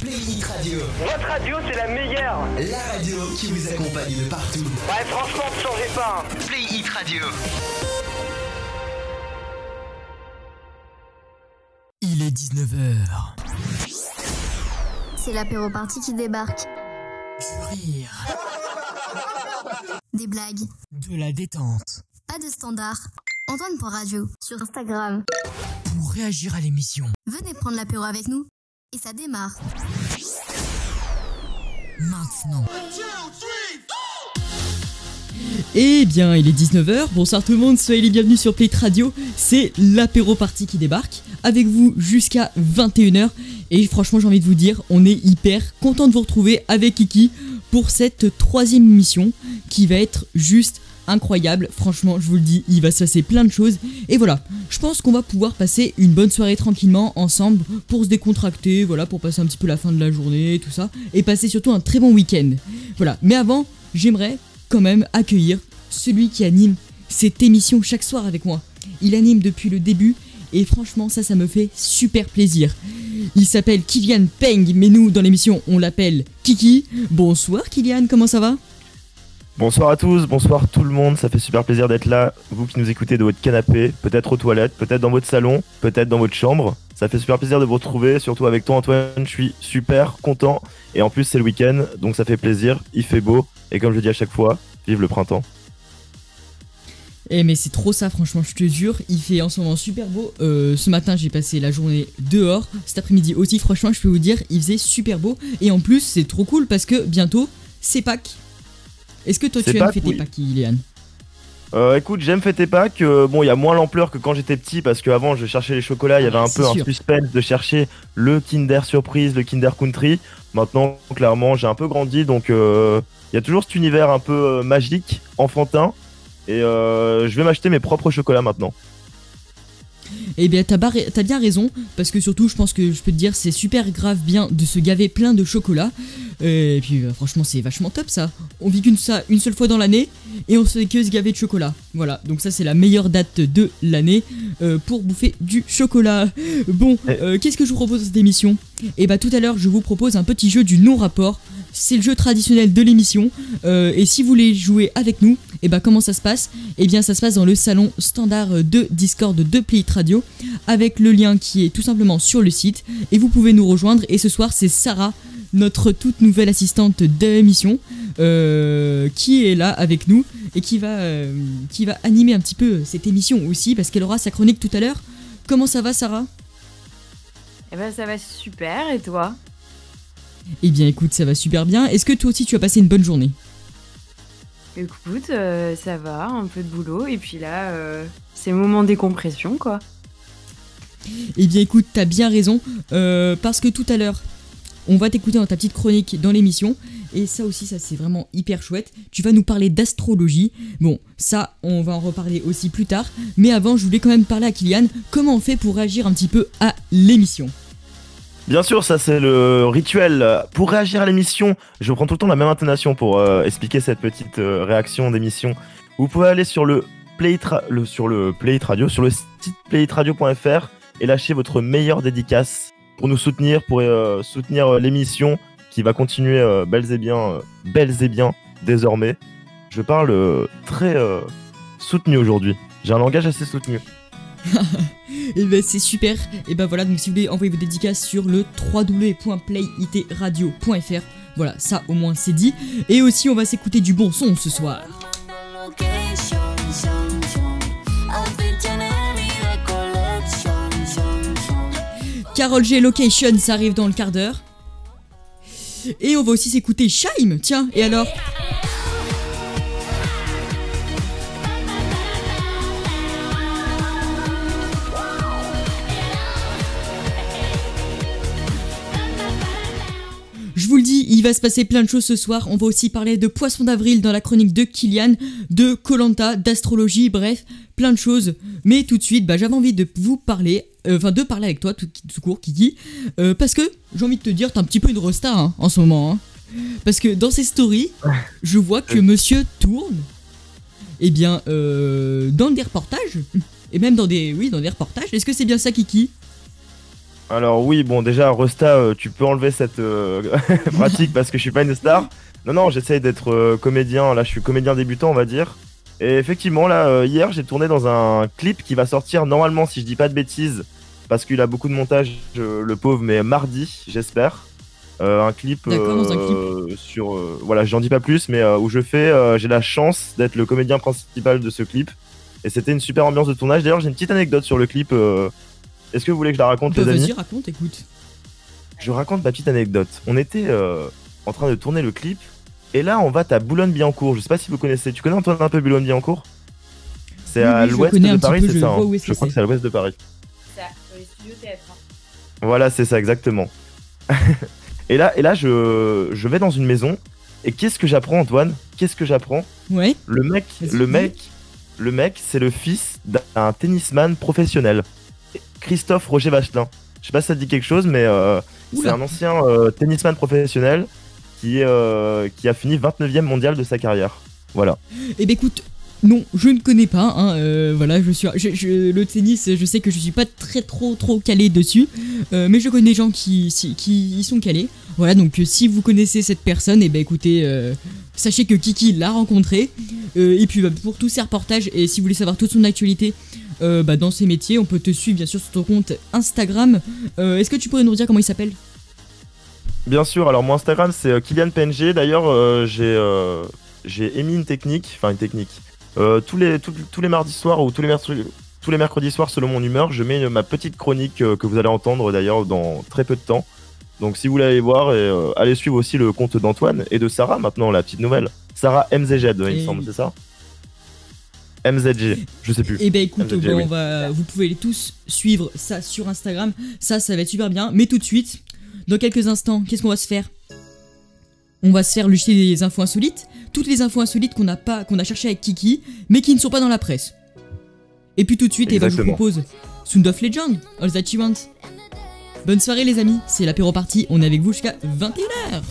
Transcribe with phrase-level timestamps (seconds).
[0.00, 0.78] Play It Radio.
[1.00, 2.46] Votre radio, c'est la meilleure.
[2.70, 4.60] La radio qui vous accompagne de partout.
[4.60, 6.18] Ouais, franchement, ne changez pas.
[6.24, 6.44] hein.
[6.46, 7.24] Play It Radio.
[12.00, 13.06] Il est 19h.
[15.16, 16.60] C'est l'apéro party qui débarque.
[17.40, 18.26] Du rire,
[20.12, 20.60] Des blagues,
[20.92, 22.02] de la détente.
[22.26, 22.98] pas de standard.
[23.48, 25.22] Antoine pour radio, sur Instagram.
[25.98, 27.06] Pour réagir à l'émission.
[27.26, 28.46] Venez prendre l'apéro avec nous.
[28.94, 29.58] Et ça démarre.
[31.98, 32.62] Maintenant.
[35.74, 37.06] Eh bien, il est 19h.
[37.14, 39.14] Bonsoir tout le monde, soyez les bienvenus sur Play It Radio.
[39.34, 41.22] C'est l'apéro party qui débarque.
[41.42, 43.30] Avec vous jusqu'à 21h.
[43.70, 46.96] Et franchement, j'ai envie de vous dire, on est hyper content de vous retrouver avec
[46.96, 47.30] Kiki
[47.70, 49.32] pour cette troisième émission
[49.70, 51.68] qui va être juste incroyable.
[51.76, 53.78] Franchement, je vous le dis, il va se passer plein de choses.
[54.08, 58.08] Et voilà, je pense qu'on va pouvoir passer une bonne soirée tranquillement ensemble pour se
[58.08, 61.22] décontracter, voilà, pour passer un petit peu la fin de la journée, tout ça, et
[61.22, 62.50] passer surtout un très bon week-end.
[62.96, 65.58] Voilà, mais avant, j'aimerais quand même accueillir
[65.90, 66.74] celui qui anime
[67.08, 68.60] cette émission chaque soir avec moi.
[69.00, 70.14] Il anime depuis le début
[70.52, 72.74] et franchement ça ça me fait super plaisir.
[73.36, 76.84] Il s'appelle Kylian Peng mais nous dans l'émission on l'appelle Kiki.
[77.10, 78.56] Bonsoir Kylian, comment ça va?
[79.58, 82.78] Bonsoir à tous, bonsoir tout le monde, ça fait super plaisir d'être là, vous qui
[82.78, 86.32] nous écoutez de votre canapé, peut-être aux toilettes, peut-être dans votre salon, peut-être dans votre
[86.32, 86.74] chambre.
[86.94, 90.62] Ça fait super plaisir de vous retrouver, surtout avec toi Antoine, je suis super content.
[90.94, 93.92] Et en plus c'est le week-end, donc ça fait plaisir, il fait beau, et comme
[93.92, 95.42] je dis à chaque fois, vive le printemps.
[97.28, 100.06] Eh mais c'est trop ça franchement je te jure, il fait en ce moment super
[100.06, 100.32] beau.
[100.40, 104.18] Euh, ce matin j'ai passé la journée dehors, cet après-midi aussi franchement je peux vous
[104.18, 105.36] dire il faisait super beau.
[105.60, 107.50] Et en plus c'est trop cool parce que bientôt
[107.82, 108.36] c'est Pâques.
[109.26, 110.16] Est-ce que toi tu aimes fêter oui.
[110.16, 110.74] Pâques Kylian
[111.74, 114.56] Euh, écoute, j'aime fêter Pâques, euh, bon il y a moins l'ampleur que quand j'étais
[114.56, 116.84] petit, parce qu'avant je cherchais les chocolats, il y avait Ah, un c'est peu un
[116.84, 120.20] suspense de chercher le Kinder Surprise, le Kinder Country.
[120.54, 123.00] Maintenant clairement j'ai un peu grandi, donc euh,
[123.32, 125.94] il y a toujours cet univers un peu euh, magique, enfantin.
[126.48, 128.74] Et euh, je vais m'acheter mes propres chocolats maintenant.
[130.38, 130.78] Eh bien, t'as
[131.22, 134.18] bien raison, parce que surtout, je pense que je peux te dire, c'est super grave
[134.24, 135.90] bien de se gaver plein de chocolat.
[136.42, 138.30] Euh, Et puis, euh, franchement, c'est vachement top ça.
[138.60, 140.08] On vit qu'une ça une seule fois dans l'année,
[140.48, 141.74] et on se fait que se gaver de chocolat.
[141.94, 144.22] Voilà, donc ça, c'est la meilleure date de l'année
[144.62, 146.28] euh, pour bouffer du chocolat.
[146.68, 147.10] Bon, Eh.
[147.10, 148.56] euh, qu'est-ce que je vous propose dans cette émission?
[148.98, 151.40] Et bah, tout à l'heure, je vous propose un petit jeu du non-rapport.
[151.72, 153.30] C'est le jeu traditionnel de l'émission.
[153.64, 156.86] Euh, et si vous voulez jouer avec nous, et bah, comment ça se passe Eh
[156.86, 160.22] bien, ça se passe dans le salon standard de Discord de Play It Radio
[160.66, 162.84] avec le lien qui est tout simplement sur le site.
[163.12, 164.04] Et vous pouvez nous rejoindre.
[164.08, 165.12] Et ce soir c'est Sarah
[165.52, 167.78] notre toute nouvelle assistante d'émission
[168.18, 170.24] euh, qui est là avec nous
[170.54, 171.34] et qui va, euh,
[171.70, 174.70] qui va animer un petit peu cette émission aussi parce qu'elle aura sa chronique tout
[174.72, 175.00] à l'heure.
[175.46, 176.26] Comment ça va Sarah?
[177.72, 178.90] Eh ben ça va super.
[178.92, 179.34] Et toi?
[180.62, 181.86] Eh bien écoute ça va super bien.
[181.86, 183.30] Est-ce que toi aussi tu as passé une bonne journée?
[184.76, 188.84] Écoute, euh, ça va, un peu de boulot et puis là euh, c'est le moment
[188.84, 189.78] décompression quoi.
[191.36, 192.60] Eh bien écoute, t'as bien raison,
[192.92, 194.22] euh, parce que tout à l'heure,
[194.88, 196.76] on va t'écouter dans ta petite chronique dans l'émission,
[197.12, 198.92] et ça aussi, ça c'est vraiment hyper chouette.
[199.10, 200.52] Tu vas nous parler d'astrologie.
[200.80, 203.06] Bon, ça, on va en reparler aussi plus tard,
[203.36, 206.12] mais avant, je voulais quand même parler à Kylian, comment on fait pour réagir un
[206.12, 207.50] petit peu à l'émission
[208.48, 210.44] Bien sûr, ça c'est le rituel.
[210.52, 213.78] Pour réagir à l'émission, je prends tout le temps la même intonation pour euh, expliquer
[213.78, 215.54] cette petite euh, réaction d'émission.
[215.96, 216.84] Vous pouvez aller sur le
[217.18, 217.38] Play
[217.84, 218.34] sur le
[218.66, 220.70] Radio, sur le site playitradio.fr
[221.00, 225.38] et lâcher votre meilleure dédicace pour nous soutenir, pour euh, soutenir l'émission
[225.70, 229.16] qui va continuer belles et bien, belles et bien désormais.
[229.70, 230.12] Je parle
[230.66, 230.94] très
[231.78, 232.56] soutenu aujourd'hui.
[232.84, 233.80] J'ai un langage assez soutenu.
[235.36, 236.16] Et ben c'est super.
[236.48, 241.02] Et ben voilà, donc si vous voulez envoyer vos dédicaces sur le www.playitradio.fr.
[241.36, 242.54] Voilà, ça au moins c'est dit.
[242.88, 244.82] Et aussi, on va s'écouter du bon son ce soir.
[252.34, 254.42] Carol G Location, ça arrive dans le quart d'heure.
[256.00, 258.06] Et on va aussi s'écouter Shaim, tiens, et alors?
[271.22, 272.48] Il va se passer plein de choses ce soir.
[272.50, 275.14] On va aussi parler de Poisson d'avril dans la chronique de Kylian,
[275.50, 277.44] de Colanta, d'astrologie, bref,
[277.76, 278.34] plein de choses.
[278.64, 281.60] Mais tout de suite, bah, j'avais envie de vous parler, euh, enfin de parler avec
[281.60, 282.74] toi tout, tout court, Kiki,
[283.20, 283.62] euh, parce que
[283.94, 286.10] j'ai envie de te dire, t'es un petit peu une resta hein, en ce moment.
[286.12, 286.18] hein.
[286.84, 287.90] Parce que dans ces stories,
[288.42, 289.94] je vois que Monsieur tourne,
[290.98, 293.20] eh bien, euh, dans des reportages,
[293.72, 295.06] et même dans des, oui, dans des reportages.
[295.12, 296.10] Est-ce que c'est bien ça, Kiki?
[297.32, 300.22] Alors oui, bon déjà Rosta, euh, tu peux enlever cette euh,
[300.74, 302.10] pratique parce que je suis pas une star.
[302.44, 304.12] Non non, j'essaye d'être euh, comédien.
[304.12, 305.56] Là, je suis comédien débutant, on va dire.
[305.98, 309.86] Et effectivement, là, hier, j'ai tourné dans un clip qui va sortir normalement, si je
[309.86, 310.64] dis pas de bêtises,
[311.08, 314.44] parce qu'il a beaucoup de montage, le pauvre, mais mardi, j'espère.
[315.00, 319.12] Euh, un clip, un sur, euh, voilà, j'en dis pas plus, mais où je fais,
[319.38, 321.90] j'ai la chance d'être le comédien principal de ce clip.
[322.44, 323.62] Et c'était une super ambiance de tournage.
[323.62, 324.92] D'ailleurs, j'ai une petite anecdote sur le clip.
[325.92, 327.84] Est-ce que vous voulez que je la raconte, Bah, les amis Vas-y, raconte, écoute.
[328.78, 329.88] je raconte ma petite anecdote.
[330.06, 330.88] On était euh,
[331.26, 332.18] en train de tourner le clip,
[332.74, 334.14] et là on va à Boulogne-Billancourt.
[334.16, 334.92] Je sais pas si vous connaissez.
[334.92, 336.22] Tu connais Antoine un peu Boulogne-Billancourt?
[337.24, 339.34] C'est Oui, à oui, l'ouest de Paris, c'est ça hein Je crois que c'est.
[339.34, 339.94] c'est à l'ouest de Paris.
[340.56, 342.46] Ça, sur les studios TF1.
[342.46, 343.48] Voilà, c'est ça exactement.
[344.88, 346.98] et là, et là, je, je vais dans une maison,
[347.44, 348.54] et qu'est-ce que j'apprends, Antoine?
[348.76, 349.44] Qu'est-ce que j'apprends?
[349.70, 349.96] Ouais.
[350.06, 351.30] Le mec, le mec,
[351.78, 354.82] le mec, c'est le fils d'un tennisman professionnel,
[355.62, 356.68] Christophe Roger Vachelin.
[357.00, 358.40] Je sais pas si ça te dit quelque chose, mais euh,
[358.74, 360.86] c'est un ancien euh, tennisman professionnel
[361.40, 364.20] qui, euh, qui a fini 29e mondial de sa carrière.
[364.54, 364.78] Voilà.
[365.18, 365.62] Eh ben écoute,
[366.04, 367.14] non, je ne connais pas.
[367.16, 370.24] Hein, euh, voilà, je suis, je- je- le tennis, je sais que je suis pas
[370.26, 371.88] très trop trop calé dessus,
[372.32, 374.68] euh, mais je connais des gens qui, si- qui y sont calés.
[374.98, 377.72] Voilà, donc si vous connaissez cette personne, et ben écoutez, euh,
[378.14, 379.70] sachez que Kiki l'a rencontré.
[380.14, 383.14] Et puis bah, pour tous ces reportages et si vous voulez savoir toute son actualité.
[383.60, 386.80] Euh, bah, dans ces métiers, on peut te suivre bien sûr sur ton compte Instagram.
[387.18, 388.52] Euh, Est-ce que tu pourrais nous dire comment il s'appelle?
[389.86, 391.92] Bien sûr, alors mon Instagram c'est euh, Kylian PNG.
[391.92, 393.44] D'ailleurs, euh,
[393.84, 395.50] j'ai émis une technique, enfin une technique.
[396.26, 398.24] Tous, les, tous, tous les mardis soirs ou tous les, mercredis,
[398.62, 401.58] tous les mercredis soirs, selon mon humeur, je mets ma petite chronique euh, que vous
[401.58, 403.44] allez entendre d'ailleurs dans très peu de temps.
[404.00, 406.98] Donc si vous voulez aller voir, et, euh, allez suivre aussi le compte d'Antoine et
[406.98, 408.28] de Sarah maintenant, la petite nouvelle.
[408.54, 410.12] Sarah MZG, il me semble, c'est ça?
[411.64, 412.76] MZG, je sais plus.
[412.80, 413.62] Eh ben écoute, j'ai bon, oui.
[413.64, 416.52] on va, vous pouvez les tous suivre ça sur Instagram.
[416.80, 417.70] Ça, ça va être super bien.
[417.72, 418.42] Mais tout de suite,
[418.88, 420.28] dans quelques instants, qu'est-ce qu'on va se faire?
[421.62, 423.26] On va se faire le jeter des infos insolites.
[423.52, 426.40] Toutes les infos insolites qu'on a pas, qu'on a cherché avec Kiki, mais qui ne
[426.40, 427.14] sont pas dans la presse.
[428.16, 429.42] Et puis tout de suite, eh ben, je vous propose
[429.84, 431.34] Sound of Legend, All That You Want.
[432.46, 435.62] Bonne soirée les amis, c'est l'apéro party, on est avec vous jusqu'à 21h.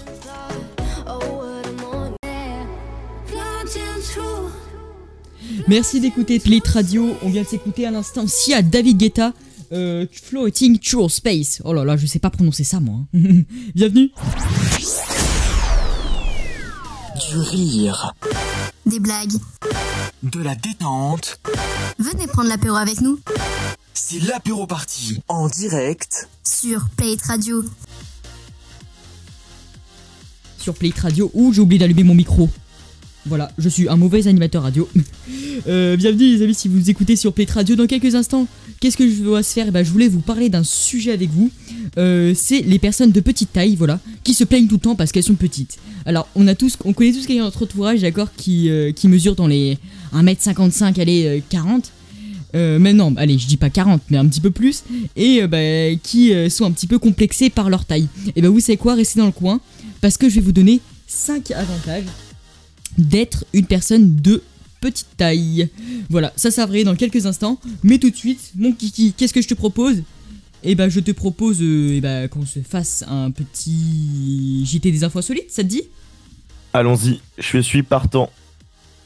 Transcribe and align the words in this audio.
Merci 5.68 6.00
d'écouter 6.00 6.40
Play 6.40 6.62
Radio. 6.66 7.16
On 7.22 7.30
vient 7.30 7.44
de 7.44 7.48
s'écouter 7.48 7.86
à 7.86 7.92
l'instant 7.92 8.25
Sia 8.28 8.62
David 8.62 8.98
Guetta, 8.98 9.34
euh, 9.72 10.06
Floating 10.12 10.80
True 10.80 11.10
Space. 11.10 11.62
Oh 11.63 11.74
là 11.74 11.84
là, 11.86 11.98
je 11.98 12.06
sais 12.06 12.19
pas 12.19 12.30
prononcer 12.30 12.63
ça 12.63 12.80
moi. 12.80 13.00
hein. 13.13 13.19
Bienvenue. 13.75 14.10
Du 17.30 17.38
rire, 17.38 18.13
Des 18.86 19.00
blagues. 19.00 19.34
de 20.24 20.42
la 20.42 20.56
détente. 20.56 21.40
Venez 22.00 22.28
prendre 22.28 22.50
l'apéro 22.50 22.75
avec 22.75 23.00
nous 23.02 23.19
C'est 23.94 24.19
l'apéro 24.24 24.66
party 24.68 25.19
en 25.28 25.48
direct. 25.48 26.28
sur 26.44 26.90
Play 26.98 27.13
It 27.13 27.22
Radio. 27.22 27.63
Sur 30.58 30.74
Play 30.74 30.92
Radio 30.98 31.31
où 31.34 31.54
j'ai 31.54 31.62
oublié 31.62 31.80
d'allumer 31.80 32.04
mon 32.04 32.16
micro. 32.16 32.50
Voilà, 33.25 33.51
je 33.57 33.69
suis 33.69 33.88
un 33.88 33.97
mauvais 33.97 34.27
animateur 34.27 34.63
radio. 34.63 34.88
Euh, 35.68 35.95
bienvenue 35.95 36.23
les 36.23 36.41
amis 36.41 36.56
si 36.56 36.68
vous 36.68 36.79
nous 36.79 36.89
écoutez 36.89 37.15
sur 37.15 37.33
Play 37.33 37.45
Radio. 37.47 37.75
Dans 37.75 37.85
quelques 37.85 38.15
instants, 38.15 38.47
qu'est-ce 38.79 38.97
que 38.97 39.07
je 39.07 39.21
dois 39.21 39.44
se 39.44 39.53
faire? 39.53 39.65
Eh 39.68 39.71
ben, 39.71 39.83
Je 39.83 39.91
voulais 39.91 40.07
vous 40.07 40.21
parler 40.21 40.50
d'un 40.50 40.63
sujet 40.63 41.12
avec 41.12 41.29
vous. 41.29 41.51
Euh, 42.00 42.33
c'est 42.35 42.62
les 42.62 42.79
personnes 42.79 43.12
de 43.12 43.19
petite 43.19 43.53
taille, 43.53 43.75
voilà, 43.75 44.00
qui 44.23 44.33
se 44.33 44.44
plaignent 44.44 44.68
tout 44.68 44.75
le 44.75 44.81
temps 44.81 44.95
parce 44.95 45.12
qu'elles 45.12 45.21
sont 45.21 45.35
petites. 45.35 45.77
Alors, 46.06 46.27
on 46.35 46.47
a 46.47 46.56
tous, 46.56 46.77
on 46.83 46.94
connaît 46.94 47.12
tous 47.12 47.27
quelqu'un 47.27 47.41
dans 47.41 47.47
notre 47.47 47.63
entourage, 47.63 48.01
d'accord, 48.01 48.29
qui, 48.35 48.69
euh, 48.69 48.91
mesure 49.03 49.35
dans 49.35 49.45
les 49.45 49.77
1m55, 50.13 51.00
allez, 51.00 51.25
euh, 51.25 51.39
40. 51.47 51.91
Euh, 52.56 52.79
mais 52.79 52.94
non, 52.94 53.13
allez, 53.17 53.38
je 53.38 53.45
dis 53.45 53.57
pas 53.57 53.69
40, 53.69 54.01
mais 54.09 54.17
un 54.17 54.25
petit 54.25 54.41
peu 54.41 54.51
plus, 54.51 54.83
et 55.15 55.45
bah, 55.47 55.59
qui 56.01 56.33
sont 56.50 56.65
un 56.65 56.71
petit 56.71 56.88
peu 56.88 56.97
complexés 56.97 57.51
par 57.51 57.69
leur 57.69 57.85
taille. 57.85 58.07
Et 58.35 58.41
bah, 58.41 58.50
vous 58.50 58.59
savez 58.59 58.77
quoi, 58.77 58.95
restez 58.95 59.19
dans 59.19 59.27
le 59.27 59.31
coin, 59.31 59.62
parce 60.01 60.17
que 60.17 60.27
je 60.27 60.35
vais 60.35 60.41
vous 60.41 60.51
donner 60.51 60.81
5 61.07 61.51
avantages 61.51 62.06
d'être 62.97 63.45
une 63.53 63.65
personne 63.65 64.15
de 64.15 64.41
petite 64.79 65.07
taille. 65.15 65.69
Voilà, 66.09 66.33
ça 66.35 66.49
va 66.49 66.83
dans 66.83 66.95
quelques 66.95 67.25
instants, 67.25 67.59
mais 67.83 67.99
tout 67.99 68.09
de 68.09 68.15
suite, 68.15 68.51
mon 68.55 68.71
kiki, 68.73 69.13
qu'est-ce 69.15 69.33
que 69.33 69.41
je 69.41 69.47
te 69.47 69.53
propose? 69.53 70.01
Eh 70.63 70.75
ben, 70.75 70.89
je 70.89 70.99
te 70.99 71.11
propose 71.11 71.61
euh, 71.61 71.93
eh 71.95 72.01
ben, 72.01 72.27
qu'on 72.27 72.45
se 72.45 72.59
fasse 72.59 73.03
un 73.07 73.31
petit 73.31 74.63
JT 74.65 74.91
des 74.91 75.03
infos 75.03 75.19
insolites, 75.19 75.49
ça 75.49 75.63
te 75.63 75.67
dit? 75.67 75.83
Allons-y, 76.74 77.19
je 77.38 77.60
suis 77.60 77.83
partant. 77.83 78.29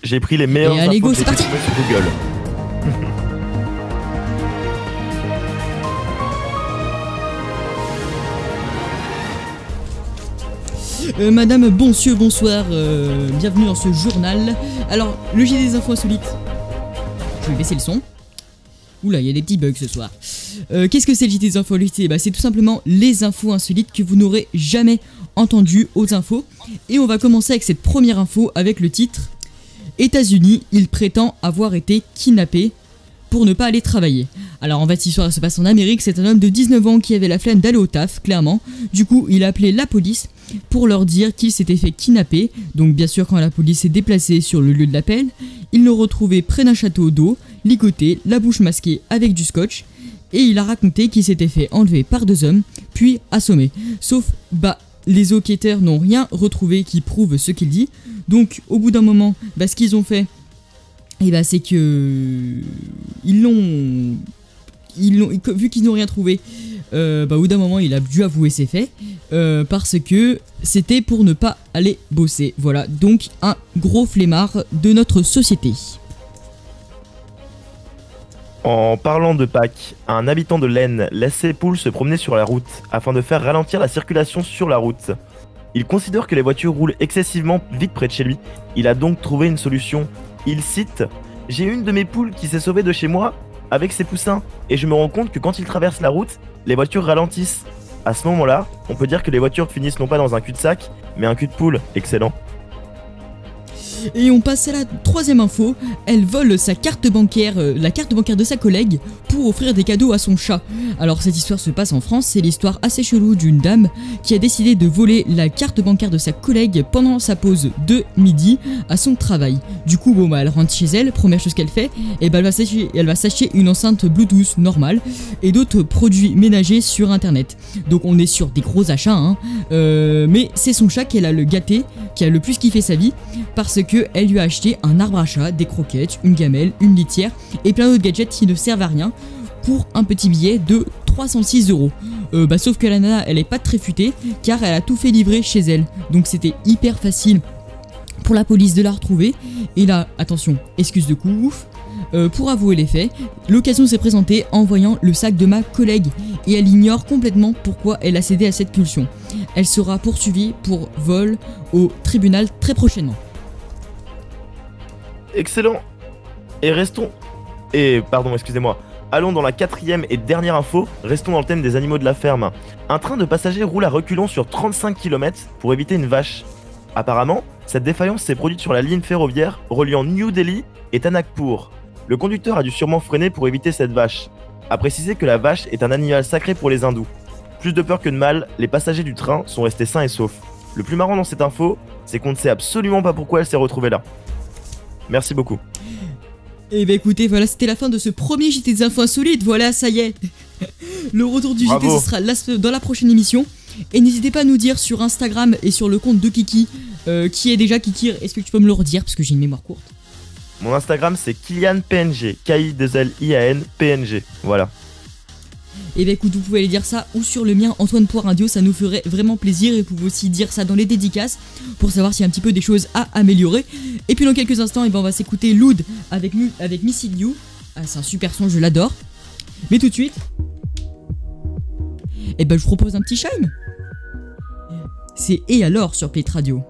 J'ai 0.04 0.20
pris 0.20 0.38
les 0.38 0.48
meilleurs 0.48 0.76
Et 0.76 0.82
allez, 0.82 1.00
go, 1.00 1.12
infos 1.12 1.14
que 1.14 1.18
j'ai 1.20 1.26
parti. 1.26 1.44
trouvées 1.44 1.60
sur 1.64 1.88
Google. 1.88 2.35
Euh, 11.20 11.32
Madame 11.32 11.70
Boncieux, 11.70 12.16
bonsoir, 12.16 12.66
euh, 12.72 13.30
bienvenue 13.40 13.66
dans 13.66 13.76
ce 13.76 13.92
journal. 13.94 14.56
Alors, 14.90 15.18
le 15.36 15.46
JT 15.46 15.58
des 15.58 15.76
infos 15.76 15.94
insolites. 15.94 16.20
Je 17.44 17.52
vais 17.52 17.58
baisser 17.58 17.76
le 17.76 17.80
son. 17.82 18.02
Oula, 19.04 19.20
il 19.20 19.28
y 19.28 19.30
a 19.30 19.34
des 19.34 19.42
petits 19.42 19.58
bugs 19.58 19.74
ce 19.76 19.88
soir. 19.88 20.10
Euh, 20.72 20.88
Qu'est-ce 20.88 21.06
que 21.06 21.14
c'est 21.14 21.26
le 21.26 21.32
JT 21.32 21.40
des 21.40 21.58
infos 21.58 21.76
insolites? 21.76 22.10
Bah, 22.10 22.20
C'est 22.20 22.32
tout 22.32 22.42
simplement 22.42 22.82
les 22.86 23.24
infos 23.24 23.54
insolites 23.54 23.92
que 23.94 24.04
vous 24.04 24.16
n'aurez 24.16 24.48
jamais 24.54 25.00
entendues 25.36 25.88
aux 25.96 26.14
infos. 26.14 26.46
Et 26.90 27.00
on 27.00 27.06
va 27.06 27.18
commencer 27.18 27.54
avec 27.54 27.64
cette 27.64 27.82
première 27.82 28.20
info 28.20 28.52
avec 28.56 28.80
le 28.80 28.90
titre 28.90 29.30
États-Unis, 29.98 30.64
il 30.72 30.88
prétend 30.88 31.36
avoir 31.42 31.74
été 31.74 32.02
kidnappé 32.16 32.72
pour 33.30 33.46
ne 33.46 33.54
pas 33.54 33.66
aller 33.66 33.82
travailler. 33.82 34.28
Alors 34.62 34.82
en 34.82 34.88
fait, 34.88 34.96
cette 34.96 35.08
histoire 35.08 35.32
se 35.32 35.40
passe 35.40 35.60
en 35.60 35.66
Amérique, 35.66 36.02
c'est 36.02 36.20
un 36.20 36.26
homme 36.26 36.40
de 36.40 36.50
19 36.50 36.88
ans 36.88 37.00
qui 37.00 37.16
avait 37.16 37.28
la 37.28 37.40
flemme 37.40 37.60
d'aller 37.60 37.78
au 37.78 37.88
taf, 37.88 38.22
clairement. 38.22 38.62
Du 38.94 39.06
coup, 39.06 39.28
il 39.30 39.44
a 39.44 39.48
appelé 39.48 39.72
la 39.72 39.86
police 39.86 40.28
pour 40.70 40.88
leur 40.88 41.06
dire 41.06 41.36
qu'il 41.36 41.52
s'était 41.52 41.78
fait 41.78 41.92
kidnapper. 41.92 42.52
Donc 42.76 42.96
bien 42.96 43.08
sûr, 43.08 43.28
quand 43.28 43.40
la 43.40 43.52
police 43.52 43.80
s'est 43.80 43.90
déplacée 43.90 44.42
sur 44.42 44.62
le 44.62 44.74
lieu 44.74 44.88
de 44.88 44.94
l'appel, 44.94 45.28
ils 45.72 45.84
l'ont 45.84 45.98
retrouvé 45.98 46.42
près 46.42 46.64
d'un 46.64 46.74
château 46.74 47.12
d'eau, 47.12 47.38
ligoté, 47.64 48.20
la 48.26 48.40
bouche 48.40 48.60
masquée 48.60 49.02
avec 49.10 49.34
du 49.34 49.44
scotch, 49.44 49.86
et 50.34 50.40
il 50.40 50.58
a 50.58 50.64
raconté 50.64 51.08
qu'il 51.08 51.24
s'était 51.24 51.48
fait 51.48 51.70
enlever 51.72 52.04
par 52.04 52.26
deux 52.26 52.44
hommes, 52.44 52.62
puis 52.94 53.20
assommé. 53.32 53.72
Sauf, 54.00 54.26
bah, 54.52 54.78
les 55.08 55.34
enquêteurs 55.34 55.82
n'ont 55.82 56.00
rien 56.00 56.28
retrouvé 56.32 56.84
qui 56.84 57.02
prouve 57.02 57.38
ce 57.38 57.52
qu'il 57.52 57.70
dit. 57.70 57.90
Donc 58.28 58.62
au 58.70 58.80
bout 58.80 58.92
d'un 58.92 59.02
moment, 59.02 59.36
bah, 59.56 59.68
ce 59.68 59.76
qu'ils 59.76 59.96
ont 59.96 60.04
fait, 60.04 60.26
et 61.22 61.32
bah, 61.32 61.44
c'est 61.44 61.60
que 61.60 62.62
ils 63.24 63.42
l'ont, 63.42 64.16
ils 65.00 65.18
l'ont, 65.18 65.32
vu 65.56 65.70
qu'ils 65.70 65.84
n'ont 65.84 65.94
rien 65.94 66.06
trouvé, 66.06 66.40
euh, 66.96 67.26
bah, 67.26 67.36
au 67.36 67.42
bout 67.42 67.48
d'un 67.48 67.58
moment, 67.58 67.80
il 67.80 67.94
a 67.94 68.00
dû 68.00 68.24
avouer 68.24 68.50
ses 68.50 68.66
faits 68.66 68.90
euh, 69.34 69.64
parce 69.66 70.00
que 70.00 70.40
c'était 70.64 71.02
pour 71.02 71.24
ne 71.24 71.34
pas 71.34 71.58
aller 71.74 72.00
bosser. 72.12 72.54
Voilà, 72.58 72.88
donc 72.88 73.28
un 73.42 73.56
gros 73.78 74.06
flemmard 74.06 74.64
de 74.72 74.94
notre 74.94 75.22
société. 75.22 75.74
En 78.64 78.98
parlant 78.98 79.36
de 79.36 79.46
Pâques, 79.46 79.96
un 80.08 80.28
habitant 80.28 80.58
de 80.58 80.66
l'Aisne 80.66 81.08
laisse 81.12 81.36
ses 81.36 81.54
poules 81.54 81.78
se 81.78 81.90
promener 81.90 82.18
sur 82.18 82.36
la 82.36 82.44
route 82.44 82.64
afin 82.92 83.14
de 83.14 83.22
faire 83.22 83.44
ralentir 83.44 83.80
la 83.80 83.88
circulation 83.88 84.42
sur 84.42 84.68
la 84.70 84.78
route. 84.78 85.12
Il 85.76 85.86
considère 85.86 86.26
que 86.26 86.34
les 86.34 86.42
voitures 86.42 86.74
roulent 86.74 86.96
excessivement 87.00 87.62
vite 87.72 87.92
près 87.92 88.08
de 88.08 88.14
chez 88.14 88.24
lui. 88.24 88.40
Il 88.76 88.88
a 88.88 88.96
donc 88.96 89.22
trouvé 89.22 89.48
une 89.48 89.58
solution. 89.58 90.08
Il 90.48 90.62
cite 90.64 91.04
J'ai 91.50 91.66
une 91.66 91.84
de 91.84 91.92
mes 91.92 92.06
poules 92.06 92.32
qui 92.32 92.48
s'est 92.48 92.60
sauvée 92.60 92.82
de 92.82 92.92
chez 92.92 93.08
moi 93.08 93.34
avec 93.70 93.92
ses 93.92 94.04
poussins 94.04 94.42
et 94.70 94.78
je 94.78 94.88
me 94.88 94.94
rends 94.94 95.10
compte 95.10 95.32
que 95.32 95.40
quand 95.40 95.60
il 95.60 95.66
traverse 95.66 96.02
la 96.02 96.10
route, 96.10 96.40
les 96.66 96.76
voitures 96.76 97.06
ralentissent. 97.06 97.66
À 98.06 98.14
ce 98.14 98.28
moment-là, 98.28 98.68
on 98.90 98.96
peut 98.96 99.08
dire 99.08 99.24
que 99.24 99.32
les 99.32 99.40
voitures 99.40 99.72
finissent 99.72 100.00
non 100.00 100.08
pas 100.08 100.18
dans 100.18 100.36
un 100.36 100.42
cul-de-sac, 100.42 100.92
mais 101.18 101.28
un 101.28 101.36
cul 101.36 101.48
de 101.48 101.54
poule. 101.54 101.80
Excellent. 101.96 102.32
Et 104.14 104.30
on 104.32 104.42
passe 104.42 104.68
à 104.68 104.74
la 104.74 104.86
troisième 104.86 105.40
info. 105.40 105.76
Elle 106.06 106.26
vole 106.26 106.60
sa 106.60 106.76
carte 106.76 107.08
bancaire, 107.08 107.54
euh, 107.58 107.74
la 107.78 107.92
carte 107.92 108.14
bancaire 108.14 108.36
de 108.36 108.44
sa 108.44 108.58
collègue, 108.58 109.00
pour 109.30 109.48
offrir 109.48 109.74
des 109.74 109.84
cadeaux 109.84 110.14
à 110.14 110.18
son 110.18 110.38
chat. 110.38 110.62
Alors 111.00 111.22
cette 111.22 111.38
histoire 111.38 111.60
se 111.60 111.72
passe 111.72 111.94
en 111.94 112.02
France. 112.02 112.28
C'est 112.28 112.42
l'histoire 112.42 112.80
assez 112.82 113.04
chelou 113.04 113.36
d'une 113.36 113.60
dame 113.60 113.90
qui 114.24 114.34
a 114.34 114.38
décidé 114.38 114.76
de 114.76 114.88
voler 114.88 115.26
la 115.28 115.50
carte 115.50 115.82
bancaire 115.82 116.10
de 116.10 116.18
sa 116.18 116.32
collègue 116.32 116.86
pendant 116.92 117.20
sa 117.20 117.36
pause 117.36 117.70
de 117.88 118.04
midi 118.18 118.60
à 118.90 118.98
son 118.98 119.16
travail. 119.16 119.58
Du 119.86 119.98
coup, 119.98 120.14
bon 120.14 120.28
bah 120.28 120.42
elle 120.42 120.50
rentre 120.50 120.74
chez 120.74 120.86
elle. 120.86 121.12
Première 121.12 121.40
chose 121.40 121.54
qu'elle 121.54 121.68
fait, 121.68 121.90
et 122.22 122.30
elle 122.32 122.44
va 122.44 122.52
s'acheter, 122.52 122.90
elle 122.94 123.06
va 123.06 123.16
s'acheter 123.16 123.50
une 123.54 123.70
enceinte 123.70 124.06
Bluetooth 124.06 124.58
normale 124.58 125.00
et 125.42 125.52
d'autres 125.52 125.82
produits 125.82 126.36
ménagers 126.36 126.82
sur 126.82 127.12
internet. 127.12 127.58
Donc 127.90 128.02
on 128.06 128.18
est 128.20 128.26
sur 128.26 128.48
des 128.48 128.62
gros 128.62 128.92
achats, 128.92 129.16
hein. 129.16 129.38
Euh, 129.72 130.28
mais 130.30 130.50
c'est 130.56 130.74
son 130.74 130.90
chat 130.90 131.06
qu'elle 131.06 131.26
a 131.26 131.32
le 131.32 131.44
gâté, 131.44 131.84
qui 132.16 132.24
a 132.24 132.30
le 132.30 132.40
plus 132.40 132.58
kiffé 132.58 132.82
sa 132.82 132.96
vie, 132.96 133.14
parce 133.56 133.82
que 133.84 134.08
elle 134.14 134.28
lui 134.28 134.40
a 134.40 134.44
acheté 134.44 134.78
un 134.84 135.00
arbre 135.00 135.20
à 135.20 135.26
chat, 135.26 135.52
des 135.52 135.66
croquettes, 135.66 136.20
une 136.24 136.34
gamelle, 136.34 136.72
une 136.80 136.96
litière 136.96 137.32
et 137.64 137.74
plein 137.74 137.90
d'autres 137.90 138.04
gadgets 138.04 138.30
qui 138.30 138.48
ne 138.48 138.56
servent 138.56 138.82
à 138.82 138.88
rien 138.88 139.12
pour 139.64 139.88
un 139.94 140.04
petit 140.04 140.30
billet 140.30 140.60
de 140.60 140.86
306 141.06 141.70
euros. 141.72 141.92
Euh, 142.34 142.48
bah, 142.48 142.58
sauf 142.58 142.78
que 142.78 142.88
la 142.88 143.00
nana, 143.00 143.24
elle 143.28 143.38
est 143.38 143.44
pas 143.44 143.60
très 143.60 143.78
futée 143.78 144.14
car 144.44 144.64
elle 144.64 144.74
a 144.74 144.82
tout 144.82 144.96
fait 144.96 145.12
livrer 145.12 145.42
chez 145.42 145.60
elle. 145.60 145.86
Donc 146.12 146.28
c'était 146.28 146.54
hyper 146.66 146.98
facile 146.98 147.42
pour 148.24 148.36
la 148.36 148.44
police 148.44 148.74
de 148.74 148.82
la 148.82 148.92
retrouver. 148.92 149.34
Et 149.76 149.86
là, 149.86 150.08
attention, 150.18 150.58
excuse 150.78 151.08
de 151.08 151.14
coup, 151.14 151.30
ouf. 151.30 151.68
Euh, 152.14 152.30
pour 152.30 152.50
avouer 152.50 152.76
les 152.76 152.86
faits, 152.86 153.12
l'occasion 153.50 153.88
s'est 153.88 153.98
présentée 153.98 154.46
en 154.52 154.64
voyant 154.64 154.98
le 155.02 155.14
sac 155.14 155.36
de 155.36 155.46
ma 155.46 155.64
collègue 155.64 156.08
et 156.48 156.54
elle 156.54 156.68
ignore 156.68 157.06
complètement 157.06 157.54
pourquoi 157.64 157.98
elle 158.02 158.18
a 158.18 158.22
cédé 158.22 158.48
à 158.48 158.52
cette 158.52 158.72
pulsion. 158.72 159.08
Elle 159.56 159.66
sera 159.66 159.98
poursuivie 159.98 160.54
pour 160.64 160.90
vol 160.98 161.38
au 161.74 161.92
tribunal 162.04 162.48
très 162.60 162.74
prochainement. 162.74 163.16
Excellent. 165.34 165.82
Et 166.62 166.72
restons. 166.72 167.10
Et 167.74 168.02
pardon, 168.10 168.34
excusez-moi. 168.34 168.80
Allons 169.12 169.32
dans 169.32 169.42
la 169.42 169.52
quatrième 169.52 170.06
et 170.10 170.18
dernière 170.18 170.56
info. 170.56 170.88
Restons 171.04 171.32
dans 171.32 171.40
le 171.40 171.46
thème 171.46 171.62
des 171.62 171.76
animaux 171.76 171.98
de 171.98 172.06
la 172.06 172.14
ferme. 172.14 172.52
Un 172.90 173.00
train 173.00 173.18
de 173.18 173.26
passagers 173.26 173.64
roule 173.64 173.86
à 173.86 173.90
reculons 173.90 174.28
sur 174.28 174.48
35 174.48 174.98
km 174.98 175.40
pour 175.60 175.74
éviter 175.74 175.96
une 175.96 176.06
vache. 176.06 176.44
Apparemment, 176.96 177.44
cette 177.66 177.84
défaillance 177.84 178.24
s'est 178.24 178.36
produite 178.36 178.60
sur 178.60 178.74
la 178.74 178.82
ligne 178.82 179.02
ferroviaire 179.02 179.60
reliant 179.70 180.04
New 180.04 180.32
Delhi 180.32 180.64
et 180.94 181.00
Tanakpur. 181.00 181.72
Le 182.08 182.18
conducteur 182.18 182.58
a 182.58 182.64
dû 182.64 182.70
sûrement 182.70 183.00
freiner 183.00 183.32
pour 183.32 183.48
éviter 183.48 183.72
cette 183.72 183.92
vache. 183.92 184.30
A 184.70 184.78
préciser 184.78 185.16
que 185.16 185.26
la 185.26 185.38
vache 185.38 185.68
est 185.72 185.82
un 185.82 185.92
animal 185.92 186.24
sacré 186.24 186.54
pour 186.54 186.70
les 186.70 186.84
hindous. 186.84 187.08
Plus 187.60 187.74
de 187.74 187.82
peur 187.82 188.00
que 188.00 188.10
de 188.10 188.16
mal, 188.16 188.48
les 188.60 188.68
passagers 188.68 189.04
du 189.04 189.16
train 189.16 189.44
sont 189.48 189.64
restés 189.64 189.86
sains 189.86 190.04
et 190.04 190.08
saufs. 190.08 190.40
Le 190.76 190.84
plus 190.84 190.96
marrant 190.96 191.16
dans 191.16 191.24
cette 191.24 191.42
info, 191.42 191.78
c'est 192.06 192.20
qu'on 192.20 192.32
ne 192.32 192.36
sait 192.36 192.50
absolument 192.50 193.02
pas 193.02 193.14
pourquoi 193.14 193.40
elle 193.40 193.46
s'est 193.46 193.58
retrouvée 193.58 193.90
là. 193.90 194.04
Merci 195.10 195.34
beaucoup. 195.34 195.58
Et 196.72 196.86
bah 196.86 196.94
écoutez, 196.94 197.28
voilà, 197.28 197.48
c'était 197.48 197.66
la 197.66 197.76
fin 197.76 197.90
de 197.90 197.98
ce 197.98 198.10
premier 198.10 198.52
JT 198.52 198.74
des 198.74 198.84
infos 198.84 199.02
insolites. 199.02 199.44
Voilà, 199.44 199.72
ça 199.72 199.90
y 199.90 200.00
est. 200.00 200.14
Le 201.14 201.26
retour 201.26 201.56
du 201.56 201.66
JT, 201.66 201.90
ce 201.90 202.06
sera 202.06 202.58
dans 202.58 202.72
la 202.72 202.80
prochaine 202.80 203.10
émission. 203.10 203.46
Et 203.94 204.00
n'hésitez 204.00 204.32
pas 204.32 204.42
à 204.42 204.44
nous 204.44 204.58
dire 204.58 204.78
sur 204.78 205.02
Instagram 205.02 205.56
et 205.64 205.72
sur 205.72 205.90
le 205.90 206.00
compte 206.00 206.20
de 206.20 206.30
Kiki 206.30 206.68
euh, 207.08 207.30
qui 207.30 207.52
est 207.52 207.58
déjà 207.58 207.80
Kiki. 207.80 208.10
Est-ce 208.10 208.34
que 208.34 208.42
tu 208.42 208.52
peux 208.52 208.60
me 208.60 208.68
le 208.68 208.74
redire? 208.74 209.04
Parce 209.04 209.16
que 209.16 209.24
j'ai 209.24 209.34
une 209.34 209.40
mémoire 209.40 209.64
courte 209.64 209.95
Mon 210.62 210.74
Instagram 210.74 211.16
c'est 211.22 211.34
Kylian 211.34 211.82
PNG, 211.88 212.38
k 212.44 212.50
i 212.52 212.74
2 212.74 212.96
l 212.96 213.12
i 213.22 213.36
a 213.36 213.48
n 213.48 213.64
p 213.78 213.90
n 213.90 214.06
g 214.06 214.24
Voilà. 214.44 214.70
Et 215.98 216.06
bah 216.06 216.12
écoute, 216.12 216.34
vous 216.34 216.40
pouvez 216.40 216.60
aller 216.60 216.68
dire 216.68 216.84
ça 216.84 217.08
ou 217.16 217.24
sur 217.24 217.46
le 217.46 217.56
mien 217.56 217.74
Antoine 217.80 218.08
Poir 218.08 218.26
Radio, 218.26 218.48
ça 218.48 218.62
nous 218.62 218.74
ferait 218.74 219.02
vraiment 219.06 219.38
plaisir. 219.38 219.74
Et 219.74 219.82
vous 219.82 219.96
pouvez 219.96 220.08
aussi 220.08 220.30
dire 220.30 220.52
ça 220.52 220.66
dans 220.66 220.76
les 220.76 220.86
dédicaces 220.86 221.38
pour 221.80 221.92
savoir 221.92 222.14
s'il 222.14 222.24
y 222.24 222.26
a 222.26 222.28
un 222.28 222.30
petit 222.30 222.42
peu 222.42 222.52
des 222.52 222.62
choses 222.62 222.88
à 222.94 223.08
améliorer. 223.14 223.66
Et 224.08 224.16
puis 224.16 224.26
dans 224.26 224.34
quelques 224.34 224.60
instants, 224.60 224.84
et 224.84 224.90
ben 224.90 225.00
on 225.00 225.04
va 225.04 225.12
s'écouter 225.12 225.54
Loud 225.54 225.84
avec, 226.12 226.34
avec 226.60 226.84
Missing 226.84 227.18
You. 227.18 227.36
Ah, 227.76 227.82
c'est 227.86 228.00
un 228.00 228.04
super 228.04 228.34
son, 228.34 228.50
je 228.50 228.60
l'adore. 228.60 228.94
Mais 229.72 229.80
tout 229.80 229.90
de 229.90 229.94
suite, 229.94 230.14
et 232.38 232.46
ben 232.46 232.58
je 232.58 232.64
vous 232.64 232.76
propose 232.76 232.96
un 232.96 233.02
petit 233.02 233.16
chime. 233.16 233.52
C'est 235.16 235.42
Et 235.48 235.64
alors 235.64 235.96
sur 235.96 236.12
Plate 236.12 236.30
Radio. 236.30 236.64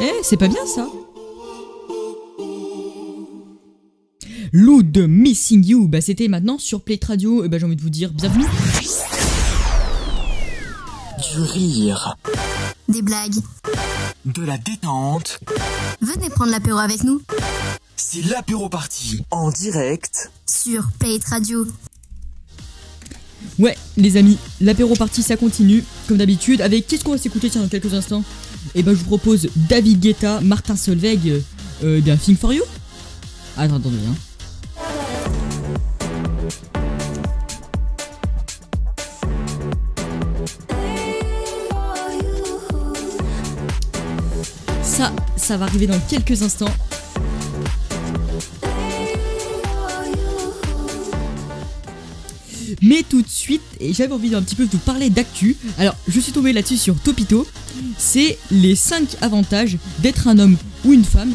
Eh, 0.00 0.12
c'est 0.22 0.36
pas 0.36 0.48
bien 0.48 0.66
ça 0.66 0.86
Lou 4.52 4.82
de 4.82 5.06
Missing 5.06 5.64
You, 5.64 5.86
bah 5.88 6.00
c'était 6.00 6.26
maintenant 6.28 6.58
sur 6.58 6.80
Plate 6.82 7.04
Radio, 7.04 7.44
et 7.44 7.48
bah 7.48 7.58
j'ai 7.58 7.66
envie 7.66 7.76
de 7.76 7.82
vous 7.82 7.90
dire 7.90 8.10
bienvenue. 8.12 8.44
Du 11.32 11.40
rire, 11.42 12.16
Des 12.88 13.02
blagues. 13.02 13.34
de 14.24 14.42
la 14.42 14.58
détente. 14.58 15.38
Venez 16.00 16.28
prendre 16.30 16.50
l'apéro 16.50 16.78
avec 16.78 17.04
nous 17.04 17.22
C'est 17.96 18.22
l'apéro 18.26 18.68
party 18.68 19.22
en 19.30 19.50
direct. 19.50 20.30
sur 20.46 20.88
Play 20.98 21.18
Radio. 21.28 21.66
Ouais, 23.60 23.76
les 23.96 24.16
amis, 24.16 24.38
l'apéro 24.60 24.94
party 24.96 25.22
ça 25.22 25.36
continue, 25.36 25.84
comme 26.08 26.16
d'habitude, 26.16 26.60
avec 26.60 26.86
qu'est-ce 26.88 27.04
qu'on 27.04 27.12
va 27.12 27.18
s'écouter 27.18 27.50
tiens 27.50 27.62
dans 27.62 27.68
quelques 27.68 27.94
instants? 27.94 28.24
Et 28.74 28.82
bah 28.82 28.92
je 28.92 28.98
vous 28.98 29.04
propose 29.04 29.48
David 29.68 30.00
Guetta, 30.00 30.40
Martin 30.40 30.76
Solveig, 30.76 31.42
euh, 31.82 32.00
bien 32.00 32.16
Think 32.16 32.38
for 32.38 32.52
You 32.52 32.62
Attends, 33.56 33.76
attendez, 33.76 33.96
hein. 34.08 34.14
Ça, 44.82 45.12
ça 45.36 45.56
va 45.56 45.64
arriver 45.64 45.86
dans 45.88 45.98
quelques 46.08 46.42
instants. 46.42 46.72
Mais 52.82 53.02
tout 53.08 53.20
de 53.20 53.28
suite, 53.28 53.62
j'avais 53.80 54.12
envie 54.12 54.30
d'un 54.30 54.42
petit 54.42 54.54
peu 54.54 54.64
de 54.64 54.70
vous 54.70 54.78
parler 54.78 55.10
d'actu. 55.10 55.56
Alors, 55.78 55.94
je 56.08 56.18
suis 56.18 56.32
tombé 56.32 56.52
là-dessus 56.52 56.76
sur 56.76 56.96
Topito. 56.96 57.46
C'est 57.98 58.38
les 58.50 58.74
5 58.74 59.16
avantages 59.20 59.78
d'être 60.00 60.28
un 60.28 60.38
homme 60.38 60.56
ou 60.84 60.92
une 60.92 61.04
femme 61.04 61.32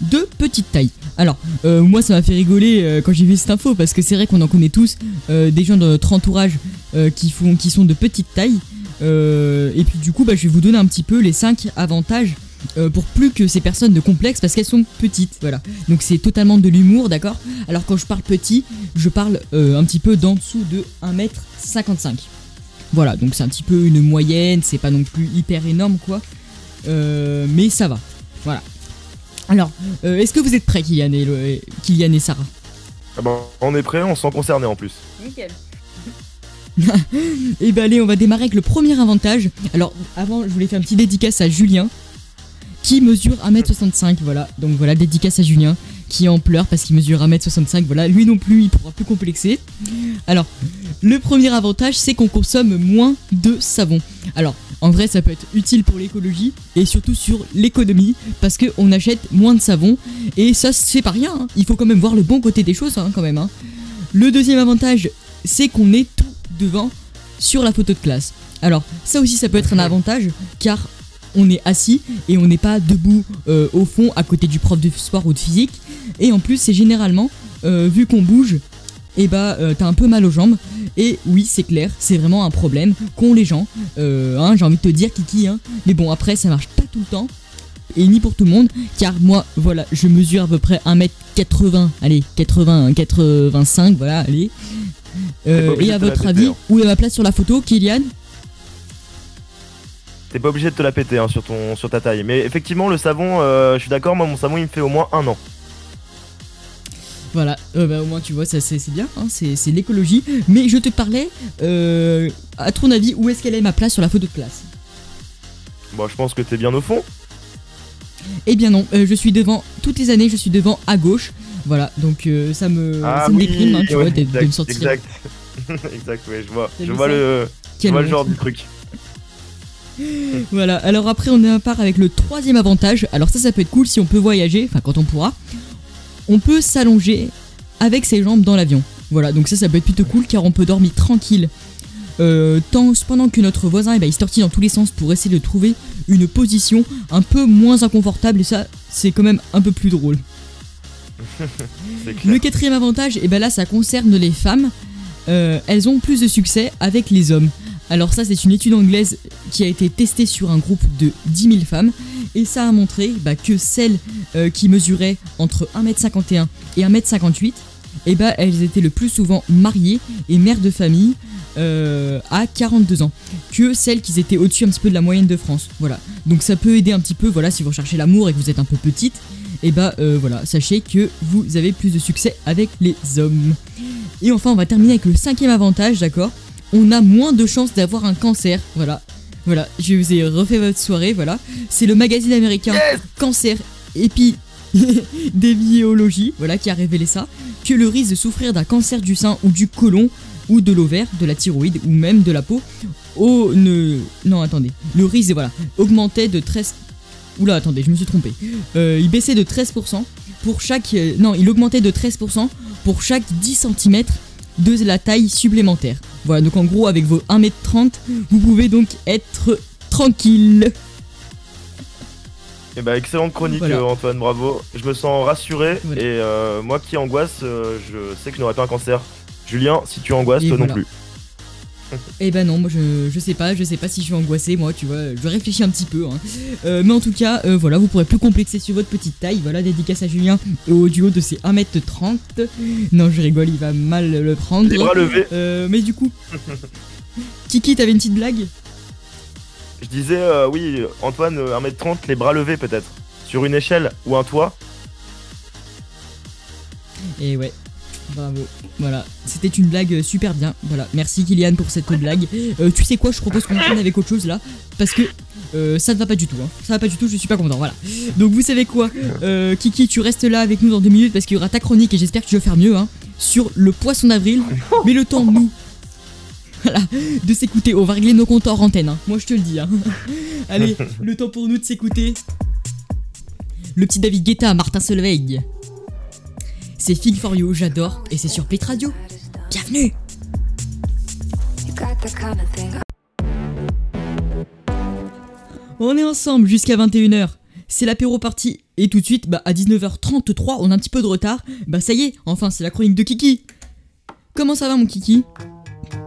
de 0.00 0.26
petite 0.38 0.70
taille. 0.72 0.90
Alors, 1.16 1.38
euh, 1.64 1.82
moi, 1.82 2.02
ça 2.02 2.14
m'a 2.14 2.22
fait 2.22 2.34
rigoler 2.34 2.82
euh, 2.82 3.00
quand 3.00 3.12
j'ai 3.12 3.24
vu 3.24 3.36
cette 3.36 3.50
info 3.50 3.74
parce 3.74 3.92
que 3.92 4.02
c'est 4.02 4.16
vrai 4.16 4.26
qu'on 4.26 4.40
en 4.40 4.48
connaît 4.48 4.68
tous 4.68 4.96
euh, 5.30 5.50
des 5.50 5.64
gens 5.64 5.76
de 5.76 5.86
notre 5.86 6.12
entourage 6.12 6.58
qui, 7.16 7.30
font, 7.30 7.56
qui 7.56 7.70
sont 7.70 7.84
de 7.84 7.92
petite 7.92 8.28
taille. 8.34 8.58
Et 9.00 9.84
puis, 9.84 9.98
du 9.98 10.12
coup, 10.12 10.24
bah, 10.24 10.36
je 10.36 10.44
vais 10.44 10.48
vous 10.48 10.60
donner 10.60 10.78
un 10.78 10.86
petit 10.86 11.02
peu 11.02 11.20
les 11.20 11.32
5 11.32 11.70
avantages 11.74 12.36
pour 12.92 13.02
plus 13.02 13.32
que 13.32 13.48
ces 13.48 13.60
personnes 13.60 13.92
de 13.92 13.98
complexe 13.98 14.40
parce 14.40 14.54
qu'elles 14.54 14.64
sont 14.64 14.84
petites. 15.00 15.38
Voilà. 15.40 15.60
Donc, 15.88 16.02
c'est 16.02 16.18
totalement 16.18 16.56
de 16.56 16.68
l'humour, 16.68 17.08
d'accord? 17.08 17.36
Alors, 17.66 17.84
quand 17.84 17.96
je 17.96 18.06
parle 18.06 18.22
petit, 18.22 18.62
je 18.94 19.08
parle 19.08 19.40
un 19.52 19.82
petit 19.82 19.98
peu 19.98 20.16
d'en 20.16 20.36
dessous 20.36 20.62
de 20.70 20.84
1m55. 21.02 22.14
Voilà, 22.94 23.16
donc 23.16 23.34
c'est 23.34 23.42
un 23.42 23.48
petit 23.48 23.62
peu 23.64 23.84
une 23.86 24.00
moyenne, 24.00 24.60
c'est 24.62 24.78
pas 24.78 24.90
non 24.90 25.02
plus 25.02 25.26
hyper 25.34 25.66
énorme 25.66 25.98
quoi. 26.04 26.20
Euh, 26.86 27.46
mais 27.48 27.68
ça 27.70 27.88
va. 27.88 27.98
Voilà. 28.44 28.62
Alors, 29.48 29.70
euh, 30.04 30.16
est-ce 30.18 30.32
que 30.32 30.40
vous 30.40 30.54
êtes 30.54 30.64
prêts, 30.64 30.82
Kylian 30.82 31.12
et, 31.12 31.24
le- 31.24 31.58
Kylian 31.82 32.12
et 32.12 32.18
Sarah? 32.20 32.44
Ah 33.18 33.22
ben, 33.22 33.36
on 33.60 33.74
est 33.74 33.82
prêt, 33.82 34.02
on 34.02 34.14
s'en 34.14 34.30
concerné 34.30 34.66
en 34.66 34.76
plus. 34.76 34.92
Nickel. 35.24 35.50
Et 37.60 37.70
ben 37.70 37.84
allez, 37.84 38.00
on 38.00 38.06
va 38.06 38.16
démarrer 38.16 38.42
avec 38.42 38.54
le 38.54 38.60
premier 38.60 38.98
avantage. 38.98 39.48
Alors, 39.74 39.92
avant, 40.16 40.42
je 40.42 40.48
voulais 40.48 40.66
faire 40.66 40.80
un 40.80 40.82
petit 40.82 40.96
dédicace 40.96 41.40
à 41.40 41.48
Julien, 41.48 41.88
qui 42.82 43.00
mesure 43.00 43.36
1m65, 43.46 44.16
voilà. 44.22 44.48
Donc 44.58 44.72
voilà, 44.76 44.94
dédicace 44.96 45.38
à 45.38 45.42
Julien, 45.44 45.76
qui 46.14 46.28
en 46.28 46.38
pleure 46.38 46.66
parce 46.66 46.84
qu'il 46.84 46.94
mesure 46.94 47.20
1m65, 47.26 47.84
voilà. 47.86 48.06
Lui 48.06 48.24
non 48.24 48.38
plus, 48.38 48.62
il 48.62 48.70
pourra 48.70 48.92
plus 48.92 49.04
complexer. 49.04 49.58
Alors, 50.28 50.46
le 51.02 51.18
premier 51.18 51.48
avantage, 51.48 51.94
c'est 51.96 52.14
qu'on 52.14 52.28
consomme 52.28 52.76
moins 52.76 53.14
de 53.32 53.56
savon. 53.58 53.98
Alors, 54.36 54.54
en 54.80 54.90
vrai, 54.90 55.06
ça 55.08 55.22
peut 55.22 55.32
être 55.32 55.46
utile 55.54 55.82
pour 55.82 55.98
l'écologie 55.98 56.52
et 56.76 56.84
surtout 56.84 57.14
sur 57.14 57.44
l'économie 57.54 58.14
parce 58.40 58.56
qu'on 58.58 58.92
achète 58.92 59.32
moins 59.32 59.54
de 59.54 59.60
savon 59.60 59.98
et 60.36 60.54
ça, 60.54 60.72
c'est 60.72 61.02
pas 61.02 61.10
rien. 61.10 61.32
hein. 61.36 61.46
Il 61.56 61.64
faut 61.66 61.74
quand 61.74 61.86
même 61.86 61.98
voir 62.00 62.14
le 62.14 62.22
bon 62.22 62.40
côté 62.40 62.62
des 62.62 62.74
choses, 62.74 62.96
hein, 62.98 63.10
quand 63.14 63.22
même. 63.22 63.38
hein. 63.38 63.50
Le 64.12 64.30
deuxième 64.30 64.58
avantage, 64.60 65.10
c'est 65.44 65.68
qu'on 65.68 65.92
est 65.92 66.06
tout 66.16 66.24
devant 66.60 66.90
sur 67.40 67.62
la 67.64 67.72
photo 67.72 67.92
de 67.92 67.98
classe. 67.98 68.32
Alors, 68.62 68.82
ça 69.04 69.20
aussi, 69.20 69.36
ça 69.36 69.48
peut 69.48 69.58
être 69.58 69.72
un 69.72 69.78
avantage 69.80 70.28
car 70.60 70.88
on 71.36 71.48
est 71.50 71.60
assis 71.64 72.00
et 72.28 72.38
on 72.38 72.46
n'est 72.46 72.58
pas 72.58 72.80
debout 72.80 73.24
euh, 73.48 73.68
au 73.72 73.84
fond 73.84 74.10
à 74.16 74.22
côté 74.22 74.46
du 74.46 74.58
prof 74.58 74.78
de 74.78 74.90
sport 74.94 75.26
ou 75.26 75.32
de 75.32 75.38
physique. 75.38 75.72
Et 76.20 76.32
en 76.32 76.38
plus, 76.38 76.58
c'est 76.58 76.72
généralement, 76.72 77.30
euh, 77.64 77.88
vu 77.92 78.06
qu'on 78.06 78.22
bouge, 78.22 78.58
et 79.16 79.28
bah 79.28 79.56
euh, 79.60 79.74
t'as 79.76 79.86
un 79.86 79.94
peu 79.94 80.06
mal 80.06 80.24
aux 80.24 80.30
jambes. 80.30 80.56
Et 80.96 81.18
oui, 81.26 81.46
c'est 81.48 81.62
clair, 81.62 81.90
c'est 81.98 82.18
vraiment 82.18 82.44
un 82.44 82.50
problème 82.50 82.94
qu'ont 83.16 83.34
les 83.34 83.44
gens. 83.44 83.66
Euh, 83.98 84.38
hein, 84.38 84.56
J'ai 84.56 84.64
envie 84.64 84.76
de 84.76 84.80
te 84.80 84.88
dire, 84.88 85.12
Kiki. 85.12 85.46
Hein. 85.48 85.58
Mais 85.86 85.94
bon, 85.94 86.10
après, 86.10 86.36
ça 86.36 86.48
marche 86.48 86.68
pas 86.68 86.84
tout 86.92 87.00
le 87.00 87.04
temps. 87.04 87.28
Et 87.96 88.06
ni 88.06 88.18
pour 88.18 88.34
tout 88.34 88.44
le 88.44 88.50
monde, 88.50 88.68
car 88.98 89.14
moi, 89.20 89.44
voilà, 89.56 89.86
je 89.92 90.08
mesure 90.08 90.44
à 90.44 90.46
peu 90.48 90.58
près 90.58 90.80
1m80, 90.84 91.88
allez, 92.02 92.24
80, 92.34 92.92
85, 92.92 93.96
voilà, 93.96 94.20
allez. 94.20 94.50
Euh, 95.46 95.76
et 95.78 95.92
à 95.92 95.98
votre 95.98 96.26
avis, 96.26 96.48
où 96.68 96.80
est 96.80 96.84
ma 96.84 96.96
place 96.96 97.12
sur 97.14 97.22
la 97.22 97.30
photo, 97.30 97.60
Kylian? 97.60 98.00
T'es 100.34 100.40
pas 100.40 100.48
obligé 100.48 100.68
de 100.68 100.74
te 100.74 100.82
la 100.82 100.90
péter 100.90 101.18
hein, 101.18 101.28
sur, 101.28 101.44
ton, 101.44 101.76
sur 101.76 101.88
ta 101.88 102.00
taille. 102.00 102.24
Mais 102.24 102.40
effectivement, 102.40 102.88
le 102.88 102.98
savon, 102.98 103.40
euh, 103.40 103.74
je 103.74 103.82
suis 103.82 103.88
d'accord, 103.88 104.16
moi 104.16 104.26
mon 104.26 104.36
savon 104.36 104.56
il 104.56 104.62
me 104.62 104.66
fait 104.66 104.80
au 104.80 104.88
moins 104.88 105.06
un 105.12 105.24
an. 105.28 105.36
Voilà, 107.32 107.54
euh, 107.76 107.86
bah, 107.86 108.02
au 108.02 108.04
moins 108.04 108.18
tu 108.18 108.32
vois, 108.32 108.44
ça 108.44 108.60
c'est 108.60 108.80
c'est 108.80 108.90
bien, 108.90 109.06
hein, 109.16 109.26
c'est 109.28 109.54
c'est 109.54 109.70
l'écologie. 109.70 110.24
Mais 110.48 110.68
je 110.68 110.78
te 110.78 110.88
parlais, 110.88 111.28
euh, 111.62 112.28
à 112.58 112.72
ton 112.72 112.90
avis, 112.90 113.14
où 113.16 113.28
est-ce 113.28 113.44
qu'elle 113.44 113.54
est 113.54 113.60
ma 113.60 113.72
place 113.72 113.92
sur 113.92 114.02
la 114.02 114.08
photo 114.08 114.26
de 114.26 114.32
classe? 114.32 114.64
Bon, 115.92 116.08
je 116.08 116.16
pense 116.16 116.34
que 116.34 116.42
t'es 116.42 116.56
bien 116.56 116.74
au 116.74 116.80
fond. 116.80 117.04
Eh 118.48 118.56
bien 118.56 118.70
non, 118.70 118.84
euh, 118.92 119.06
je 119.06 119.14
suis 119.14 119.30
devant, 119.30 119.62
toutes 119.82 120.00
les 120.00 120.10
années 120.10 120.28
je 120.28 120.36
suis 120.36 120.50
devant 120.50 120.80
à 120.88 120.96
gauche. 120.96 121.32
Voilà, 121.64 121.92
donc 121.98 122.28
ça 122.54 122.68
me, 122.68 123.00
ça 123.02 123.28
me 123.28 123.38
déprime, 123.38 123.76
hein, 123.76 123.82
tu 123.86 123.94
ouais, 123.94 124.02
vois, 124.02 124.10
de, 124.10 124.24
de 124.24 124.30
me 124.32 124.42
exact, 124.42 124.52
sentir. 124.52 124.74
Exact, 124.90 125.04
exact, 125.94 126.28
ouais, 126.28 126.44
je 126.44 126.52
vois, 126.52 126.68
je 126.84 126.90
vois, 126.90 127.06
le, 127.06 127.46
je 127.80 127.88
vois 127.88 128.02
le 128.02 128.08
genre 128.08 128.24
du 128.24 128.34
truc. 128.34 128.64
Voilà, 130.50 130.76
alors 130.76 131.08
après 131.08 131.30
on 131.30 131.42
est 131.44 131.50
à 131.50 131.58
part 131.58 131.80
avec 131.80 131.98
le 131.98 132.08
troisième 132.08 132.56
avantage. 132.56 133.06
Alors 133.12 133.28
ça, 133.28 133.38
ça 133.38 133.52
peut 133.52 133.60
être 133.60 133.70
cool 133.70 133.86
si 133.86 134.00
on 134.00 134.04
peut 134.04 134.18
voyager, 134.18 134.68
enfin 134.68 134.80
quand 134.82 134.98
on 134.98 135.04
pourra. 135.04 135.32
On 136.28 136.38
peut 136.38 136.60
s'allonger 136.60 137.28
avec 137.80 138.04
ses 138.04 138.22
jambes 138.22 138.42
dans 138.42 138.56
l'avion. 138.56 138.82
Voilà, 139.10 139.32
donc 139.32 139.48
ça, 139.48 139.56
ça 139.56 139.68
peut 139.68 139.76
être 139.76 139.84
plutôt 139.84 140.04
cool 140.04 140.26
car 140.26 140.44
on 140.44 140.50
peut 140.50 140.66
dormir 140.66 140.92
tranquille. 140.94 141.48
Euh, 142.20 142.60
tant, 142.70 142.92
pendant 143.08 143.28
que 143.28 143.40
notre 143.40 143.68
voisin, 143.68 143.94
eh 143.94 143.98
ben, 143.98 144.06
il 144.06 144.12
se 144.12 144.18
tortille 144.18 144.42
dans 144.42 144.48
tous 144.48 144.60
les 144.60 144.68
sens 144.68 144.90
pour 144.90 145.12
essayer 145.12 145.34
de 145.34 145.42
trouver 145.42 145.74
une 146.08 146.28
position 146.28 146.84
un 147.10 147.22
peu 147.22 147.44
moins 147.44 147.82
inconfortable 147.82 148.40
et 148.40 148.44
ça, 148.44 148.66
c'est 148.90 149.10
quand 149.10 149.22
même 149.22 149.40
un 149.52 149.60
peu 149.60 149.72
plus 149.72 149.90
drôle. 149.90 150.18
Le 152.24 152.38
quatrième 152.38 152.72
avantage, 152.72 153.16
et 153.16 153.28
ben 153.28 153.38
là 153.38 153.50
ça 153.50 153.66
concerne 153.66 154.14
les 154.16 154.30
femmes. 154.30 154.70
Euh, 155.28 155.58
elles 155.66 155.88
ont 155.88 156.00
plus 156.00 156.20
de 156.20 156.28
succès 156.28 156.72
avec 156.80 157.10
les 157.10 157.32
hommes. 157.32 157.48
Alors 157.90 158.14
ça 158.14 158.24
c'est 158.24 158.44
une 158.44 158.52
étude 158.52 158.74
anglaise 158.74 159.18
qui 159.50 159.62
a 159.62 159.66
été 159.66 159.90
testée 159.90 160.26
sur 160.26 160.50
un 160.50 160.58
groupe 160.58 160.82
de 160.98 161.10
10 161.26 161.52
000 161.52 161.64
femmes 161.64 161.92
et 162.34 162.44
ça 162.44 162.68
a 162.68 162.72
montré 162.72 163.12
bah, 163.20 163.36
que 163.36 163.56
celles 163.56 163.98
euh, 164.36 164.50
qui 164.50 164.68
mesuraient 164.68 165.16
entre 165.38 165.68
1m51 165.76 166.46
et 166.76 166.82
1m58, 166.82 167.52
et 168.06 168.14
bah, 168.14 168.34
elles 168.38 168.62
étaient 168.62 168.80
le 168.80 168.90
plus 168.90 169.08
souvent 169.08 169.44
mariées 169.48 170.00
et 170.28 170.38
mères 170.38 170.58
de 170.58 170.70
famille 170.70 171.14
euh, 171.56 172.20
à 172.30 172.46
42 172.46 173.02
ans 173.02 173.12
que 173.52 173.72
celles 173.74 174.00
qui 174.00 174.18
étaient 174.18 174.36
au-dessus 174.36 174.64
un 174.64 174.68
petit 174.68 174.80
peu 174.80 174.88
de 174.88 174.94
la 174.94 175.00
moyenne 175.00 175.26
de 175.26 175.36
France. 175.36 175.68
Voilà. 175.78 176.00
Donc 176.26 176.42
ça 176.42 176.56
peut 176.56 176.76
aider 176.76 176.92
un 176.92 177.00
petit 177.00 177.14
peu, 177.14 177.28
voilà, 177.28 177.50
si 177.50 177.62
vous 177.62 177.68
recherchez 177.68 177.96
l'amour 177.96 178.28
et 178.28 178.32
que 178.32 178.38
vous 178.38 178.50
êtes 178.50 178.58
un 178.58 178.64
peu 178.64 178.76
petite, 178.76 179.14
et 179.62 179.70
bah 179.70 179.94
euh, 179.98 180.18
voilà, 180.20 180.44
sachez 180.44 180.80
que 180.80 181.08
vous 181.22 181.56
avez 181.56 181.72
plus 181.72 181.90
de 181.90 181.98
succès 181.98 182.34
avec 182.44 182.68
les 182.80 182.96
hommes. 183.18 183.54
Et 184.20 184.32
enfin, 184.32 184.50
on 184.50 184.56
va 184.56 184.66
terminer 184.66 184.94
avec 184.94 185.04
le 185.04 185.14
cinquième 185.14 185.50
avantage, 185.50 186.00
d'accord? 186.00 186.30
On 186.76 186.90
a 186.90 187.00
moins 187.00 187.32
de 187.32 187.46
chances 187.46 187.72
d'avoir 187.72 188.04
un 188.04 188.14
cancer, 188.14 188.60
voilà. 188.74 189.00
Voilà, 189.46 189.68
je 189.78 189.94
vous 189.94 190.12
ai 190.12 190.26
refait 190.26 190.58
votre 190.58 190.78
soirée, 190.78 191.12
voilà. 191.12 191.38
C'est 191.70 191.86
le 191.86 191.94
magazine 191.94 192.32
américain 192.32 192.74
Cancer 193.16 193.56
Épidémiologie, 193.94 196.34
voilà, 196.38 196.58
qui 196.58 196.70
a 196.70 196.74
révélé 196.74 197.06
ça. 197.06 197.28
Que 197.64 197.74
le 197.74 197.86
risque 197.86 198.10
de 198.10 198.16
souffrir 198.16 198.52
d'un 198.52 198.64
cancer 198.64 199.00
du 199.00 199.14
sein 199.14 199.38
ou 199.44 199.50
du 199.50 199.68
côlon 199.68 200.10
ou 200.48 200.60
de 200.60 200.72
l'ovaire, 200.72 201.06
de 201.20 201.26
la 201.26 201.36
thyroïde 201.36 201.78
ou 201.86 201.90
même 201.90 202.22
de 202.22 202.32
la 202.32 202.42
peau, 202.42 202.60
au 203.16 203.54
ne... 203.54 203.98
Non, 204.24 204.42
attendez. 204.42 204.72
Le 204.96 205.04
risque, 205.04 205.30
voilà, 205.30 205.52
augmentait 205.78 206.26
de 206.26 206.40
13... 206.40 206.74
Oula, 207.38 207.54
attendez, 207.54 207.84
je 207.84 207.90
me 207.90 207.96
suis 207.96 208.06
trompé. 208.06 208.32
Euh, 208.74 208.98
il 209.00 209.10
baissait 209.10 209.36
de 209.36 209.44
13% 209.44 210.02
pour 210.42 210.60
chaque... 210.60 210.92
euh, 210.94 211.14
non, 211.18 211.34
il 211.34 211.48
augmentait 211.48 211.80
de 211.80 211.92
13% 211.92 212.48
pour 212.82 213.02
chaque 213.02 213.22
10 213.40 213.68
cm 213.78 214.02
de 214.58 214.84
la 214.84 214.98
taille 214.98 215.28
supplémentaire. 215.28 216.00
Voilà, 216.24 216.40
donc 216.40 216.56
en 216.56 216.64
gros, 216.64 216.86
avec 216.86 217.04
vos 217.04 217.18
1m30, 217.28 217.92
vous 218.30 218.38
pouvez 218.38 218.68
donc 218.68 218.88
être 219.06 219.58
tranquille. 219.90 220.72
Et 222.76 222.82
bah, 222.82 222.96
excellente 222.96 223.32
chronique, 223.32 223.60
Voilà. 223.60 223.76
euh, 223.76 223.82
Antoine, 223.84 224.18
bravo. 224.18 224.60
Je 224.74 224.84
me 224.84 224.94
sens 224.94 225.24
rassuré 225.26 225.78
Voilà. 225.84 226.00
et 226.00 226.04
euh, 226.06 226.60
moi 226.62 226.80
qui 226.80 226.96
angoisse, 226.96 227.40
euh, 227.42 227.78
je 227.88 228.14
sais 228.16 228.30
que 228.30 228.36
je 228.36 228.40
n'aurai 228.40 228.54
pas 228.54 228.64
un 228.64 228.66
cancer. 228.66 229.00
Julien, 229.46 229.80
si 229.86 230.00
tu 230.00 230.12
angoisses, 230.12 230.42
Et 230.42 230.48
toi 230.48 230.56
voilà. 230.56 230.72
non 230.72 230.74
plus. 230.74 230.86
Eh 232.20 232.30
ben 232.30 232.46
non, 232.46 232.58
moi 232.58 232.70
je, 232.72 233.08
je 233.12 233.20
sais 233.20 233.34
pas, 233.34 233.54
je 233.54 233.64
sais 233.64 233.76
pas 233.76 233.88
si 233.88 234.00
je 234.00 234.06
suis 234.06 234.14
angoissée, 234.14 234.56
moi 234.56 234.72
tu 234.72 234.86
vois, 234.86 235.14
je 235.14 235.28
réfléchis 235.28 235.62
un 235.62 235.68
petit 235.68 235.84
peu. 235.84 236.06
hein. 236.06 236.18
Euh, 236.64 236.82
mais 236.84 236.92
en 236.92 237.00
tout 237.00 237.12
cas, 237.12 237.40
euh, 237.44 237.56
voilà, 237.56 237.78
vous 237.78 237.86
pourrez 237.86 238.04
plus 238.04 238.18
complexer 238.18 238.58
sur 238.58 238.74
votre 238.74 238.88
petite 238.88 239.18
taille. 239.20 239.40
Voilà, 239.42 239.62
dédicace 239.62 240.02
à 240.02 240.08
Julien 240.08 240.38
au 240.70 240.88
duo 240.88 241.10
de 241.10 241.20
ses 241.20 241.36
1m30. 241.36 242.18
Non, 242.92 243.10
je 243.10 243.20
rigole, 243.22 243.48
il 243.48 243.56
va 243.56 243.72
mal 243.72 244.10
le 244.10 244.34
prendre. 244.34 244.68
Les 244.68 244.76
bras 244.78 244.94
levés. 244.94 245.26
Euh, 245.32 245.68
mais 245.70 245.80
du 245.82 245.94
coup, 245.94 246.10
Kiki, 247.48 247.76
t'avais 247.76 247.92
une 247.92 247.98
petite 247.98 248.14
blague? 248.14 248.46
Je 249.82 249.88
disais, 249.88 250.16
euh, 250.18 250.48
oui, 250.48 250.82
Antoine, 251.02 251.36
euh, 251.38 251.58
1m30, 251.60 251.98
les 252.08 252.14
bras 252.14 252.32
levés 252.32 252.56
peut-être. 252.56 252.90
Sur 253.26 253.44
une 253.44 253.54
échelle 253.54 253.90
ou 254.06 254.16
un 254.16 254.24
toit. 254.24 254.56
Et 257.20 257.36
ouais, 257.36 257.52
bravo. 258.14 258.40
Voilà, 258.78 259.04
c'était 259.26 259.48
une 259.48 259.66
blague 259.66 260.02
super 260.02 260.34
bien. 260.34 260.54
Voilà, 260.64 260.86
merci 260.94 261.24
Kylian 261.24 261.54
pour 261.54 261.70
cette 261.70 261.86
blague. 261.92 262.26
Euh, 262.60 262.70
tu 262.74 262.84
sais 262.84 262.96
quoi, 262.96 263.12
je 263.12 263.20
propose 263.20 263.44
qu'on 263.44 263.56
enchaîne 263.56 263.78
avec 263.78 263.96
autre 263.98 264.08
chose 264.08 264.26
là, 264.26 264.40
parce 264.78 264.92
que 264.92 265.02
euh, 265.54 265.78
ça 265.78 265.94
ne 265.94 265.98
va 265.98 266.06
pas 266.06 266.16
du 266.16 266.26
tout. 266.26 266.36
Hein. 266.42 266.48
Ça 266.64 266.74
va 266.74 266.78
pas 266.78 266.88
du 266.88 266.96
tout, 266.96 267.08
je 267.08 267.16
suis 267.16 267.28
pas 267.28 267.36
content. 267.36 267.56
Voilà. 267.56 267.74
Donc 268.16 268.32
vous 268.32 268.42
savez 268.42 268.64
quoi, 268.64 268.90
Euh, 269.22 269.54
Kiki, 269.56 269.88
tu 269.88 270.00
restes 270.00 270.24
là 270.24 270.40
avec 270.40 270.60
nous 270.62 270.70
dans 270.70 270.80
deux 270.80 270.90
minutes 270.90 271.12
parce 271.12 271.24
qu'il 271.26 271.34
y 271.36 271.38
aura 271.38 271.48
ta 271.48 271.60
chronique 271.60 271.94
et 271.94 271.98
j'espère 271.98 272.22
que 272.22 272.28
tu 272.28 272.34
vas 272.36 272.40
faire 272.40 272.56
mieux 272.56 272.76
hein, 272.76 272.88
sur 273.18 273.50
le 273.54 273.72
poisson 273.72 274.08
d'avril. 274.08 274.42
Mais 274.84 274.92
le 274.92 275.04
temps 275.04 275.24
nous. 275.24 275.50
Voilà, 276.62 276.80
de 277.24 277.34
s'écouter. 277.34 277.74
On 277.74 277.84
va 277.84 277.92
régler 277.94 278.14
nos 278.14 278.24
comptes 278.26 278.46
hors 278.46 278.62
antenne. 278.62 278.88
hein. 278.88 278.98
Moi 279.06 279.18
je 279.18 279.26
te 279.26 279.34
le 279.34 279.40
dis. 279.40 279.60
hein. 279.60 279.68
Allez, 280.48 280.76
le 281.00 281.14
temps 281.14 281.28
pour 281.28 281.46
nous 281.46 281.58
de 281.58 281.64
s'écouter. 281.64 282.14
Le 283.76 283.86
petit 283.86 283.98
David 283.98 284.22
Guetta, 284.24 284.54
Martin 284.54 284.80
Solveig. 284.80 285.40
C'est 286.78 286.94
Fig 286.94 287.16
for 287.16 287.36
You, 287.36 287.54
j'adore, 287.54 288.02
et 288.10 288.18
c'est 288.18 288.28
sur 288.28 288.46
Play 288.46 288.58
Radio. 288.62 288.92
Bienvenue 289.50 289.94
On 295.80 295.96
est 295.96 296.04
ensemble 296.04 296.46
jusqu'à 296.46 296.76
21h. 296.76 297.28
C'est 297.68 297.86
l'apéro 297.86 298.18
party. 298.18 298.60
Et 298.76 298.88
tout 298.88 299.00
de 299.00 299.04
suite, 299.04 299.28
bah, 299.28 299.42
à 299.44 299.52
19h33, 299.52 300.56
on 300.60 300.70
a 300.70 300.74
un 300.74 300.78
petit 300.78 300.90
peu 300.90 301.02
de 301.02 301.06
retard. 301.06 301.38
Bah 301.66 301.80
ça 301.80 301.92
y 301.92 302.02
est, 302.02 302.14
enfin 302.26 302.50
c'est 302.50 302.64
la 302.64 302.70
chronique 302.70 302.94
de 302.94 303.02
Kiki. 303.02 303.44
Comment 304.34 304.54
ça 304.54 304.68
va 304.68 304.76
mon 304.76 304.86
Kiki? 304.86 305.24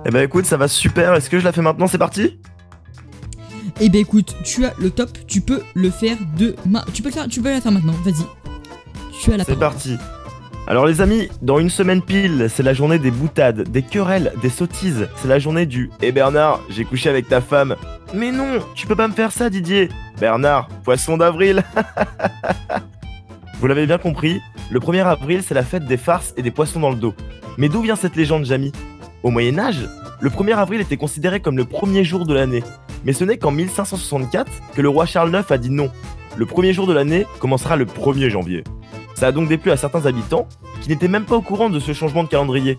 Eh 0.05 0.11
bah 0.11 0.23
écoute, 0.23 0.45
ça 0.45 0.57
va 0.57 0.67
super. 0.67 1.13
Est-ce 1.13 1.29
que 1.29 1.39
je 1.39 1.45
la 1.45 1.51
fais 1.51 1.61
maintenant? 1.61 1.87
C'est 1.87 1.97
parti? 1.97 2.37
Eh 3.79 3.89
ben 3.89 4.01
écoute, 4.01 4.35
tu 4.43 4.65
as 4.65 4.73
le 4.79 4.89
top, 4.89 5.17
tu 5.27 5.41
peux 5.41 5.61
le 5.75 5.89
faire 5.89 6.17
de 6.37 6.55
ma... 6.65 6.83
Tu 6.93 7.01
peux 7.01 7.09
le 7.09 7.13
faire, 7.13 7.27
tu 7.27 7.41
peux 7.41 7.49
la 7.49 7.61
faire 7.61 7.71
maintenant, 7.71 7.93
vas-y. 8.03 8.25
Tu 9.21 9.31
as 9.31 9.37
la 9.37 9.43
C'est 9.43 9.55
parti. 9.55 9.97
Alors 10.69 10.85
les 10.85 10.99
amis, 10.99 11.29
dans 11.41 11.59
une 11.59 11.69
semaine 11.69 12.01
pile, 12.01 12.47
c'est 12.49 12.61
la 12.61 12.73
journée 12.73 12.99
des 12.99 13.09
boutades, 13.09 13.69
des 13.69 13.83
querelles, 13.83 14.33
des 14.41 14.49
sottises. 14.49 15.07
C'est 15.15 15.29
la 15.29 15.39
journée 15.39 15.65
du 15.65 15.89
Eh 16.01 16.11
Bernard, 16.11 16.59
j'ai 16.69 16.83
couché 16.83 17.09
avec 17.09 17.29
ta 17.29 17.39
femme. 17.39 17.77
Mais 18.13 18.33
non, 18.33 18.59
tu 18.75 18.85
peux 18.85 18.95
pas 18.95 19.07
me 19.07 19.13
faire 19.13 19.31
ça 19.31 19.49
Didier. 19.49 19.87
Bernard, 20.19 20.67
poisson 20.83 21.15
d'avril. 21.15 21.63
Vous 23.61 23.67
l'avez 23.67 23.85
bien 23.85 23.97
compris, 23.97 24.41
le 24.69 24.81
1er 24.81 25.05
avril, 25.05 25.41
c'est 25.41 25.53
la 25.53 25.63
fête 25.63 25.85
des 25.85 25.95
farces 25.95 26.33
et 26.35 26.41
des 26.41 26.51
poissons 26.51 26.81
dans 26.81 26.89
le 26.89 26.97
dos. 26.97 27.13
Mais 27.57 27.69
d'où 27.69 27.81
vient 27.81 27.95
cette 27.95 28.17
légende, 28.17 28.43
Jamy? 28.43 28.73
Au 29.23 29.31
Moyen 29.31 29.57
Âge, 29.59 29.87
le 30.19 30.29
1er 30.29 30.57
avril 30.57 30.81
était 30.81 30.97
considéré 30.97 31.39
comme 31.39 31.55
le 31.55 31.63
premier 31.63 32.03
jour 32.03 32.25
de 32.25 32.33
l'année. 32.33 32.63
Mais 33.05 33.13
ce 33.13 33.23
n'est 33.23 33.37
qu'en 33.37 33.51
1564 33.51 34.51
que 34.75 34.81
le 34.81 34.89
roi 34.89 35.05
Charles 35.05 35.33
IX 35.33 35.49
a 35.49 35.57
dit 35.57 35.69
non. 35.69 35.89
Le 36.35 36.45
premier 36.45 36.73
jour 36.73 36.87
de 36.87 36.93
l'année 36.93 37.25
commencera 37.39 37.77
le 37.77 37.85
1er 37.85 38.27
janvier. 38.27 38.65
Ça 39.17 39.25
a 39.25 39.31
donc 39.31 39.49
déplu 39.49 39.71
à 39.71 39.77
certains 39.77 40.05
habitants 40.05 40.47
qui 40.79 40.89
n'étaient 40.89 41.07
même 41.07 41.25
pas 41.25 41.37
au 41.37 41.41
courant 41.41 41.71
de 41.71 41.79
ce 41.79 41.91
changement 41.91 42.23
de 42.23 42.29
calendrier. 42.29 42.77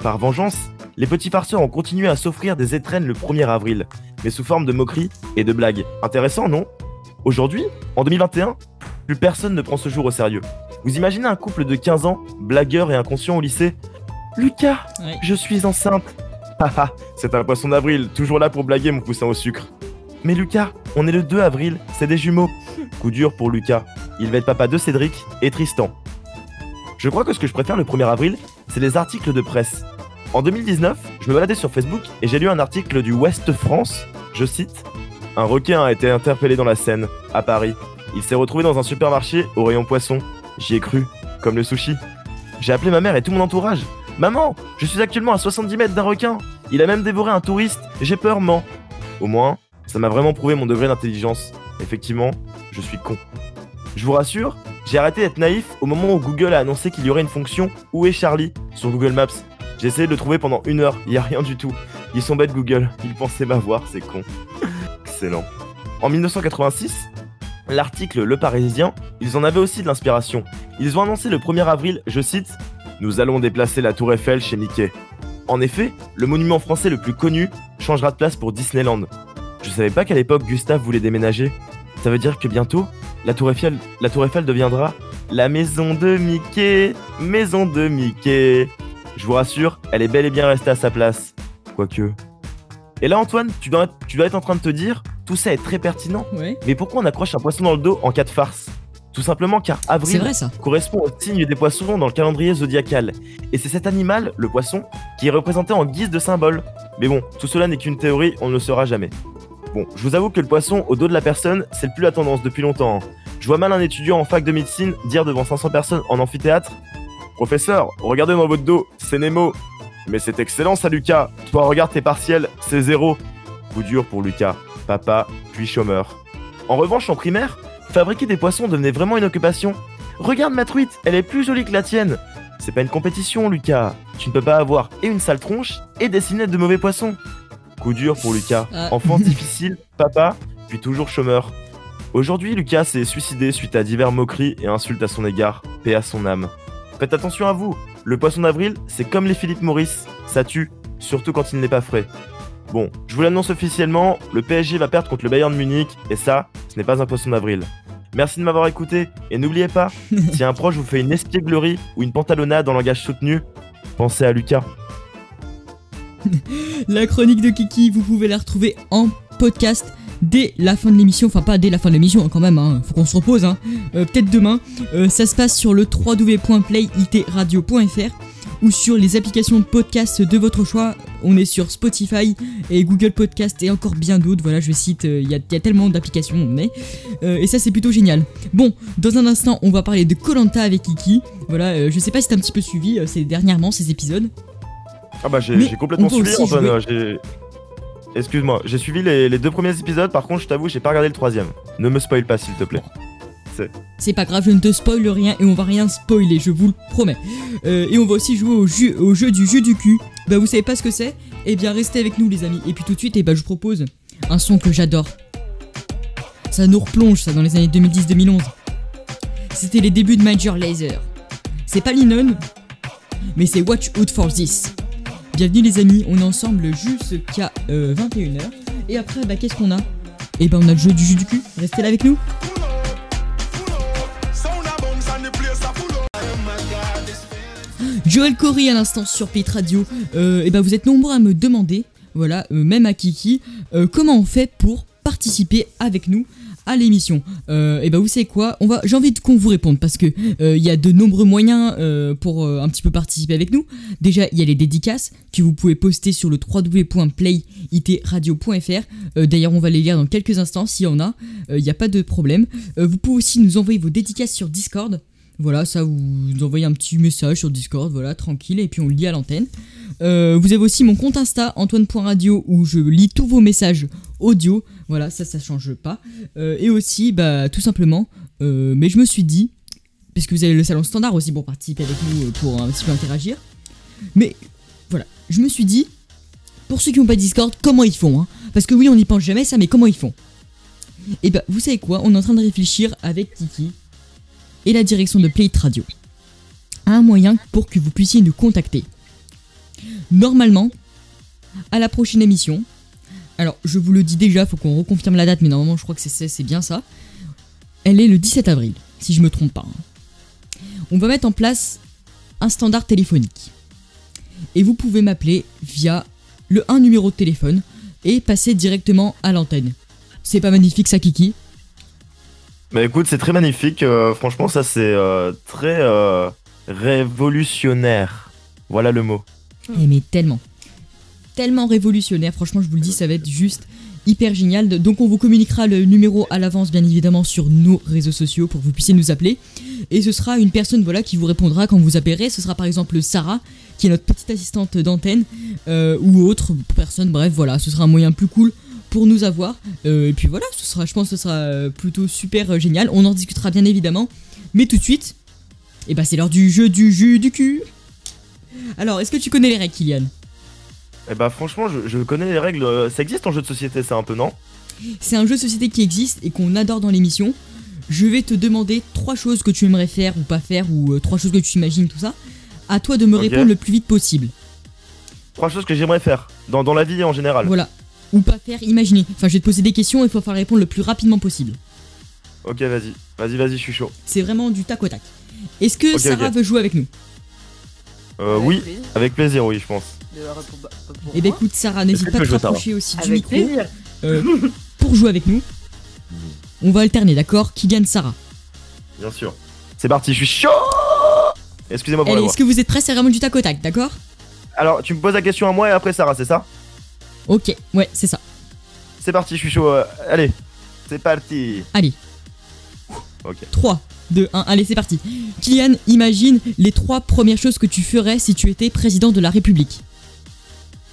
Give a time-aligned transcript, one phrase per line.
[0.00, 0.56] Par vengeance,
[0.96, 3.88] les petits farceurs ont continué à s'offrir des étrennes le 1er avril,
[4.22, 5.84] mais sous forme de moqueries et de blagues.
[6.04, 6.66] Intéressant, non?
[7.24, 7.64] Aujourd'hui,
[7.96, 8.54] en 2021,
[9.08, 10.40] plus personne ne prend ce jour au sérieux.
[10.84, 13.74] Vous imaginez un couple de 15 ans, blagueur et inconscient au lycée?
[14.36, 14.86] Lucas,
[15.24, 16.14] je suis enceinte.
[16.60, 19.66] Haha, c'est un poisson d'avril, toujours là pour blaguer mon poussin au sucre.
[20.22, 22.48] Mais Lucas, on est le 2 avril, c'est des jumeaux.
[23.00, 23.84] Coup dur pour Lucas.
[24.22, 25.90] Il va être papa de Cédric et Tristan.
[26.96, 29.84] Je crois que ce que je préfère le 1er avril, c'est les articles de presse.
[30.32, 34.06] En 2019, je me baladais sur Facebook et j'ai lu un article du Ouest France.
[34.32, 34.84] Je cite
[35.36, 37.74] Un requin a été interpellé dans la Seine, à Paris.
[38.14, 40.18] Il s'est retrouvé dans un supermarché au rayon poisson.
[40.56, 41.04] J'y ai cru,
[41.42, 41.96] comme le sushi.
[42.60, 43.80] J'ai appelé ma mère et tout mon entourage.
[44.20, 46.38] Maman, je suis actuellement à 70 mètres d'un requin.
[46.70, 47.80] Il a même dévoré un touriste.
[48.00, 48.62] J'ai peur, man.
[49.20, 49.58] Au moins,
[49.88, 51.50] ça m'a vraiment prouvé mon degré d'intelligence.
[51.80, 52.30] Effectivement,
[52.70, 53.16] je suis con.
[53.96, 57.10] Je vous rassure, j'ai arrêté d'être naïf au moment où Google a annoncé qu'il y
[57.10, 58.52] aurait une fonction Où est Charlie?
[58.74, 59.26] sur Google Maps.
[59.78, 61.72] J'ai essayé de le trouver pendant une heure, il y a rien du tout.
[62.14, 64.22] Ils sont bêtes Google, ils pensaient m'avoir, c'est con.
[65.04, 65.44] Excellent.
[66.00, 67.08] En 1986,
[67.68, 70.44] l'article Le Parisien, ils en avaient aussi de l'inspiration.
[70.80, 72.52] Ils ont annoncé le 1er avril, je cite,
[73.00, 74.92] Nous allons déplacer la tour Eiffel chez Mickey.
[75.48, 79.02] En effet, le monument français le plus connu changera de place pour Disneyland.
[79.62, 81.52] Je savais pas qu'à l'époque Gustave voulait déménager.
[82.02, 82.86] Ça veut dire que bientôt,
[83.24, 84.92] la tour Eiffel, la tour Eiffel deviendra
[85.30, 88.68] la maison de Mickey, maison de Mickey.
[89.16, 91.32] Je vous rassure, elle est bel et bien restée à sa place.
[91.76, 92.12] Quoique.
[93.00, 95.52] Et là Antoine, tu dois, tu dois être en train de te dire, tout ça
[95.52, 96.26] est très pertinent,
[96.66, 98.66] mais pourquoi on accroche un poisson dans le dos en cas de farce?
[99.12, 100.50] Tout simplement car avril vrai ça.
[100.60, 103.12] correspond au signe des poissons dans le calendrier zodiacal.
[103.52, 104.84] Et c'est cet animal, le poisson,
[105.20, 106.62] qui est représenté en guise de symbole.
[106.98, 109.10] Mais bon, tout cela n'est qu'une théorie, on ne le saura jamais.
[109.74, 112.02] Bon, je vous avoue que le poisson au dos de la personne, c'est le plus
[112.02, 112.98] la tendance depuis longtemps.
[113.40, 116.72] Je vois mal un étudiant en fac de médecine dire devant 500 personnes en amphithéâtre
[117.36, 119.52] Professeur, regardez dans votre dos, c'est Nemo.
[120.06, 121.30] Mais c'est excellent ça, Lucas.
[121.50, 123.16] Toi, regarde tes partiels, c'est zéro.
[123.72, 124.56] Coup dur pour Lucas,
[124.86, 126.22] papa, puis chômeur.
[126.68, 127.58] En revanche, en primaire,
[127.90, 129.74] fabriquer des poissons devenait vraiment une occupation.
[130.18, 132.18] Regarde ma truite, elle est plus jolie que la tienne.
[132.58, 133.94] C'est pas une compétition, Lucas.
[134.18, 137.16] Tu ne peux pas avoir et une sale tronche et dessiner de mauvais poissons.
[137.82, 138.68] Coup dur pour Lucas.
[138.72, 138.88] Ah.
[138.92, 140.36] Enfance difficile, papa,
[140.68, 141.52] puis toujours chômeur.
[142.14, 145.62] Aujourd'hui, Lucas s'est suicidé suite à divers moqueries et insultes à son égard.
[145.82, 146.48] Paix à son âme.
[147.00, 147.76] Faites attention à vous.
[148.04, 150.06] Le poisson d'avril, c'est comme les Philippe Maurice.
[150.26, 152.06] Ça tue, surtout quand il n'est pas frais.
[152.72, 156.16] Bon, je vous l'annonce officiellement, le PSG va perdre contre le Bayern de Munich, et
[156.16, 157.62] ça, ce n'est pas un poisson d'avril.
[158.14, 159.88] Merci de m'avoir écouté, et n'oubliez pas,
[160.32, 163.40] si un proche vous fait une espièglerie ou une pantalonnade en langage soutenu,
[163.96, 164.62] pensez à Lucas.
[166.88, 169.08] La chronique de Kiki, vous pouvez la retrouver en
[169.38, 169.86] podcast
[170.22, 171.26] dès la fin de l'émission.
[171.26, 172.58] Enfin, pas dès la fin de l'émission, hein, quand même.
[172.58, 172.80] Hein.
[172.84, 173.44] Faut qu'on se repose.
[173.44, 173.56] Hein.
[173.94, 174.60] Euh, Peut-être demain.
[174.94, 178.10] Euh, ça se passe sur le www.playitradio.fr
[178.62, 180.94] ou sur les applications de podcast de votre choix.
[181.24, 182.36] On est sur Spotify
[182.70, 184.44] et Google Podcast et encore bien d'autres.
[184.44, 186.70] Voilà, je cite, euh, il y, a- tellement d'applications, mais.
[187.22, 188.22] et ça, c'est plutôt génial.
[188.52, 191.20] Bon, dans un instant, on va parler de Colanta avec Kiki.
[191.48, 194.28] Voilà, je sais pas si t'as un petit peu suivi ces dernièrement ces épisodes.
[195.24, 196.80] Ah bah j'ai complètement suivi Antoine.
[196.88, 197.18] j'ai-
[198.14, 201.08] Excuse-moi, j'ai suivi les, les deux premiers épisodes, par contre je t'avoue j'ai pas regardé
[201.08, 201.46] le troisième.
[201.78, 202.82] Ne me spoil pas s'il te plaît.
[203.98, 206.68] C'est pas grave, je ne te spoil rien et on va rien spoiler, je vous
[206.68, 207.16] le promets.
[207.66, 209.98] Euh, et on va aussi jouer au jeu, au jeu du jeu du cul.
[210.28, 211.14] Bah vous savez pas ce que c'est?
[211.46, 212.60] Eh bien restez avec nous les amis.
[212.66, 213.84] Et puis tout de suite, eh ben, je vous propose
[214.30, 215.06] un son que j'adore.
[216.50, 218.40] Ça nous replonge ça dans les années 2010-2011.
[219.54, 221.00] C'était les débuts de Major Lazer.
[221.66, 222.34] C'est pas Lennon,
[223.36, 224.74] mais c'est Watch Out for This.
[225.34, 228.42] Bienvenue les amis, on est ensemble jusqu'à euh, 21h.
[228.88, 229.78] Et après, bah qu'est-ce qu'on a?
[230.40, 231.40] Eh ben on a le jeu du jeu du cul.
[231.58, 232.18] Restez là avec nous.
[238.06, 239.86] Joël Corey à l'instant sur Pit Radio.
[240.14, 243.40] Euh, et ben vous êtes nombreux à me demander, voilà, euh, même à Kiki,
[243.74, 246.26] euh, comment on fait pour participer avec nous
[246.66, 247.22] à l'émission.
[247.48, 250.12] Euh, et ben vous savez quoi, on va, j'ai envie qu'on vous réponde parce que
[250.40, 253.64] euh, il y a de nombreux moyens euh, pour un petit peu participer avec nous.
[254.00, 258.82] Déjà il y a les dédicaces que vous pouvez poster sur le www.playitradio.fr.
[259.16, 261.14] D'ailleurs on va les lire dans quelques instants s'il y en a.
[261.50, 262.46] Il n'y a pas de problème.
[262.76, 265.00] Vous pouvez aussi nous envoyer vos dédicaces sur Discord.
[265.38, 268.94] Voilà, ça vous envoyez un petit message sur Discord, voilà, tranquille, et puis on le
[268.94, 269.46] lit à l'antenne.
[270.00, 273.88] Euh, vous avez aussi mon compte Insta, antoine.radio, où je lis tous vos messages
[274.20, 274.64] audio.
[274.88, 276.00] Voilà, ça, ça change pas.
[276.36, 278.08] Euh, et aussi, bah, tout simplement,
[278.40, 279.50] euh, mais je me suis dit,
[280.14, 282.84] parce que vous avez le salon standard aussi pour participer avec nous, pour un petit
[282.84, 283.36] peu interagir.
[284.14, 284.36] Mais
[284.90, 285.86] voilà, je me suis dit,
[286.68, 288.26] pour ceux qui n'ont pas Discord, comment ils font hein?
[288.52, 290.12] Parce que oui, on n'y pense jamais ça, mais comment ils font?
[291.22, 292.00] Et bah, vous savez quoi?
[292.04, 293.72] On est en train de réfléchir avec Kiki
[294.66, 295.84] et la direction de Play It Radio
[296.86, 298.84] un moyen pour que vous puissiez nous contacter.
[300.10, 300.70] Normalement,
[301.70, 302.62] à la prochaine émission,
[303.38, 305.94] alors je vous le dis déjà, faut qu'on reconfirme la date, mais normalement je crois
[305.94, 306.82] que c'est bien ça.
[307.84, 309.64] Elle est le 17 avril, si je me trompe pas.
[309.66, 310.60] hein.
[310.90, 311.80] On va mettre en place
[312.40, 313.50] un standard téléphonique.
[314.54, 316.04] Et vous pouvez m'appeler via
[316.48, 317.62] le 1 numéro de téléphone
[318.04, 319.72] et passer directement à l'antenne.
[320.22, 321.32] C'est pas magnifique ça, Kiki?
[322.72, 323.82] Bah écoute, c'est très magnifique.
[323.82, 326.30] euh, franchement, ça c'est euh, très euh,
[326.68, 328.30] révolutionnaire.
[328.70, 329.22] Voilà le mot.
[329.78, 330.40] Eh mais tellement.
[331.34, 333.68] Tellement révolutionnaire, franchement je vous le dis, ça va être juste
[334.06, 334.68] hyper génial.
[334.68, 338.60] Donc on vous communiquera le numéro à l'avance bien évidemment sur nos réseaux sociaux pour
[338.60, 339.36] que vous puissiez nous appeler.
[339.90, 342.30] Et ce sera une personne voilà qui vous répondra quand vous appellerez.
[342.30, 343.40] Ce sera par exemple Sarah,
[343.76, 345.24] qui est notre petite assistante d'antenne,
[345.66, 348.50] ou autre personne, bref voilà, ce sera un moyen plus cool
[348.92, 349.56] pour nous avoir.
[349.86, 352.58] Euh, et puis voilà, ce sera, je pense que ce sera euh, plutôt super euh,
[352.58, 352.90] génial.
[352.92, 354.06] On en discutera bien évidemment.
[354.52, 355.16] Mais tout de suite,
[355.88, 357.62] et bah c'est l'heure du jeu du jus du cul.
[358.76, 360.02] Alors, est-ce que tu connais les règles, Kylian?
[361.10, 362.90] Et bah franchement, je, je connais les règles.
[362.94, 364.30] Ça existe en jeu de société, ça un peu, non?
[365.00, 367.32] C'est un jeu de société qui existe et qu'on adore dans l'émission.
[367.88, 371.00] Je vais te demander trois choses que tu aimerais faire ou pas faire, ou euh,
[371.00, 372.12] trois choses que tu imagines, tout ça.
[372.68, 374.28] À toi de me répondre le plus vite possible.
[375.32, 377.46] Trois choses que j'aimerais faire dans, dans la vie en général.
[377.46, 377.70] Voilà.
[378.12, 379.06] Ou pas faire, imaginer.
[379.16, 381.18] Enfin, je vais te poser des questions et il faut falloir répondre le plus rapidement
[381.18, 381.52] possible.
[382.44, 382.92] Ok, vas-y.
[383.18, 383.90] Vas-y, vas-y, je suis chaud.
[384.04, 385.00] C'est vraiment du tac au tac.
[385.60, 386.86] Est-ce que Sarah veut jouer avec nous?
[388.20, 388.62] Euh, oui,
[388.94, 389.82] avec plaisir, oui, je pense.
[391.14, 393.64] Eh ben écoute, Sarah, n'hésite pas à tu te rapprocher aussi du Avec micro plaisir.
[394.04, 394.22] euh,
[394.78, 395.40] pour jouer avec nous.
[396.62, 397.54] On va alterner, d'accord?
[397.54, 398.14] Kylian, Sarah?
[399.00, 399.34] Bien sûr.
[399.78, 400.48] C'est parti, je suis chaud
[401.70, 402.30] Excusez-moi pour la Allez, voix.
[402.32, 402.80] est-ce que vous êtes prêts?
[402.82, 403.90] C'est vraiment du tac au tac, d'accord?
[404.56, 406.44] Alors, tu me poses la question à moi et après Sarah, c'est ça?
[407.28, 408.18] Ok, ouais, c'est ça.
[409.00, 409.68] C'est parti, je suis chaud.
[409.68, 410.30] euh, allez,
[410.88, 411.62] c'est parti.
[411.74, 411.92] Allez.
[413.24, 413.36] Ok.
[413.50, 413.80] 3,
[414.10, 414.98] 2, 1, allez, c'est parti.
[415.40, 419.30] Kylian, imagine les trois premières choses que tu ferais si tu étais président de la
[419.30, 419.82] République.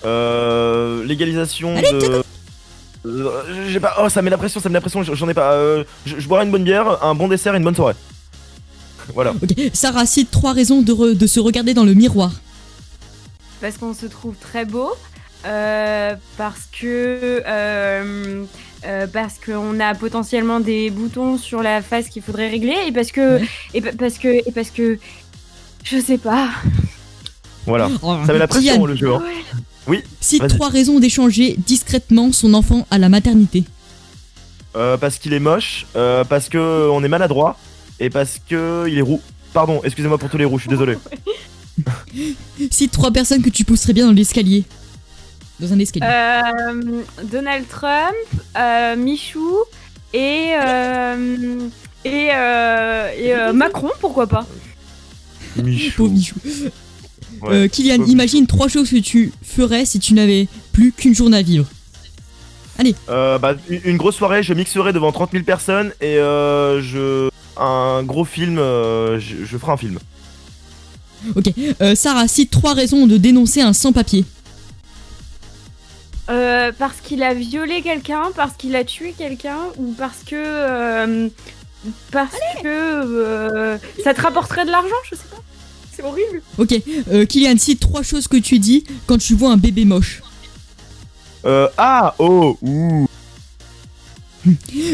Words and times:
Euh, 0.05 1.03
légalisation 1.05 1.75
Allez, 1.75 1.91
de. 1.91 2.23
Euh, 3.05 3.67
J'ai 3.69 3.79
pas. 3.79 3.95
Oh, 4.01 4.09
ça 4.09 4.21
met 4.21 4.29
la 4.29 4.37
pression, 4.37 4.59
ça 4.59 4.69
met 4.69 4.73
la 4.73 4.81
pression. 4.81 5.03
J'en 5.03 5.27
ai 5.29 5.33
pas. 5.33 5.53
Euh, 5.53 5.83
je, 6.05 6.19
je 6.19 6.27
boirai 6.27 6.45
une 6.45 6.51
bonne 6.51 6.63
bière, 6.63 7.03
un 7.03 7.15
bon 7.15 7.27
dessert 7.27 7.53
et 7.53 7.57
une 7.57 7.63
bonne 7.63 7.75
soirée. 7.75 7.95
Voilà. 9.15 9.31
Ok, 9.41 9.55
Sarah, 9.73 10.05
cite 10.05 10.29
trois 10.29 10.53
raisons 10.53 10.83
de, 10.83 10.93
re- 10.93 11.17
de 11.17 11.25
se 11.27 11.39
regarder 11.39 11.73
dans 11.73 11.83
le 11.83 11.95
miroir. 11.95 12.31
Parce 13.59 13.75
qu'on 13.77 13.93
se 13.95 14.05
trouve 14.05 14.35
très 14.39 14.65
beau. 14.65 14.91
Euh, 15.45 16.15
parce 16.37 16.67
que. 16.79 17.41
euh, 17.45 18.45
euh, 18.85 19.07
parce 19.07 19.39
qu'on 19.45 19.77
a 19.81 19.93
potentiellement 19.93 20.61
des 20.61 20.89
boutons 20.89 21.37
sur 21.37 21.61
la 21.61 21.81
face 21.81 22.07
qu'il 22.07 22.21
faudrait 22.21 22.49
régler 22.49 22.75
et 22.87 22.91
parce 22.93 23.11
que 23.11 23.39
Ouais. 23.39 23.47
et 23.73 23.81
pa- 23.81 23.91
parce 23.97 24.17
que 24.17 24.27
et 24.29 24.51
parce 24.55 24.69
que 24.69 24.97
je 25.83 25.99
sais 25.99 26.17
pas 26.17 26.47
Voilà. 27.65 27.89
Oh, 28.01 28.15
Ça 28.25 28.31
met 28.31 28.39
la 28.39 28.47
pression 28.47 28.85
le 28.85 28.95
jeu. 28.95 29.13
hein. 29.13 29.21
cite 30.21 30.41
vas-y. 30.43 30.49
trois 30.49 30.69
raisons 30.69 30.99
d'échanger 31.01 31.55
discrètement 31.57 32.31
son 32.31 32.53
enfant 32.53 32.87
à 32.89 32.97
la 32.97 33.09
maternité. 33.09 33.65
Euh, 34.77 34.95
parce 34.95 35.17
qu'il 35.17 35.33
est 35.33 35.39
moche, 35.41 35.85
euh, 35.97 36.23
parce 36.23 36.47
que 36.47 36.89
on 36.89 37.03
est 37.03 37.07
maladroit 37.09 37.57
et 37.99 38.09
parce 38.09 38.39
que 38.49 38.85
il 38.87 38.97
est 38.97 39.01
roux. 39.01 39.19
Pardon, 39.51 39.81
excusez-moi 39.83 40.17
pour 40.17 40.29
tous 40.29 40.37
les 40.37 40.45
roux, 40.45 40.57
je 40.57 40.63
suis 40.63 40.69
désolé. 40.69 40.97
Cite 42.71 42.91
trois 42.91 43.11
personnes 43.11 43.41
que 43.41 43.49
tu 43.49 43.65
pousserais 43.65 43.93
bien 43.93 44.05
dans 44.05 44.13
l'escalier. 44.13 44.63
Dans 45.59 45.73
un 45.73 45.79
escalier. 45.79 46.05
Euh, 46.09 47.03
Donald 47.23 47.67
Trump 47.67 48.15
euh, 48.57 48.95
Michou 48.95 49.55
et 50.13 50.53
euh, 50.63 51.57
et, 52.05 52.29
euh, 52.33 53.09
et, 53.17 53.33
euh, 53.33 53.53
Macron 53.53 53.89
pourquoi 53.99 54.27
pas 54.27 54.45
Michou. 55.57 55.91
Pauvre 55.97 56.11
Michou. 56.13 56.35
Ouais. 57.41 57.49
Euh, 57.53 57.67
Kylian, 57.67 57.97
pauvre 57.97 58.09
imagine 58.09 58.47
trois 58.47 58.67
choses 58.67 58.89
que 58.89 58.97
tu 58.97 59.31
ferais 59.43 59.85
si 59.85 59.99
tu 59.99 60.13
n'avais 60.13 60.47
plus 60.71 60.91
qu'une 60.91 61.15
journée 61.15 61.37
à 61.37 61.41
vivre. 61.41 61.65
Euh, 63.09 63.37
bah, 63.37 63.55
une 63.69 63.97
grosse 63.97 64.15
soirée, 64.15 64.43
je 64.43 64.53
mixerai 64.53 64.93
devant 64.93 65.11
30 65.11 65.31
000 65.33 65.43
personnes 65.43 65.91
et 66.01 66.17
euh, 66.17 66.81
je. 66.81 67.29
Un 67.61 68.03
gros 68.03 68.23
film, 68.23 68.57
euh, 68.57 69.19
je, 69.19 69.43
je 69.43 69.57
ferai 69.57 69.73
un 69.73 69.77
film. 69.77 69.99
Ok. 71.35 71.51
Euh, 71.81 71.93
Sarah, 71.93 72.27
cite 72.29 72.51
trois 72.51 72.73
raisons 72.73 73.05
de 73.05 73.17
dénoncer 73.17 73.59
un 73.59 73.73
sans-papier. 73.73 74.23
Euh, 76.29 76.71
parce 76.77 77.01
qu'il 77.01 77.23
a 77.23 77.33
violé 77.33 77.81
quelqu'un, 77.81 78.31
parce 78.35 78.53
qu'il 78.53 78.75
a 78.75 78.83
tué 78.83 79.15
quelqu'un, 79.17 79.57
ou 79.77 79.93
parce 79.93 80.23
que 80.23 80.35
euh, 80.35 81.27
parce 82.11 82.35
que 82.61 82.67
euh, 82.67 83.77
ça 84.03 84.13
te 84.13 84.21
rapporterait 84.21 84.65
de 84.65 84.71
l'argent, 84.71 84.95
je 85.09 85.15
sais 85.15 85.27
pas. 85.31 85.41
C'est 85.91 86.03
horrible. 86.03 86.41
Ok. 86.57 86.75
Euh, 87.11 87.25
Kylian, 87.25 87.57
cite 87.57 87.79
trois 87.79 88.03
choses 88.03 88.27
que 88.27 88.37
tu 88.37 88.59
dis 88.59 88.83
quand 89.07 89.17
tu 89.17 89.33
vois 89.33 89.51
un 89.51 89.57
bébé 89.57 89.85
moche. 89.85 90.21
Euh, 91.45 91.67
ah, 91.77 92.15
oh, 92.19 92.57
ouh. 92.61 93.07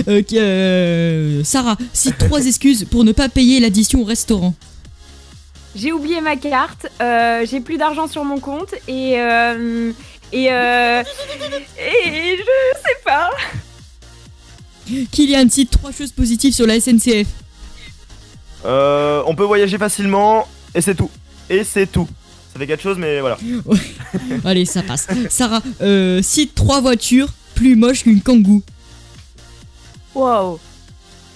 Euh, 0.07 0.23
euh, 0.33 1.43
Sarah, 1.43 1.77
cite 1.93 2.17
trois 2.17 2.45
excuses 2.47 2.85
pour 2.85 3.03
ne 3.03 3.11
pas 3.11 3.29
payer 3.29 3.59
l'addition 3.59 4.01
au 4.01 4.03
restaurant. 4.03 4.55
J'ai 5.75 5.91
oublié 5.91 6.21
ma 6.21 6.35
carte, 6.37 6.87
euh, 7.01 7.45
j'ai 7.45 7.59
plus 7.59 7.77
d'argent 7.77 8.07
sur 8.07 8.23
mon 8.23 8.39
compte 8.39 8.73
et 8.87 9.19
euh, 9.19 9.91
et 10.31 10.51
euh, 10.51 11.03
et 11.79 12.37
je 12.37 12.79
sais 12.79 12.97
pas. 13.03 13.29
Kylian, 15.11 15.49
cite 15.49 15.71
trois 15.71 15.91
choses 15.91 16.11
positives 16.11 16.53
sur 16.53 16.67
la 16.67 16.79
SNCF. 16.79 17.27
Euh, 18.65 19.23
on 19.25 19.35
peut 19.35 19.43
voyager 19.43 19.77
facilement 19.77 20.47
et 20.73 20.81
c'est 20.81 20.95
tout. 20.95 21.09
Et 21.49 21.63
c'est 21.63 21.87
tout. 21.87 22.07
Ça 22.53 22.59
fait 22.59 22.67
quelque 22.67 22.83
chose, 22.83 22.97
mais 22.97 23.19
voilà. 23.19 23.37
Allez, 24.45 24.65
ça 24.65 24.81
passe. 24.83 25.07
Sarah, 25.29 25.61
euh, 25.81 26.21
cite 26.21 26.55
trois 26.55 26.81
voitures 26.81 27.29
plus 27.53 27.75
moches 27.75 28.03
qu'une 28.03 28.21
kangou. 28.21 28.63
Wow. 30.13 30.59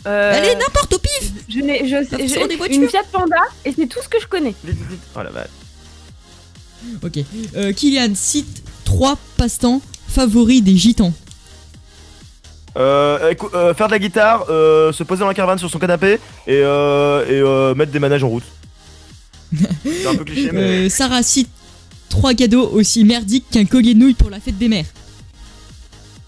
Euh, 0.07 0.37
Allez, 0.37 0.55
n'importe 0.55 0.93
au 0.93 0.99
pif 0.99 1.31
je 1.49 1.59
n'ai 1.59 1.79
je 1.87 2.47
des 2.47 2.55
voitures. 2.55 2.81
une 2.81 2.87
Fiat 2.89 3.03
Panda 3.11 3.35
et 3.65 3.73
c'est 3.77 3.87
tout 3.87 3.99
ce 4.01 4.07
que 4.07 4.19
je 4.21 4.27
connais. 4.27 4.55
Oh 5.15 5.21
la 5.21 5.29
vache. 5.29 5.49
Ok. 7.03 7.19
Euh, 7.55 7.73
Kylian, 7.73 8.15
cite 8.15 8.63
trois 8.89 9.17
passe-temps 9.37 9.81
favoris 10.07 10.63
des 10.63 10.75
gitans. 10.75 11.13
Euh, 12.75 13.33
euh, 13.53 13.73
faire 13.75 13.85
de 13.87 13.91
la 13.91 13.99
guitare, 13.99 14.45
euh, 14.49 14.91
se 14.91 15.03
poser 15.03 15.19
dans 15.19 15.27
la 15.27 15.35
caravane 15.35 15.59
sur 15.59 15.69
son 15.69 15.77
canapé 15.77 16.13
et, 16.47 16.61
euh, 16.63 17.23
et 17.27 17.39
euh, 17.39 17.75
mettre 17.75 17.91
des 17.91 17.99
manèges 17.99 18.23
en 18.23 18.29
route. 18.29 18.43
C'est 19.55 20.07
un 20.07 20.15
peu 20.15 20.23
cliché, 20.23 20.49
mais. 20.53 20.61
Euh, 20.61 20.89
Sarah, 20.89 21.21
cite 21.21 21.49
trois 22.09 22.33
cadeaux 22.33 22.67
aussi 22.67 23.03
merdiques 23.03 23.45
qu'un 23.51 23.65
collier 23.65 23.93
de 23.93 23.99
nouilles 23.99 24.15
pour 24.15 24.31
la 24.31 24.39
fête 24.39 24.57
des 24.57 24.67
mères. 24.67 24.85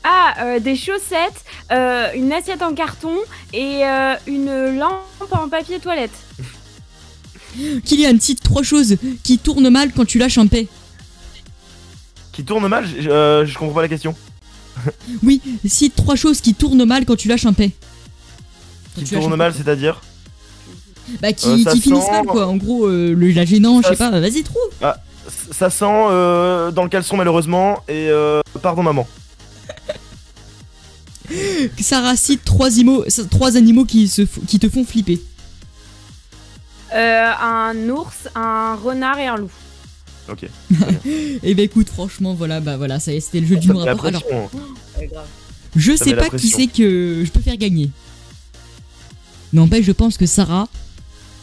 Ah, 0.03 0.33
euh, 0.41 0.59
des 0.59 0.75
chaussettes, 0.75 1.43
euh, 1.71 2.09
une 2.15 2.31
assiette 2.31 2.61
en 2.61 2.75
carton 2.75 3.15
et 3.53 3.85
euh, 3.85 4.13
une 4.27 4.77
lampe 4.77 5.31
en 5.31 5.49
papier 5.49 5.79
toilette. 5.79 6.11
Kylian, 7.85 8.17
cite 8.19 8.43
trois 8.43 8.63
choses 8.63 8.97
qui 9.23 9.39
tournent 9.39 9.69
mal 9.69 9.91
quand 9.95 10.05
tu 10.05 10.19
lâches 10.19 10.37
un 10.37 10.47
paix. 10.47 10.67
Qui 12.31 12.43
tourne 12.45 12.67
mal, 12.67 12.85
euh, 13.07 13.45
je 13.45 13.57
comprends 13.57 13.75
pas 13.75 13.81
la 13.81 13.87
question. 13.89 14.15
Oui, 15.23 15.41
cite 15.65 15.95
trois 15.95 16.15
choses 16.15 16.39
qui 16.41 16.53
tournent 16.53 16.85
mal 16.85 17.05
quand 17.05 17.15
tu 17.17 17.27
lâches 17.27 17.45
un 17.45 17.53
paix. 17.53 17.71
Qui 18.95 19.03
tu 19.03 19.13
lâches 19.13 19.21
tourne 19.23 19.33
un 19.33 19.37
mal, 19.37 19.53
c'est-à-dire. 19.53 20.01
Bah, 21.21 21.33
qui, 21.33 21.47
Euh, 21.67 21.71
finissent 21.75 22.05
sent- 22.05 22.11
mal, 22.11 22.25
quoi. 22.25 22.47
En 22.47 22.55
gros, 22.55 22.85
euh, 22.87 23.13
le, 23.13 23.31
la 23.31 23.43
gênant, 23.45 23.81
je 23.81 23.89
sais 23.89 23.95
pas, 23.97 24.09
vas-y, 24.19 24.43
trouve. 24.43 24.61
Ça 25.51 25.69
sent 25.69 25.85
euh, 25.85 26.71
dans 26.71 26.83
le 26.83 26.89
caleçon, 26.89 27.17
malheureusement, 27.17 27.83
et 27.87 28.07
euh, 28.09 28.41
pardon, 28.61 28.81
maman. 28.83 29.07
Sarah, 31.79 32.15
cite 32.15 32.43
trois, 32.43 32.69
imo- 32.77 33.05
trois 33.29 33.55
animaux 33.57 33.85
qui, 33.85 34.07
se, 34.07 34.23
f- 34.23 34.45
qui 34.47 34.59
te 34.59 34.67
font 34.69 34.83
flipper. 34.83 35.21
Euh, 36.93 37.31
un 37.41 37.89
ours, 37.89 38.27
un 38.35 38.75
renard 38.75 39.17
et 39.19 39.27
un 39.27 39.37
loup. 39.37 39.51
Ok. 40.31 40.45
Et 41.43 41.53
bah, 41.55 41.63
écoute, 41.63 41.89
franchement, 41.89 42.33
voilà, 42.33 42.59
bah 42.59 42.77
voilà, 42.77 42.99
ça 42.99 43.11
c'était 43.19 43.41
le 43.41 43.47
jeu 43.47 43.57
du 43.57 43.67
Ça 43.67 43.73
la 43.73 43.79
rapport. 43.85 44.05
Alors, 44.05 44.21
pression. 44.21 44.49
Je 45.75 45.95
Ça 45.95 46.05
sais 46.05 46.15
pas 46.15 46.29
qui 46.29 46.47
c'est 46.49 46.67
que 46.67 47.23
je 47.25 47.31
peux 47.31 47.39
faire 47.41 47.57
gagner. 47.57 47.89
N'empêche, 49.53 49.85
je 49.85 49.91
pense 49.91 50.17
que 50.17 50.25
Sarah 50.25 50.67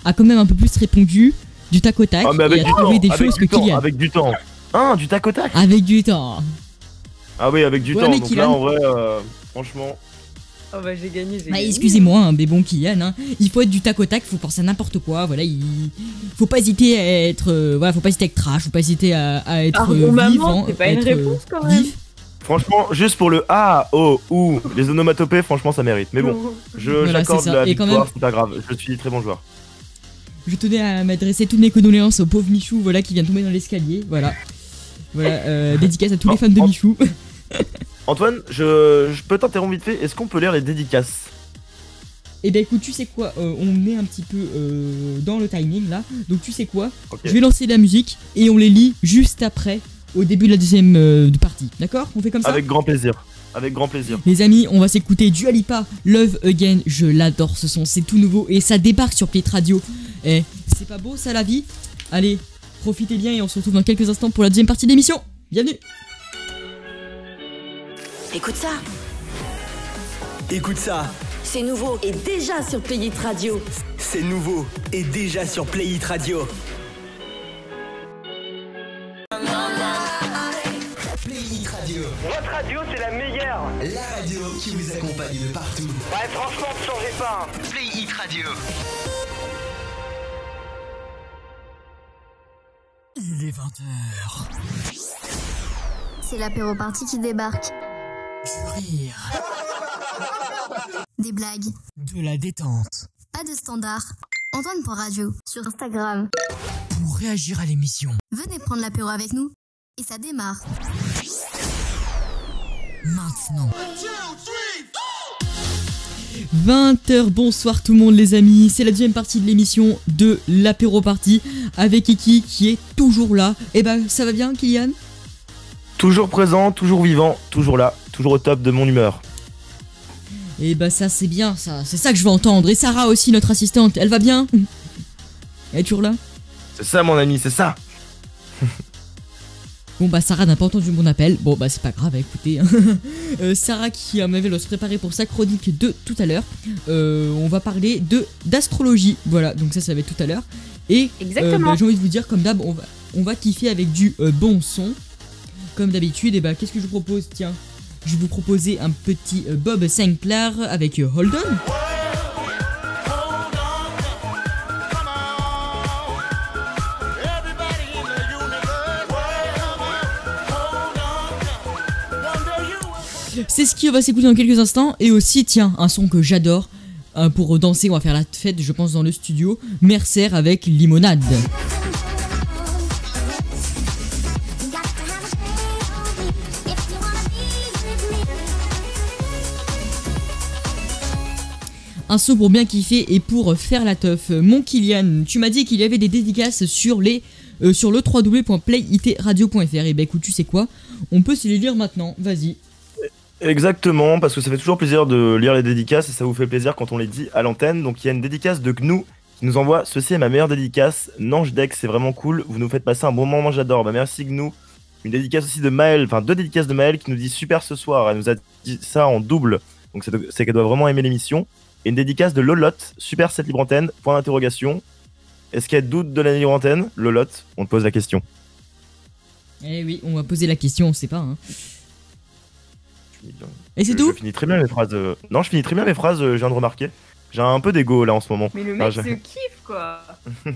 a 0.04 0.12
quand 0.12 0.24
même 0.24 0.38
un 0.38 0.46
peu 0.46 0.54
plus 0.54 0.74
répondu 0.76 1.34
du 1.70 1.80
tac 1.80 1.98
au 2.00 2.06
tac 2.06 2.26
Ah, 2.28 2.32
mais 2.32 2.44
avec 2.44 2.58
et 2.58 2.62
a 2.62 2.64
du 2.64 2.70
trouvé 2.72 2.94
temps, 2.96 3.00
des 3.02 3.10
avec 3.10 3.18
choses 3.26 3.34
du 3.34 3.46
que 3.48 3.54
temps, 3.54 3.60
Kylian. 3.60 3.76
avec 3.76 3.96
du 3.96 4.10
temps. 4.10 4.32
Ah, 4.72 4.94
du 4.96 5.08
tac 5.08 5.26
au 5.26 5.32
tac 5.32 5.50
Avec 5.54 5.84
du 5.84 6.02
temps. 6.02 6.42
Ah 7.38 7.50
oui, 7.50 7.62
avec 7.64 7.82
du 7.82 7.94
Ouais, 7.94 8.02
temps. 8.02 8.10
mais 8.10 8.20
Donc 8.20 8.28
Kylian- 8.30 8.36
là, 8.38 8.48
en 8.48 8.58
vrai, 8.58 8.76
euh, 8.82 9.20
franchement. 9.52 9.98
Oh 10.74 10.76
bah 10.84 10.94
j'ai 10.94 11.08
gagné, 11.08 11.38
j'ai 11.38 11.50
Bah, 11.50 11.56
gagné. 11.56 11.68
excusez-moi, 11.68 12.20
hein, 12.20 12.32
mais 12.32 12.44
bon, 12.44 12.62
Kylian, 12.62 13.00
hein, 13.00 13.14
il 13.40 13.48
faut 13.50 13.62
être 13.62 13.70
du 13.70 13.80
tac 13.80 13.98
au 14.00 14.04
tac, 14.04 14.22
faut 14.24 14.36
penser 14.36 14.60
à 14.60 14.64
n'importe 14.64 14.98
quoi, 14.98 15.24
voilà, 15.24 15.42
il 15.42 15.60
faut 16.36 16.44
pas 16.46 16.58
hésiter 16.58 16.98
à 16.98 17.28
être, 17.28 17.50
euh, 17.50 17.76
voilà, 17.78 17.92
faut 17.94 18.00
pas 18.00 18.10
hésiter 18.10 18.24
à 18.24 18.26
être 18.26 18.34
trash, 18.34 18.64
faut 18.64 18.70
pas 18.70 18.80
hésiter 18.80 19.14
à, 19.14 19.38
à 19.46 19.64
être 19.64 19.80
Ah, 19.88 19.90
euh, 19.92 20.10
maman, 20.12 20.30
vivant, 20.30 20.64
c'est 20.66 20.74
pas 20.76 20.88
une 20.88 20.98
être, 20.98 21.06
euh, 21.06 21.14
réponse, 21.16 21.40
quand 21.50 21.64
même. 21.64 21.82
vif. 21.84 21.94
Franchement, 22.40 22.86
juste 22.92 23.16
pour 23.16 23.30
le 23.30 23.44
A, 23.48 23.88
O, 23.92 24.20
ou 24.30 24.60
les 24.76 24.88
onomatopées, 24.90 25.42
franchement, 25.42 25.72
ça 25.72 25.82
mérite. 25.82 26.08
Mais 26.12 26.22
bon, 26.22 26.36
je 26.76 26.90
Voilà, 26.90 27.12
j'accorde 27.12 27.46
la 27.46 27.62
Et 27.62 27.66
victoire, 27.70 27.88
même- 27.88 28.02
c'est 28.12 28.20
pas 28.20 28.30
grave. 28.30 28.62
Je 28.70 28.74
suis 28.76 28.96
très 28.98 29.10
bon 29.10 29.20
joueur. 29.22 29.42
Je 30.46 30.56
tenais 30.56 30.80
à 30.80 31.04
m'adresser 31.04 31.46
toutes 31.46 31.58
mes 31.60 31.70
condoléances 31.70 32.20
au 32.20 32.26
pauvre 32.26 32.48
Michou, 32.50 32.80
voilà, 32.82 33.02
qui 33.02 33.12
vient 33.14 33.22
de 33.22 33.28
tomber 33.28 33.42
dans 33.42 33.50
l'escalier, 33.50 34.02
voilà. 34.08 34.32
Voilà, 35.14 35.30
euh, 35.46 35.76
dédicace 35.78 36.12
à 36.12 36.16
tous 36.18 36.28
les 36.28 36.34
Oh, 36.34 36.38
fans 36.38 36.48
de 36.48 36.60
oh. 36.60 36.66
Michou. 36.66 36.96
Antoine, 38.08 38.38
je, 38.48 39.10
je 39.12 39.22
peux 39.22 39.36
t'interrompre 39.36 39.72
vite 39.72 39.82
fait. 39.82 40.02
Est-ce 40.02 40.14
qu'on 40.14 40.28
peut 40.28 40.40
lire 40.40 40.50
les 40.50 40.62
dédicaces? 40.62 41.26
Et 42.42 42.50
ben 42.50 42.62
écoute, 42.62 42.80
tu 42.80 42.90
sais 42.90 43.04
quoi, 43.04 43.34
euh, 43.36 43.54
on 43.60 43.86
est 43.86 43.96
un 43.96 44.04
petit 44.04 44.22
peu 44.22 44.38
euh, 44.38 45.18
dans 45.18 45.38
le 45.38 45.46
timing 45.46 45.90
là, 45.90 46.02
donc 46.28 46.40
tu 46.40 46.52
sais 46.52 46.64
quoi, 46.64 46.90
je 47.24 47.32
vais 47.32 47.40
lancer 47.40 47.66
de 47.66 47.72
la 47.72 47.78
musique 47.78 48.16
et 48.34 48.48
on 48.48 48.56
les 48.56 48.70
lit 48.70 48.94
juste 49.02 49.42
après, 49.42 49.80
au 50.14 50.24
début 50.24 50.46
de 50.46 50.52
la 50.52 50.56
deuxième 50.56 50.94
euh, 50.96 51.30
partie, 51.38 51.68
d'accord? 51.80 52.08
On 52.16 52.22
fait 52.22 52.30
comme 52.30 52.40
ça? 52.40 52.48
Avec 52.48 52.64
grand 52.64 52.82
plaisir. 52.82 53.12
Avec 53.54 53.74
grand 53.74 53.88
plaisir. 53.88 54.18
Les 54.24 54.40
amis, 54.40 54.66
on 54.70 54.80
va 54.80 54.88
s'écouter 54.88 55.30
Dua 55.30 55.50
Lipa, 55.50 55.84
Love 56.06 56.38
Again. 56.44 56.78
Je 56.86 57.06
l'adore 57.06 57.58
ce 57.58 57.68
son, 57.68 57.84
c'est 57.84 58.02
tout 58.02 58.18
nouveau 58.18 58.46
et 58.48 58.62
ça 58.62 58.78
débarque 58.78 59.12
sur 59.12 59.28
Play 59.28 59.42
Radio. 59.50 59.82
Eh, 60.24 60.44
c'est 60.78 60.88
pas 60.88 60.98
beau 60.98 61.16
ça 61.18 61.34
la 61.34 61.42
vie? 61.42 61.64
Allez, 62.10 62.38
profitez 62.80 63.18
bien 63.18 63.32
et 63.32 63.42
on 63.42 63.48
se 63.48 63.58
retrouve 63.58 63.74
dans 63.74 63.82
quelques 63.82 64.08
instants 64.08 64.30
pour 64.30 64.44
la 64.44 64.48
deuxième 64.48 64.66
partie 64.66 64.86
de 64.86 64.92
l'émission. 64.92 65.20
Bienvenue 65.50 65.76
Écoute 68.34 68.56
ça, 68.56 68.68
Écoute 70.50 70.76
ça, 70.78 71.06
c'est 71.42 71.62
nouveau 71.62 71.98
et 72.02 72.10
déjà 72.12 72.62
sur 72.62 72.80
Playit 72.82 73.16
Radio. 73.18 73.60
c'est 73.98 74.22
nouveau 74.22 74.66
et 74.92 75.02
déjà 75.04 75.46
sur 75.46 75.66
Play 75.66 75.86
It 75.86 76.04
Radio. 76.04 76.46
Play 81.24 81.36
It 81.36 81.68
Radio, 81.68 82.02
Votre 82.24 82.50
radio, 82.50 82.80
c'est 82.90 83.00
la 83.00 83.10
meilleure. 83.10 83.62
la 83.82 84.16
radio 84.16 84.40
qui 84.62 84.74
vous 84.74 84.92
accompagne 84.92 85.38
de 85.48 85.52
partout. 85.52 85.82
Ouais, 86.12 86.28
franchement, 86.32 86.68
ne 86.80 86.86
changez 86.86 87.12
pas. 87.18 87.46
hein. 87.46 87.58
Play 87.70 88.00
It 88.02 88.12
Radio. 88.12 88.46
Il 93.16 93.44
est 93.48 93.50
20h. 93.52 95.02
C'est 96.22 96.38
l'apéro 96.38 96.74
party 96.74 97.04
qui 97.06 97.18
débarque. 97.18 97.70
Du 98.48 98.80
rire, 98.80 99.30
Des 101.18 101.32
blagues, 101.32 101.64
de 101.98 102.22
la 102.22 102.38
détente. 102.38 103.06
pas 103.30 103.44
de 103.44 103.54
standard. 103.54 104.02
Antoine 104.54 104.82
pour 104.84 104.94
radio, 104.94 105.32
sur 105.46 105.66
Instagram. 105.66 106.30
Pour 107.02 107.16
réagir 107.18 107.60
à 107.60 107.66
l'émission, 107.66 108.10
Venez 108.32 108.58
prendre 108.58 108.80
l'apéro 108.80 109.08
avec 109.08 109.34
nous. 109.34 109.50
Et 109.98 110.02
ça 110.02 110.16
démarre. 110.16 110.62
maintenant. 113.04 113.68
20h, 116.64 117.28
bonsoir 117.28 117.82
tout 117.82 117.92
le 117.92 117.98
monde 117.98 118.14
les 118.14 118.32
amis, 118.32 118.70
c'est 118.74 118.84
la 118.84 118.92
deuxième 118.92 119.12
partie 119.12 119.40
de 119.40 119.46
l'émission 119.46 119.98
de 120.06 120.40
l'apéro 120.48 121.02
party 121.02 121.42
avec 121.76 122.04
Kiki 122.04 122.40
qui 122.42 122.70
est 122.70 122.78
toujours 122.96 123.34
là. 123.34 123.54
Et 123.74 123.82
ben 123.82 124.08
ça 124.08 124.24
va 124.24 124.32
bien 124.32 124.54
Kylian? 124.54 124.88
Toujours 125.98 126.28
présent, 126.30 126.70
toujours 126.70 127.02
vivant, 127.02 127.36
toujours 127.50 127.76
là, 127.76 127.92
toujours 128.18 128.32
au 128.32 128.38
top 128.38 128.60
de 128.62 128.70
mon 128.72 128.84
humeur. 128.86 129.22
Et 130.60 130.74
bah 130.74 130.90
ça 130.90 131.08
c'est 131.08 131.28
bien 131.28 131.54
ça, 131.56 131.84
c'est 131.84 131.96
ça 131.96 132.10
que 132.12 132.18
je 132.18 132.24
veux 132.24 132.30
entendre. 132.30 132.68
Et 132.68 132.74
Sarah 132.74 133.06
aussi 133.06 133.30
notre 133.30 133.52
assistante, 133.52 133.96
elle 133.96 134.08
va 134.08 134.18
bien? 134.18 134.46
Elle 135.72 135.80
est 135.80 135.82
toujours 135.84 136.02
là? 136.02 136.14
C'est 136.76 136.84
ça, 136.84 137.02
mon 137.02 137.16
ami, 137.16 137.38
c'est 137.38 137.50
ça. 137.50 137.74
Bon 140.00 140.06
bah 140.06 140.20
Sarah 140.20 140.46
n'a 140.46 140.54
pas 140.54 140.64
entendu 140.64 140.92
mon 140.92 141.06
appel, 141.06 141.36
bon 141.40 141.56
bah 141.56 141.68
c'est 141.68 141.82
pas 141.82 141.90
grave, 141.90 142.14
écoutez. 142.14 142.60
hein. 142.60 142.64
Euh, 143.40 143.54
Sarah 143.54 143.90
qui 143.90 144.20
euh, 144.22 144.28
m'avait 144.28 144.56
se 144.58 144.66
préparer 144.66 144.96
pour 144.96 145.12
sa 145.12 145.26
chronique 145.26 145.76
de 145.76 145.92
tout 146.04 146.14
à 146.20 146.26
l'heure, 146.26 146.44
euh, 146.88 147.30
on 147.32 147.48
va 147.48 147.58
parler 147.60 147.98
de 148.00 148.24
d'astrologie, 148.46 149.16
voilà, 149.26 149.54
donc 149.54 149.74
ça 149.74 149.80
ça 149.80 149.94
va 149.94 150.00
être 150.00 150.14
tout 150.14 150.22
à 150.22 150.26
l'heure. 150.26 150.42
Et 150.88 151.10
euh, 151.22 151.58
bah, 151.58 151.74
j'ai 151.76 151.84
envie 151.84 151.94
de 151.96 152.00
vous 152.00 152.08
dire 152.08 152.26
comme 152.28 152.40
d'hab, 152.42 152.60
on 152.60 152.72
va, 152.72 152.84
on 153.14 153.22
va 153.22 153.34
kiffer 153.34 153.68
avec 153.68 153.90
du 153.92 154.14
euh, 154.20 154.30
bon 154.30 154.60
son, 154.60 154.92
comme 155.74 155.90
d'habitude, 155.90 156.34
et 156.36 156.40
bah 156.40 156.54
qu'est-ce 156.54 156.72
que 156.72 156.78
je 156.80 156.84
vous 156.86 157.00
propose 157.00 157.28
Tiens, 157.34 157.52
je 158.06 158.12
vais 158.12 158.18
vous 158.20 158.28
proposer 158.28 158.78
un 158.80 158.90
petit 158.90 159.44
euh, 159.48 159.54
Bob 159.54 159.86
Sinclair 159.88 160.52
avec 160.68 160.98
euh, 160.98 161.08
Hold 161.16 161.34
On. 161.34 161.54
C'est 173.46 173.66
ce 173.66 173.74
qui 173.74 173.88
va 173.88 174.02
s'écouter 174.02 174.26
dans 174.26 174.34
quelques 174.34 174.58
instants. 174.58 174.96
Et 175.00 175.10
aussi, 175.10 175.44
tiens, 175.44 175.72
un 175.78 175.88
son 175.88 176.08
que 176.08 176.22
j'adore. 176.22 176.68
euh, 177.16 177.30
pour 177.30 177.58
danser, 177.58 177.90
on 177.90 177.94
va 177.94 178.00
faire 178.00 178.14
la 178.14 178.22
fête, 178.30 178.60
je 178.60 178.72
pense, 178.72 178.92
dans 178.92 179.02
le 179.02 179.12
studio. 179.12 179.58
Mercer 179.82 180.28
avec 180.32 180.66
Limonade. 180.66 181.22
Un 192.10 192.16
son 192.18 192.36
pour 192.36 192.48
bien 192.48 192.64
kiffer 192.64 193.14
et 193.14 193.20
pour 193.20 193.54
faire 193.56 193.84
la 193.84 193.94
teuf. 193.94 194.30
Mon 194.30 194.62
Kylian, 194.62 195.24
tu 195.26 195.38
m'as 195.38 195.50
dit 195.50 195.64
qu'il 195.64 195.80
y 195.80 195.84
avait 195.84 195.98
des 195.98 196.08
dédicaces 196.08 196.64
sur 196.64 197.02
les 197.02 197.22
euh, 197.62 197.72
sur 197.72 197.90
le 197.90 197.98
www.playitradio.fr. 197.98 199.74
Et 199.74 199.94
bah 199.94 200.02
écoute, 200.02 200.22
tu 200.22 200.32
sais 200.32 200.44
quoi? 200.44 200.68
On 201.12 201.22
peut 201.22 201.34
se 201.34 201.48
les 201.48 201.58
lire 201.58 201.74
maintenant. 201.74 202.14
Vas-y. 202.18 202.56
Exactement, 203.40 204.18
parce 204.18 204.34
que 204.34 204.40
ça 204.40 204.50
fait 204.50 204.56
toujours 204.58 204.78
plaisir 204.78 205.06
de 205.06 205.36
lire 205.36 205.54
les 205.54 205.62
dédicaces 205.62 206.08
et 206.08 206.12
ça 206.12 206.24
vous 206.24 206.34
fait 206.34 206.48
plaisir 206.48 206.74
quand 206.74 206.90
on 206.90 206.98
les 206.98 207.06
dit 207.06 207.28
à 207.34 207.42
l'antenne. 207.42 207.82
Donc 207.82 208.02
il 208.02 208.08
y 208.08 208.10
a 208.10 208.12
une 208.12 208.20
dédicace 208.20 208.60
de 208.60 208.72
Gnou 208.72 209.04
qui 209.38 209.46
nous 209.46 209.56
envoie 209.56 209.84
Ceci 209.84 210.14
est 210.14 210.18
ma 210.18 210.28
meilleure 210.28 210.48
dédicace. 210.48 211.12
Nange 211.18 211.52
Deck, 211.52 211.74
c'est 211.74 211.86
vraiment 211.86 212.12
cool. 212.12 212.44
Vous 212.48 212.58
nous 212.58 212.68
faites 212.68 212.84
passer 212.84 213.04
un 213.04 213.12
bon 213.12 213.26
moment, 213.26 213.52
j'adore. 213.52 213.84
Bah 213.84 213.92
merci 213.92 214.24
Gnou. 214.24 214.52
Une 215.04 215.12
dédicace 215.12 215.44
aussi 215.44 215.60
de 215.60 215.68
Maël, 215.68 216.04
enfin 216.04 216.20
deux 216.20 216.34
dédicaces 216.34 216.66
de 216.66 216.74
Maël 216.74 216.98
qui 216.98 217.10
nous 217.10 217.16
dit 217.16 217.28
super 217.28 217.62
ce 217.62 217.76
soir. 217.76 218.10
Elle 218.10 218.16
nous 218.16 218.28
a 218.30 218.34
dit 218.64 218.78
ça 218.82 219.06
en 219.06 219.20
double. 219.20 219.60
Donc 219.94 220.04
c'est 220.30 220.44
qu'elle 220.44 220.54
doit 220.54 220.64
vraiment 220.64 220.88
aimer 220.88 221.02
l'émission. 221.02 221.46
Et 221.84 221.90
une 221.90 221.94
dédicace 221.94 222.34
de 222.34 222.40
Lolotte, 222.40 222.94
super 222.98 223.30
cette 223.30 223.46
libre 223.46 223.60
antenne, 223.60 223.90
point 224.02 224.14
d'interrogation. 224.14 224.82
Est-ce 225.52 225.68
qu'il 225.68 225.76
y 225.76 225.78
a 225.78 225.82
doute 225.82 226.12
de 226.12 226.20
la 226.20 226.36
libre 226.36 226.50
antenne? 226.50 226.90
Lolotte, 226.96 227.44
on 227.56 227.64
te 227.64 227.70
pose 227.70 227.84
la 227.84 227.90
question. 227.90 228.20
Eh 229.64 229.82
oui, 229.84 230.00
on 230.04 230.14
va 230.14 230.22
poser 230.22 230.46
la 230.46 230.56
question, 230.56 230.88
on 230.88 230.92
sait 230.92 231.06
pas. 231.08 231.16
hein. 231.18 231.36
Et 233.76 233.84
c'est 233.84 233.94
tout? 233.96 234.12
Je 234.12 234.16
finis 234.18 234.32
très 234.32 234.46
bien 234.46 234.58
mes 234.62 234.68
phrases. 234.68 234.88
euh, 234.92 235.14
Non, 235.30 235.42
je 235.42 235.50
finis 235.50 235.62
très 235.62 235.74
bien 235.74 235.84
mes 235.84 235.94
phrases, 235.94 236.20
euh, 236.22 236.32
je 236.34 236.38
viens 236.38 236.48
de 236.50 236.54
remarquer. 236.54 236.90
J'ai 237.32 237.42
un 237.42 237.60
peu 237.60 237.72
d'ego 237.72 238.04
là 238.04 238.14
en 238.14 238.20
ce 238.20 238.32
moment. 238.32 238.48
Mais 238.54 238.62
le 238.62 238.72
Ah, 238.74 238.84
mec 238.86 238.92
je- 238.92 239.00
se 239.02 239.08
kiffe 239.14 239.58
quoi. 239.64 240.00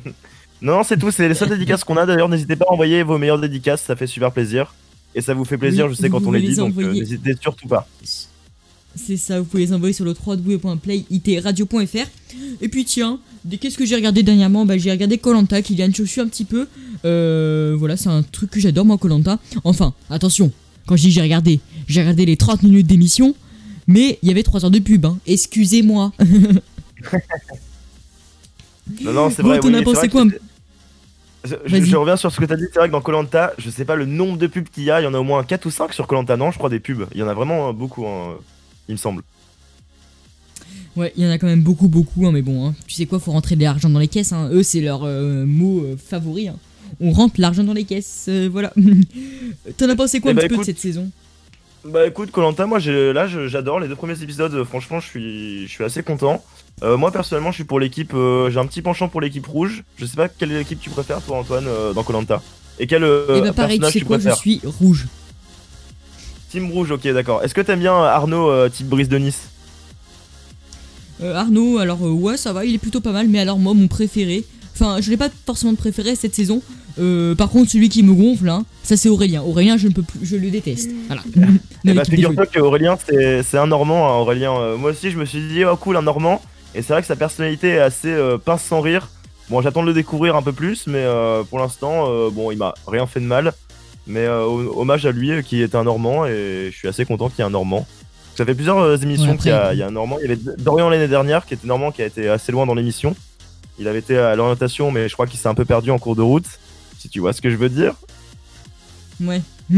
Non, 0.62 0.76
non, 0.76 0.82
c'est 0.84 0.96
tout, 0.96 1.10
c'est 1.10 1.28
les 1.28 1.34
seules 1.34 1.48
dédicaces 1.58 1.82
qu'on 1.82 1.96
a. 1.96 2.06
D'ailleurs, 2.06 2.28
n'hésitez 2.28 2.54
pas 2.54 2.66
à 2.68 2.72
envoyer 2.72 3.02
vos 3.02 3.18
meilleures 3.18 3.40
dédicaces, 3.40 3.82
ça 3.82 3.96
fait 3.96 4.06
super 4.06 4.30
plaisir. 4.30 4.72
Et 5.14 5.20
ça 5.20 5.34
vous 5.34 5.44
fait 5.44 5.58
plaisir, 5.58 5.86
Oui, 5.86 5.90
je 5.94 6.00
sais, 6.00 6.08
quand 6.08 6.22
on 6.24 6.30
les 6.30 6.40
dit, 6.40 6.54
donc 6.54 6.68
euh, 6.78 6.82
envoyer. 6.82 7.00
n'hésitez 7.00 7.34
surtout 7.40 7.66
pas. 7.68 7.86
C'est 8.94 9.16
ça, 9.16 9.40
vous 9.40 9.46
pouvez 9.46 9.64
les 9.66 9.72
envoyer 9.72 9.92
sur 9.92 10.04
le 10.04 10.14
www.playitradio.fr. 10.14 12.06
Et 12.60 12.68
puis 12.68 12.84
tiens, 12.84 13.18
qu'est-ce 13.60 13.76
que 13.78 13.84
j'ai 13.86 13.94
regardé 13.96 14.22
dernièrement? 14.22 14.64
Bah 14.66 14.76
j'ai 14.78 14.90
regardé 14.90 15.18
Colanta, 15.18 15.62
Kylian, 15.62 15.88
je 15.92 16.04
suis 16.04 16.20
un 16.20 16.28
petit 16.28 16.44
peu. 16.44 16.66
Euh, 17.04 17.74
voilà, 17.78 17.96
c'est 17.96 18.08
un 18.10 18.22
truc 18.22 18.50
que 18.50 18.60
j'adore 18.60 18.84
moi, 18.84 18.98
Colanta. 18.98 19.38
Enfin, 19.64 19.94
attention, 20.10 20.52
quand 20.86 20.96
je 20.96 21.02
dis 21.02 21.10
j'ai 21.10 21.22
regardé, 21.22 21.60
j'ai 21.88 22.00
regardé 22.00 22.26
les 22.26 22.36
30 22.36 22.62
minutes 22.64 22.86
d'émission, 22.86 23.34
mais 23.86 24.18
il 24.22 24.28
y 24.28 24.30
avait 24.30 24.42
3 24.42 24.64
heures 24.64 24.70
de 24.70 24.78
pub, 24.78 25.04
hein. 25.06 25.18
excusez-moi. 25.26 26.12
Non, 29.02 29.12
non, 29.12 29.30
c'est 29.30 29.42
Bon, 29.42 29.48
vrai. 29.50 29.60
t'en 29.60 29.68
oui, 29.68 29.74
as 29.74 29.78
c'est 29.78 29.84
pensé 29.84 29.96
vrai 29.96 30.08
que 30.08 30.12
quoi 30.12 30.24
c'est- 30.30 30.40
je, 31.44 31.54
je- 31.66 31.70
Vas-y. 31.76 31.86
je 31.88 31.96
reviens 31.96 32.16
sur 32.16 32.30
ce 32.32 32.38
que 32.40 32.44
t'as 32.44 32.56
dit, 32.56 32.64
c'est 32.72 32.78
vrai 32.78 32.88
que 32.88 32.92
dans 32.92 33.00
Colanta, 33.00 33.52
je 33.58 33.70
sais 33.70 33.84
pas 33.84 33.96
le 33.96 34.06
nombre 34.06 34.38
de 34.38 34.46
pubs 34.46 34.68
qu'il 34.68 34.84
y 34.84 34.90
a, 34.90 35.00
il 35.00 35.04
y 35.04 35.06
en 35.06 35.14
a 35.14 35.18
au 35.18 35.24
moins 35.24 35.42
4 35.44 35.66
ou 35.66 35.70
5 35.70 35.92
sur 35.92 36.06
Colanta, 36.06 36.36
non, 36.36 36.50
je 36.50 36.58
crois 36.58 36.68
des 36.70 36.78
pubs. 36.80 37.06
Il 37.14 37.18
y 37.20 37.22
en 37.22 37.28
a 37.28 37.34
vraiment 37.34 37.72
beaucoup, 37.72 38.06
hein, 38.06 38.36
il 38.88 38.92
me 38.92 38.98
semble. 38.98 39.22
Ouais, 40.96 41.12
il 41.16 41.24
y 41.24 41.26
en 41.26 41.30
a 41.30 41.38
quand 41.38 41.46
même 41.46 41.62
beaucoup, 41.62 41.88
beaucoup, 41.88 42.26
hein, 42.26 42.32
mais 42.32 42.42
bon, 42.42 42.66
hein. 42.66 42.74
tu 42.86 42.94
sais 42.94 43.06
quoi, 43.06 43.18
faut 43.18 43.32
rentrer 43.32 43.56
de 43.56 43.62
l'argent 43.62 43.88
dans 43.88 43.98
les 43.98 44.08
caisses, 44.08 44.32
hein. 44.32 44.50
eux 44.52 44.62
c'est 44.62 44.80
leur 44.80 45.04
euh, 45.04 45.46
mot 45.46 45.80
euh, 45.80 45.96
favori. 45.96 46.48
hein. 46.48 46.56
On 47.00 47.12
rentre 47.12 47.40
l'argent 47.40 47.64
dans 47.64 47.72
les 47.72 47.84
caisses, 47.84 48.26
euh, 48.28 48.48
voilà. 48.52 48.72
T'en 49.78 49.88
as 49.88 49.96
pensé 49.96 50.20
quoi 50.20 50.32
Eh 50.32 50.34
un 50.34 50.36
bah, 50.36 50.42
petit 50.42 50.54
peu 50.54 50.60
de 50.60 50.64
cette 50.64 50.78
saison? 50.78 51.10
Bah 51.84 52.06
écoute, 52.06 52.30
Colanta, 52.30 52.66
moi 52.66 52.78
là 52.78 53.26
j'adore 53.26 53.80
les 53.80 53.88
deux 53.88 53.96
premiers 53.96 54.22
épisodes. 54.22 54.62
Franchement, 54.64 55.00
je 55.00 55.06
suis, 55.08 55.66
je 55.66 55.72
suis 55.72 55.82
assez 55.82 56.04
content. 56.04 56.44
Moi 56.80 57.10
personnellement, 57.10 57.50
je 57.50 57.56
suis 57.56 57.64
pour 57.64 57.80
l'équipe. 57.80 58.12
j'ai 58.12 58.58
un 58.58 58.66
petit 58.66 58.82
penchant 58.82 59.08
pour 59.08 59.20
l'équipe 59.20 59.44
rouge. 59.44 59.82
Je 59.96 60.06
sais 60.06 60.14
pas 60.14 60.28
quelle 60.28 60.52
équipe 60.52 60.78
tu 60.80 60.90
préfères, 60.90 61.20
toi, 61.22 61.38
Antoine, 61.38 61.64
dans 61.92 62.04
Colanta. 62.04 62.40
Et 62.78 62.86
quel 62.86 63.02
et 63.02 63.40
bah 63.40 63.52
pareil, 63.52 63.80
tu 63.80 63.86
sais 63.86 63.98
tu 63.98 64.04
quoi, 64.04 64.20
je 64.20 64.30
suis 64.30 64.60
rouge. 64.62 65.08
Team 66.52 66.70
rouge, 66.70 66.90
ok, 66.90 67.08
d'accord. 67.14 67.42
Est-ce 67.42 67.54
que 67.54 67.62
t'aimes 67.62 67.80
bien 67.80 67.94
Arnaud, 67.94 68.50
euh, 68.50 68.68
type 68.68 68.86
Brice 68.86 69.08
de 69.08 69.16
Nice 69.16 69.48
Euh, 71.22 71.34
Arnaud, 71.34 71.78
alors 71.78 72.04
euh, 72.04 72.10
ouais, 72.10 72.36
ça 72.36 72.52
va, 72.52 72.66
il 72.66 72.74
est 72.74 72.78
plutôt 72.78 73.00
pas 73.00 73.12
mal, 73.12 73.26
mais 73.26 73.40
alors 73.40 73.58
moi, 73.58 73.72
mon 73.72 73.88
préféré, 73.88 74.44
enfin, 74.74 75.00
je 75.00 75.08
l'ai 75.08 75.16
pas 75.16 75.30
forcément 75.46 75.72
de 75.72 75.78
préféré 75.78 76.14
cette 76.14 76.34
saison. 76.34 76.60
Euh, 76.98 77.34
par 77.34 77.48
contre, 77.48 77.70
celui 77.70 77.88
qui 77.88 78.02
me 78.02 78.12
gonfle, 78.12 78.50
hein, 78.50 78.66
ça 78.82 78.98
c'est 78.98 79.08
Aurélien. 79.08 79.40
Aurélien, 79.42 79.78
je 79.78 79.88
ne 79.88 79.94
peux 79.94 80.02
plus, 80.02 80.26
je 80.26 80.36
le 80.36 80.50
déteste. 80.50 80.90
Voilà. 81.06 81.22
Eh 81.26 81.40
De 81.40 81.46
bah, 81.46 82.02
l'équipe 82.02 82.10
des 82.10 82.16
figure-toi 82.16 82.44
qu'Aurélien, 82.46 82.98
c'est 83.08 83.56
un 83.56 83.66
Normand, 83.66 84.06
hein, 84.08 84.20
Aurélien. 84.20 84.52
Euh, 84.52 84.76
moi 84.76 84.90
aussi, 84.90 85.10
je 85.10 85.16
me 85.16 85.24
suis 85.24 85.40
dit, 85.48 85.64
oh 85.64 85.76
cool, 85.76 85.96
un 85.96 86.02
Normand. 86.02 86.42
Et 86.74 86.82
c'est 86.82 86.92
vrai 86.92 87.00
que 87.00 87.08
sa 87.08 87.16
personnalité 87.16 87.70
est 87.70 87.78
assez 87.78 88.12
euh, 88.12 88.36
pince 88.36 88.62
sans 88.62 88.82
rire. 88.82 89.08
Bon, 89.48 89.62
j'attends 89.62 89.82
de 89.82 89.88
le 89.88 89.94
découvrir 89.94 90.36
un 90.36 90.42
peu 90.42 90.52
plus, 90.52 90.86
mais 90.86 91.02
euh, 91.02 91.42
pour 91.44 91.58
l'instant, 91.58 92.06
euh, 92.08 92.30
bon, 92.30 92.50
il 92.50 92.58
m'a 92.58 92.74
rien 92.86 93.06
fait 93.06 93.20
de 93.20 93.26
mal. 93.26 93.52
Mais 94.06 94.20
euh, 94.26 94.44
ho- 94.44 94.80
hommage 94.80 95.06
à 95.06 95.12
lui 95.12 95.30
euh, 95.30 95.42
qui 95.42 95.62
est 95.62 95.74
un 95.74 95.84
Normand, 95.84 96.26
et 96.26 96.70
je 96.72 96.76
suis 96.76 96.88
assez 96.88 97.04
content 97.04 97.28
qu'il 97.28 97.38
y 97.38 97.42
ait 97.42 97.44
un 97.46 97.50
Normand. 97.50 97.86
Ça 98.34 98.44
fait 98.46 98.54
plusieurs 98.54 98.78
euh, 98.78 98.96
émissions 98.96 99.32
Ouais, 99.32 99.36
qu'il 99.36 99.48
y, 99.48 99.52
a- 99.54 99.72
il 99.72 99.78
y 99.78 99.82
a 99.82 99.86
un 99.88 99.90
Normand. 99.92 100.18
Il 100.18 100.28
y 100.28 100.32
avait 100.32 100.40
Dorian 100.58 100.88
l'année 100.88 101.08
dernière, 101.08 101.46
qui 101.46 101.54
était 101.54 101.66
Normand, 101.66 101.92
qui 101.92 102.02
a 102.02 102.06
été 102.06 102.28
assez 102.28 102.50
loin 102.52 102.66
dans 102.66 102.74
l'émission. 102.74 103.14
Il 103.78 103.86
avait 103.88 104.00
été 104.00 104.18
à 104.18 104.34
l'orientation, 104.36 104.90
mais 104.90 105.08
je 105.08 105.14
crois 105.14 105.26
qu'il 105.26 105.38
s'est 105.38 105.48
un 105.48 105.54
peu 105.54 105.64
perdu 105.64 105.90
en 105.90 105.98
cours 105.98 106.16
de 106.16 106.22
route. 106.22 106.46
Si 106.98 107.08
tu 107.08 107.20
vois 107.20 107.32
ce 107.32 107.40
que 107.40 107.50
je 107.50 107.56
veux 107.56 107.68
dire. 107.68 107.94
Ouais. 109.20 109.40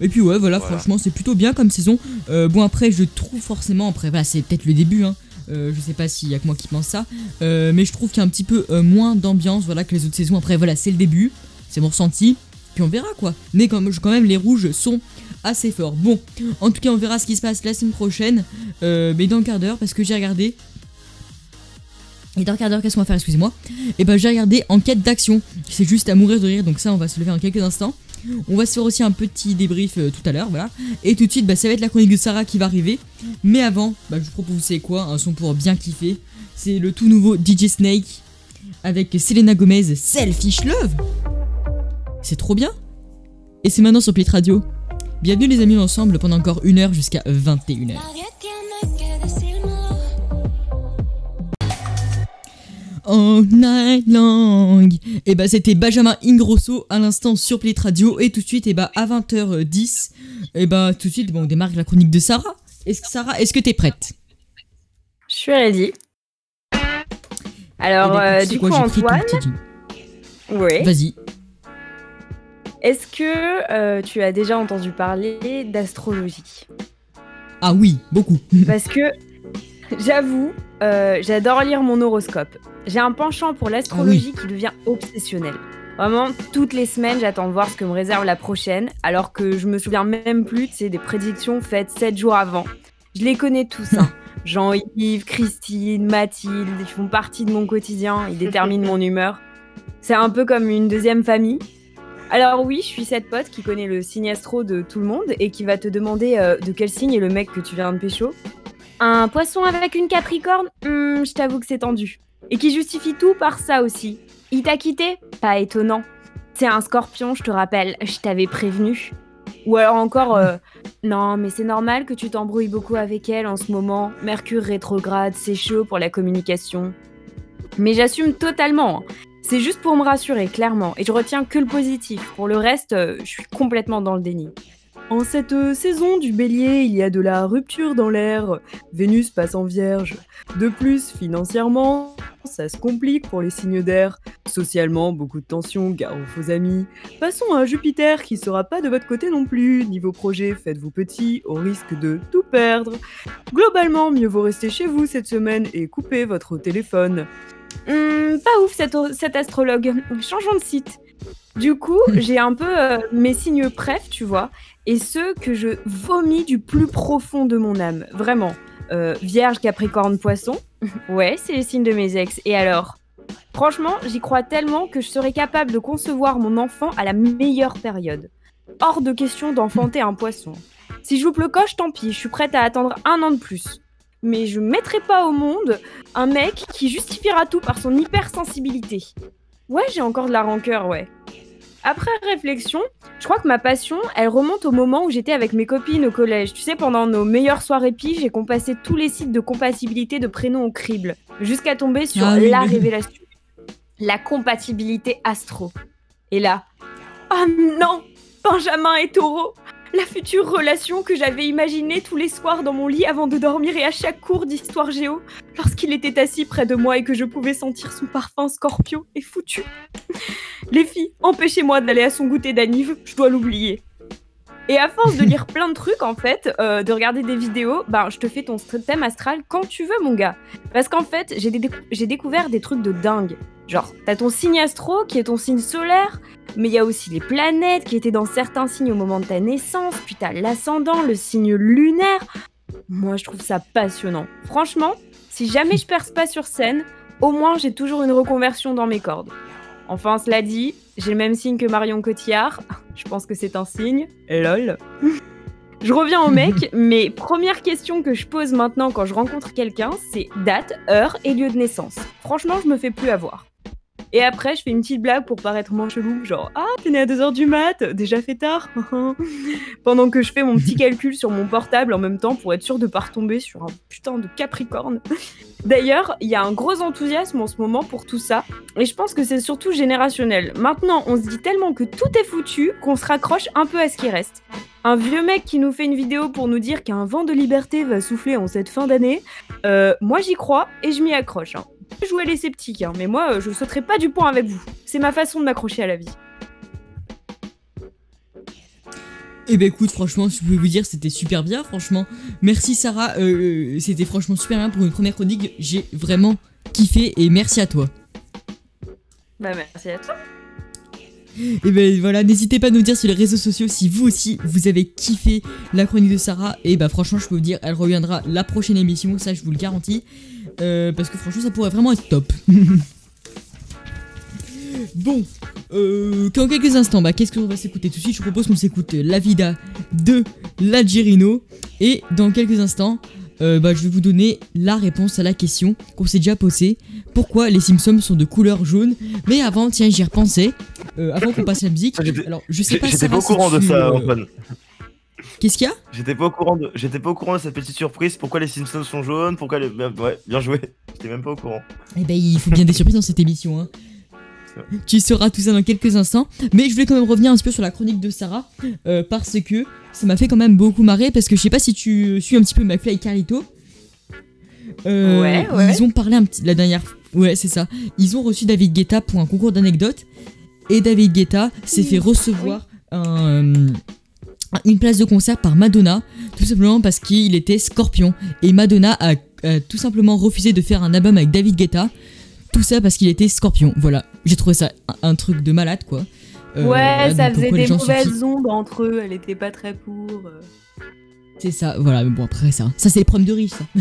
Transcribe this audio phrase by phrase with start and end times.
[0.00, 0.76] Et puis ouais, voilà, Voilà.
[0.76, 1.98] franchement, c'est plutôt bien comme saison.
[2.28, 5.14] Euh, bon, après, je trouve forcément, après, voilà, c'est peut-être le début, hein.
[5.50, 7.06] Euh, je sais pas s'il y a que moi qui pense ça,
[7.42, 9.94] Euh, mais je trouve qu'il y a un petit peu euh, moins d'ambiance, voilà, que
[9.94, 10.36] les autres saisons.
[10.36, 11.32] Après, voilà, c'est le début,
[11.68, 12.36] c'est mon ressenti,
[12.74, 13.34] puis on verra quoi.
[13.52, 15.00] Mais comme quand même, les rouges sont
[15.42, 15.92] assez forts.
[15.92, 16.18] Bon,
[16.60, 18.44] en tout cas, on verra ce qui se passe la semaine prochaine,
[18.82, 20.56] mais dans le quart d'heure, parce que j'ai regardé.
[22.36, 23.52] Et dans le quart d'heure, qu'est-ce qu'on va faire, excusez-moi
[23.98, 25.40] Et ben, j'ai regardé Enquête d'action.
[25.68, 27.94] C'est juste à mourir de rire, donc ça, on va se lever en quelques instants.
[28.48, 30.70] On va se faire aussi un petit débrief euh, tout à l'heure, voilà.
[31.02, 32.98] Et tout de suite, bah, ça va être la chronique de Sarah qui va arriver.
[33.42, 36.18] Mais avant, bah, je vous propose, savez quoi, un son pour bien kiffer.
[36.56, 38.22] C'est le tout nouveau DJ Snake
[38.82, 40.94] avec Selena Gomez, Selfish Love.
[42.22, 42.70] C'est trop bien.
[43.62, 44.62] Et c'est maintenant sur Play Radio.
[45.22, 47.96] Bienvenue les amis ensemble pendant encore une heure jusqu'à 21h.
[53.06, 54.88] All night long.
[55.26, 58.74] Et bah c'était Benjamin Ingrosso à l'instant sur Play Radio et tout de suite et
[58.74, 60.10] bah à 20h10
[60.54, 62.54] et bah tout de suite bon, on démarre la chronique de Sarah.
[62.86, 64.12] Est-ce que Sarah, est-ce que t'es prête?
[65.28, 65.92] Je suis ready.
[67.78, 69.22] Alors, Eh ben, euh, du quoi, coup, Antoine,
[70.50, 70.82] oui.
[70.84, 71.14] Vas-y.
[72.82, 76.66] Est-ce que euh, tu as déjà entendu parler d'astrologie?
[77.60, 78.38] Ah oui, beaucoup.
[78.66, 79.00] Parce que,
[79.98, 82.56] j'avoue, euh, j'adore lire mon horoscope.
[82.86, 85.54] J'ai un penchant pour l'astrologie qui devient obsessionnel.
[85.96, 89.56] Vraiment, toutes les semaines, j'attends de voir ce que me réserve la prochaine, alors que
[89.56, 92.64] je me souviens même plus, c'est des prédictions faites 7 jours avant.
[93.14, 94.08] Je les connais tous, hein.
[94.44, 99.40] Jean-Yves, Christine, Mathilde, ils font partie de mon quotidien, ils déterminent mon humeur.
[100.00, 101.58] C'est un peu comme une deuxième famille.
[102.30, 105.32] Alors oui, je suis cette pote qui connaît le signe astro de tout le monde
[105.38, 107.92] et qui va te demander euh, de quel signe est le mec que tu viens
[107.92, 108.34] de pécho.
[109.00, 112.20] Un poisson avec une capricorne Hmm, Je t'avoue que c'est tendu.
[112.50, 114.18] Et qui justifie tout par ça aussi.
[114.50, 115.18] Il t'a quitté?
[115.40, 116.02] Pas étonnant.
[116.54, 119.12] C'est un scorpion, je te rappelle, je t'avais prévenu.
[119.66, 120.56] Ou alors encore, euh,
[121.02, 124.12] non, mais c'est normal que tu t'embrouilles beaucoup avec elle en ce moment.
[124.22, 126.92] Mercure rétrograde, c'est chaud pour la communication.
[127.78, 128.98] Mais j'assume totalement.
[129.00, 129.14] hein.
[129.42, 130.94] C'est juste pour me rassurer, clairement.
[130.96, 132.22] Et je retiens que le positif.
[132.36, 134.48] Pour le reste, euh, je suis complètement dans le déni.
[135.10, 138.60] En cette euh, saison du bélier, il y a de la rupture dans l'air.
[138.94, 140.16] Vénus passe en vierge.
[140.58, 144.18] De plus, financièrement, ça se complique pour les signes d'air.
[144.46, 146.86] Socialement, beaucoup de tensions, gare aux faux amis.
[147.20, 149.84] Passons à Jupiter qui sera pas de votre côté non plus.
[149.84, 152.92] Niveau projet, faites-vous petit au risque de tout perdre.
[153.52, 157.26] Globalement, mieux vaut rester chez vous cette semaine et couper votre téléphone.
[157.86, 159.92] Hmm, pas ouf cet, cet astrologue.
[160.22, 160.98] Changeons de site.
[161.56, 164.50] Du coup, j'ai un peu euh, mes signes préf, tu vois,
[164.86, 168.06] et ceux que je vomis du plus profond de mon âme.
[168.12, 168.54] Vraiment.
[168.92, 170.58] Euh, Vierge, Capricorne, Poisson.
[171.08, 172.40] ouais, c'est les signes de mes ex.
[172.44, 172.96] Et alors?
[173.54, 177.74] Franchement, j'y crois tellement que je serais capable de concevoir mon enfant à la meilleure
[177.74, 178.30] période.
[178.80, 180.52] Hors de question d'enfanter un poisson.
[181.02, 183.38] Si je loupe le coche, tant pis, je suis prête à attendre un an de
[183.38, 183.80] plus.
[184.22, 185.78] Mais je mettrai pas au monde
[186.14, 189.04] un mec qui justifiera tout par son hypersensibilité.
[189.68, 191.08] Ouais, j'ai encore de la rancœur, ouais.
[191.86, 192.80] Après réflexion,
[193.20, 196.10] je crois que ma passion, elle remonte au moment où j'étais avec mes copines au
[196.10, 196.54] collège.
[196.54, 200.26] Tu sais, pendant nos meilleures soirées piges, j'ai compassé tous les sites de compatibilité de
[200.26, 202.68] prénoms au crible, jusqu'à tomber sur Ah oui, la oui.
[202.68, 203.22] révélation.
[204.00, 205.72] La compatibilité astro.
[206.30, 206.64] Et là,
[207.30, 207.44] oh
[207.78, 208.02] non
[208.42, 209.54] Benjamin et Taureau
[209.96, 213.76] La future relation que j'avais imaginée tous les soirs dans mon lit avant de dormir
[213.76, 215.22] et à chaque cours d'histoire géo,
[215.56, 219.20] lorsqu'il était assis près de moi et que je pouvais sentir son parfum scorpio est
[219.20, 219.62] foutu.
[220.72, 223.82] Les filles, empêchez-moi d'aller à son goûter d'anniv, je dois l'oublier.
[224.68, 227.84] Et à force de lire plein de trucs, en fait, euh, de regarder des vidéos,
[227.86, 230.34] ben, je te fais ton thème astral quand tu veux, mon gars.
[230.72, 233.36] Parce qu'en fait, j'ai découvert des trucs de dingue.
[233.68, 236.20] Genre, t'as ton signe astro qui est ton signe solaire,
[236.56, 239.24] mais il y a aussi les planètes qui étaient dans certains signes au moment de
[239.24, 242.24] ta naissance, puis t'as l'ascendant, le signe lunaire.
[242.88, 244.26] Moi, je trouve ça passionnant.
[244.44, 244.94] Franchement,
[245.30, 246.84] si jamais je perce pas sur scène,
[247.20, 249.30] au moins j'ai toujours une reconversion dans mes cordes.
[249.88, 252.62] Enfin, cela dit, j'ai le même signe que Marion Cotillard.
[252.94, 254.06] Je pense que c'est un signe.
[254.30, 254.78] Lol.
[255.82, 259.90] Je reviens au mec, mais première question que je pose maintenant quand je rencontre quelqu'un,
[260.12, 261.96] c'est date, heure et lieu de naissance.
[262.20, 263.46] Franchement, je me fais plus avoir.
[264.14, 267.00] Et après, je fais une petite blague pour paraître moins chelou, genre Ah, t'es né
[267.00, 268.68] à 2h du mat, déjà fait tard.
[269.82, 272.62] Pendant que je fais mon petit calcul sur mon portable en même temps pour être
[272.62, 275.00] sûr de pas retomber sur un putain de capricorne.
[275.64, 278.44] D'ailleurs, il y a un gros enthousiasme en ce moment pour tout ça,
[278.76, 280.52] et je pense que c'est surtout générationnel.
[280.56, 283.88] Maintenant, on se dit tellement que tout est foutu qu'on se raccroche un peu à
[283.88, 284.44] ce qui reste.
[284.84, 287.82] Un vieux mec qui nous fait une vidéo pour nous dire qu'un vent de liberté
[287.82, 289.22] va souffler en cette fin d'année,
[289.66, 291.56] euh, moi j'y crois et je m'y accroche.
[291.56, 291.64] Hein.
[292.08, 294.62] Jouer les sceptiques, hein, mais moi euh, je sauterai pas du pont avec vous.
[294.86, 296.08] C'est ma façon de m'accrocher à la vie.
[299.46, 302.06] Eh ben écoute, franchement, je peux vous dire, c'était super bien, franchement.
[302.40, 305.52] Merci Sarah, euh, c'était franchement super bien pour une première chronique.
[305.58, 306.36] J'ai vraiment
[306.72, 307.88] kiffé et merci à toi.
[309.38, 310.14] Bah merci à toi.
[311.38, 314.38] Et ben voilà, n'hésitez pas à nous dire sur les réseaux sociaux si vous aussi
[314.44, 316.56] vous avez kiffé la chronique de Sarah.
[316.64, 319.50] Et bah franchement, je peux vous dire, elle reviendra la prochaine émission, ça je vous
[319.50, 320.04] le garantis.
[320.60, 322.32] Euh, parce que franchement, ça pourrait vraiment être top.
[324.94, 325.24] bon,
[325.72, 328.16] euh, dans quelques instants, bah, qu'est-ce qu'on va s'écouter tout de suite?
[328.16, 329.56] Je propose qu'on s'écoute La Vida
[329.92, 330.22] de
[330.60, 331.42] l'Algerino.
[331.80, 333.00] Et dans quelques instants,
[333.40, 336.78] euh, bah, je vais vous donner la réponse à la question qu'on s'est déjà posée.
[337.14, 338.94] Pourquoi les Simpsons sont de couleur jaune
[339.28, 340.52] Mais avant, tiens, j'y repensais.
[340.98, 341.96] Euh, avant qu'on passe à la musique.
[342.26, 344.26] Alors, je sais pas J'étais pas au courant de ça, euh, Antoine.
[345.40, 345.74] Qu'est-ce qu'il y a?
[345.92, 348.16] J'étais pas au courant de, j'étais pas au courant de cette petite surprise.
[348.16, 349.36] Pourquoi les Simpsons sont jaunes?
[349.36, 350.60] Pourquoi les, bien- ouais, bien joué.
[350.92, 351.60] J'étais même pas au courant.
[351.96, 353.60] Eh ben, il faut bien des surprises dans cette émission.
[353.60, 353.68] Hein.
[354.86, 356.28] Tu sauras tout ça dans quelques instants.
[356.52, 358.48] Mais je voulais quand même revenir un petit peu sur la chronique de Sarah.
[358.86, 361.10] euh, parce que ça m'a fait quand même beaucoup marrer.
[361.10, 363.44] Parce que je sais pas si tu suis un petit peu McFly et Carlito.
[364.86, 365.74] Euh, Ouais, ouais.
[365.76, 366.42] Ils ont parlé un petit.
[366.42, 366.82] La dernière.
[367.14, 367.68] Ouais, c'est ça.
[367.98, 370.04] Ils ont reçu David Guetta pour un concours d'anecdotes.
[370.70, 373.68] Et David Guetta s'est fait recevoir un, euh,
[374.64, 376.02] une place de concert par Madonna.
[376.38, 378.14] Tout simplement parce qu'il était scorpion.
[378.42, 381.90] Et Madonna a, a tout simplement refusé de faire un album avec David Guetta.
[382.54, 383.74] Tout ça parce qu'il était scorpion.
[383.76, 384.06] Voilà.
[384.24, 384.70] J'ai trouvé ça
[385.02, 386.06] un, un truc de malade, quoi.
[386.56, 390.08] Euh, ouais, ça faisait des mauvaises ondes entre eux, elle était pas très pour.
[390.24, 390.40] euh.
[391.38, 393.66] C'est ça, voilà, mais bon après ça, ça c'est les problèmes de riches ça.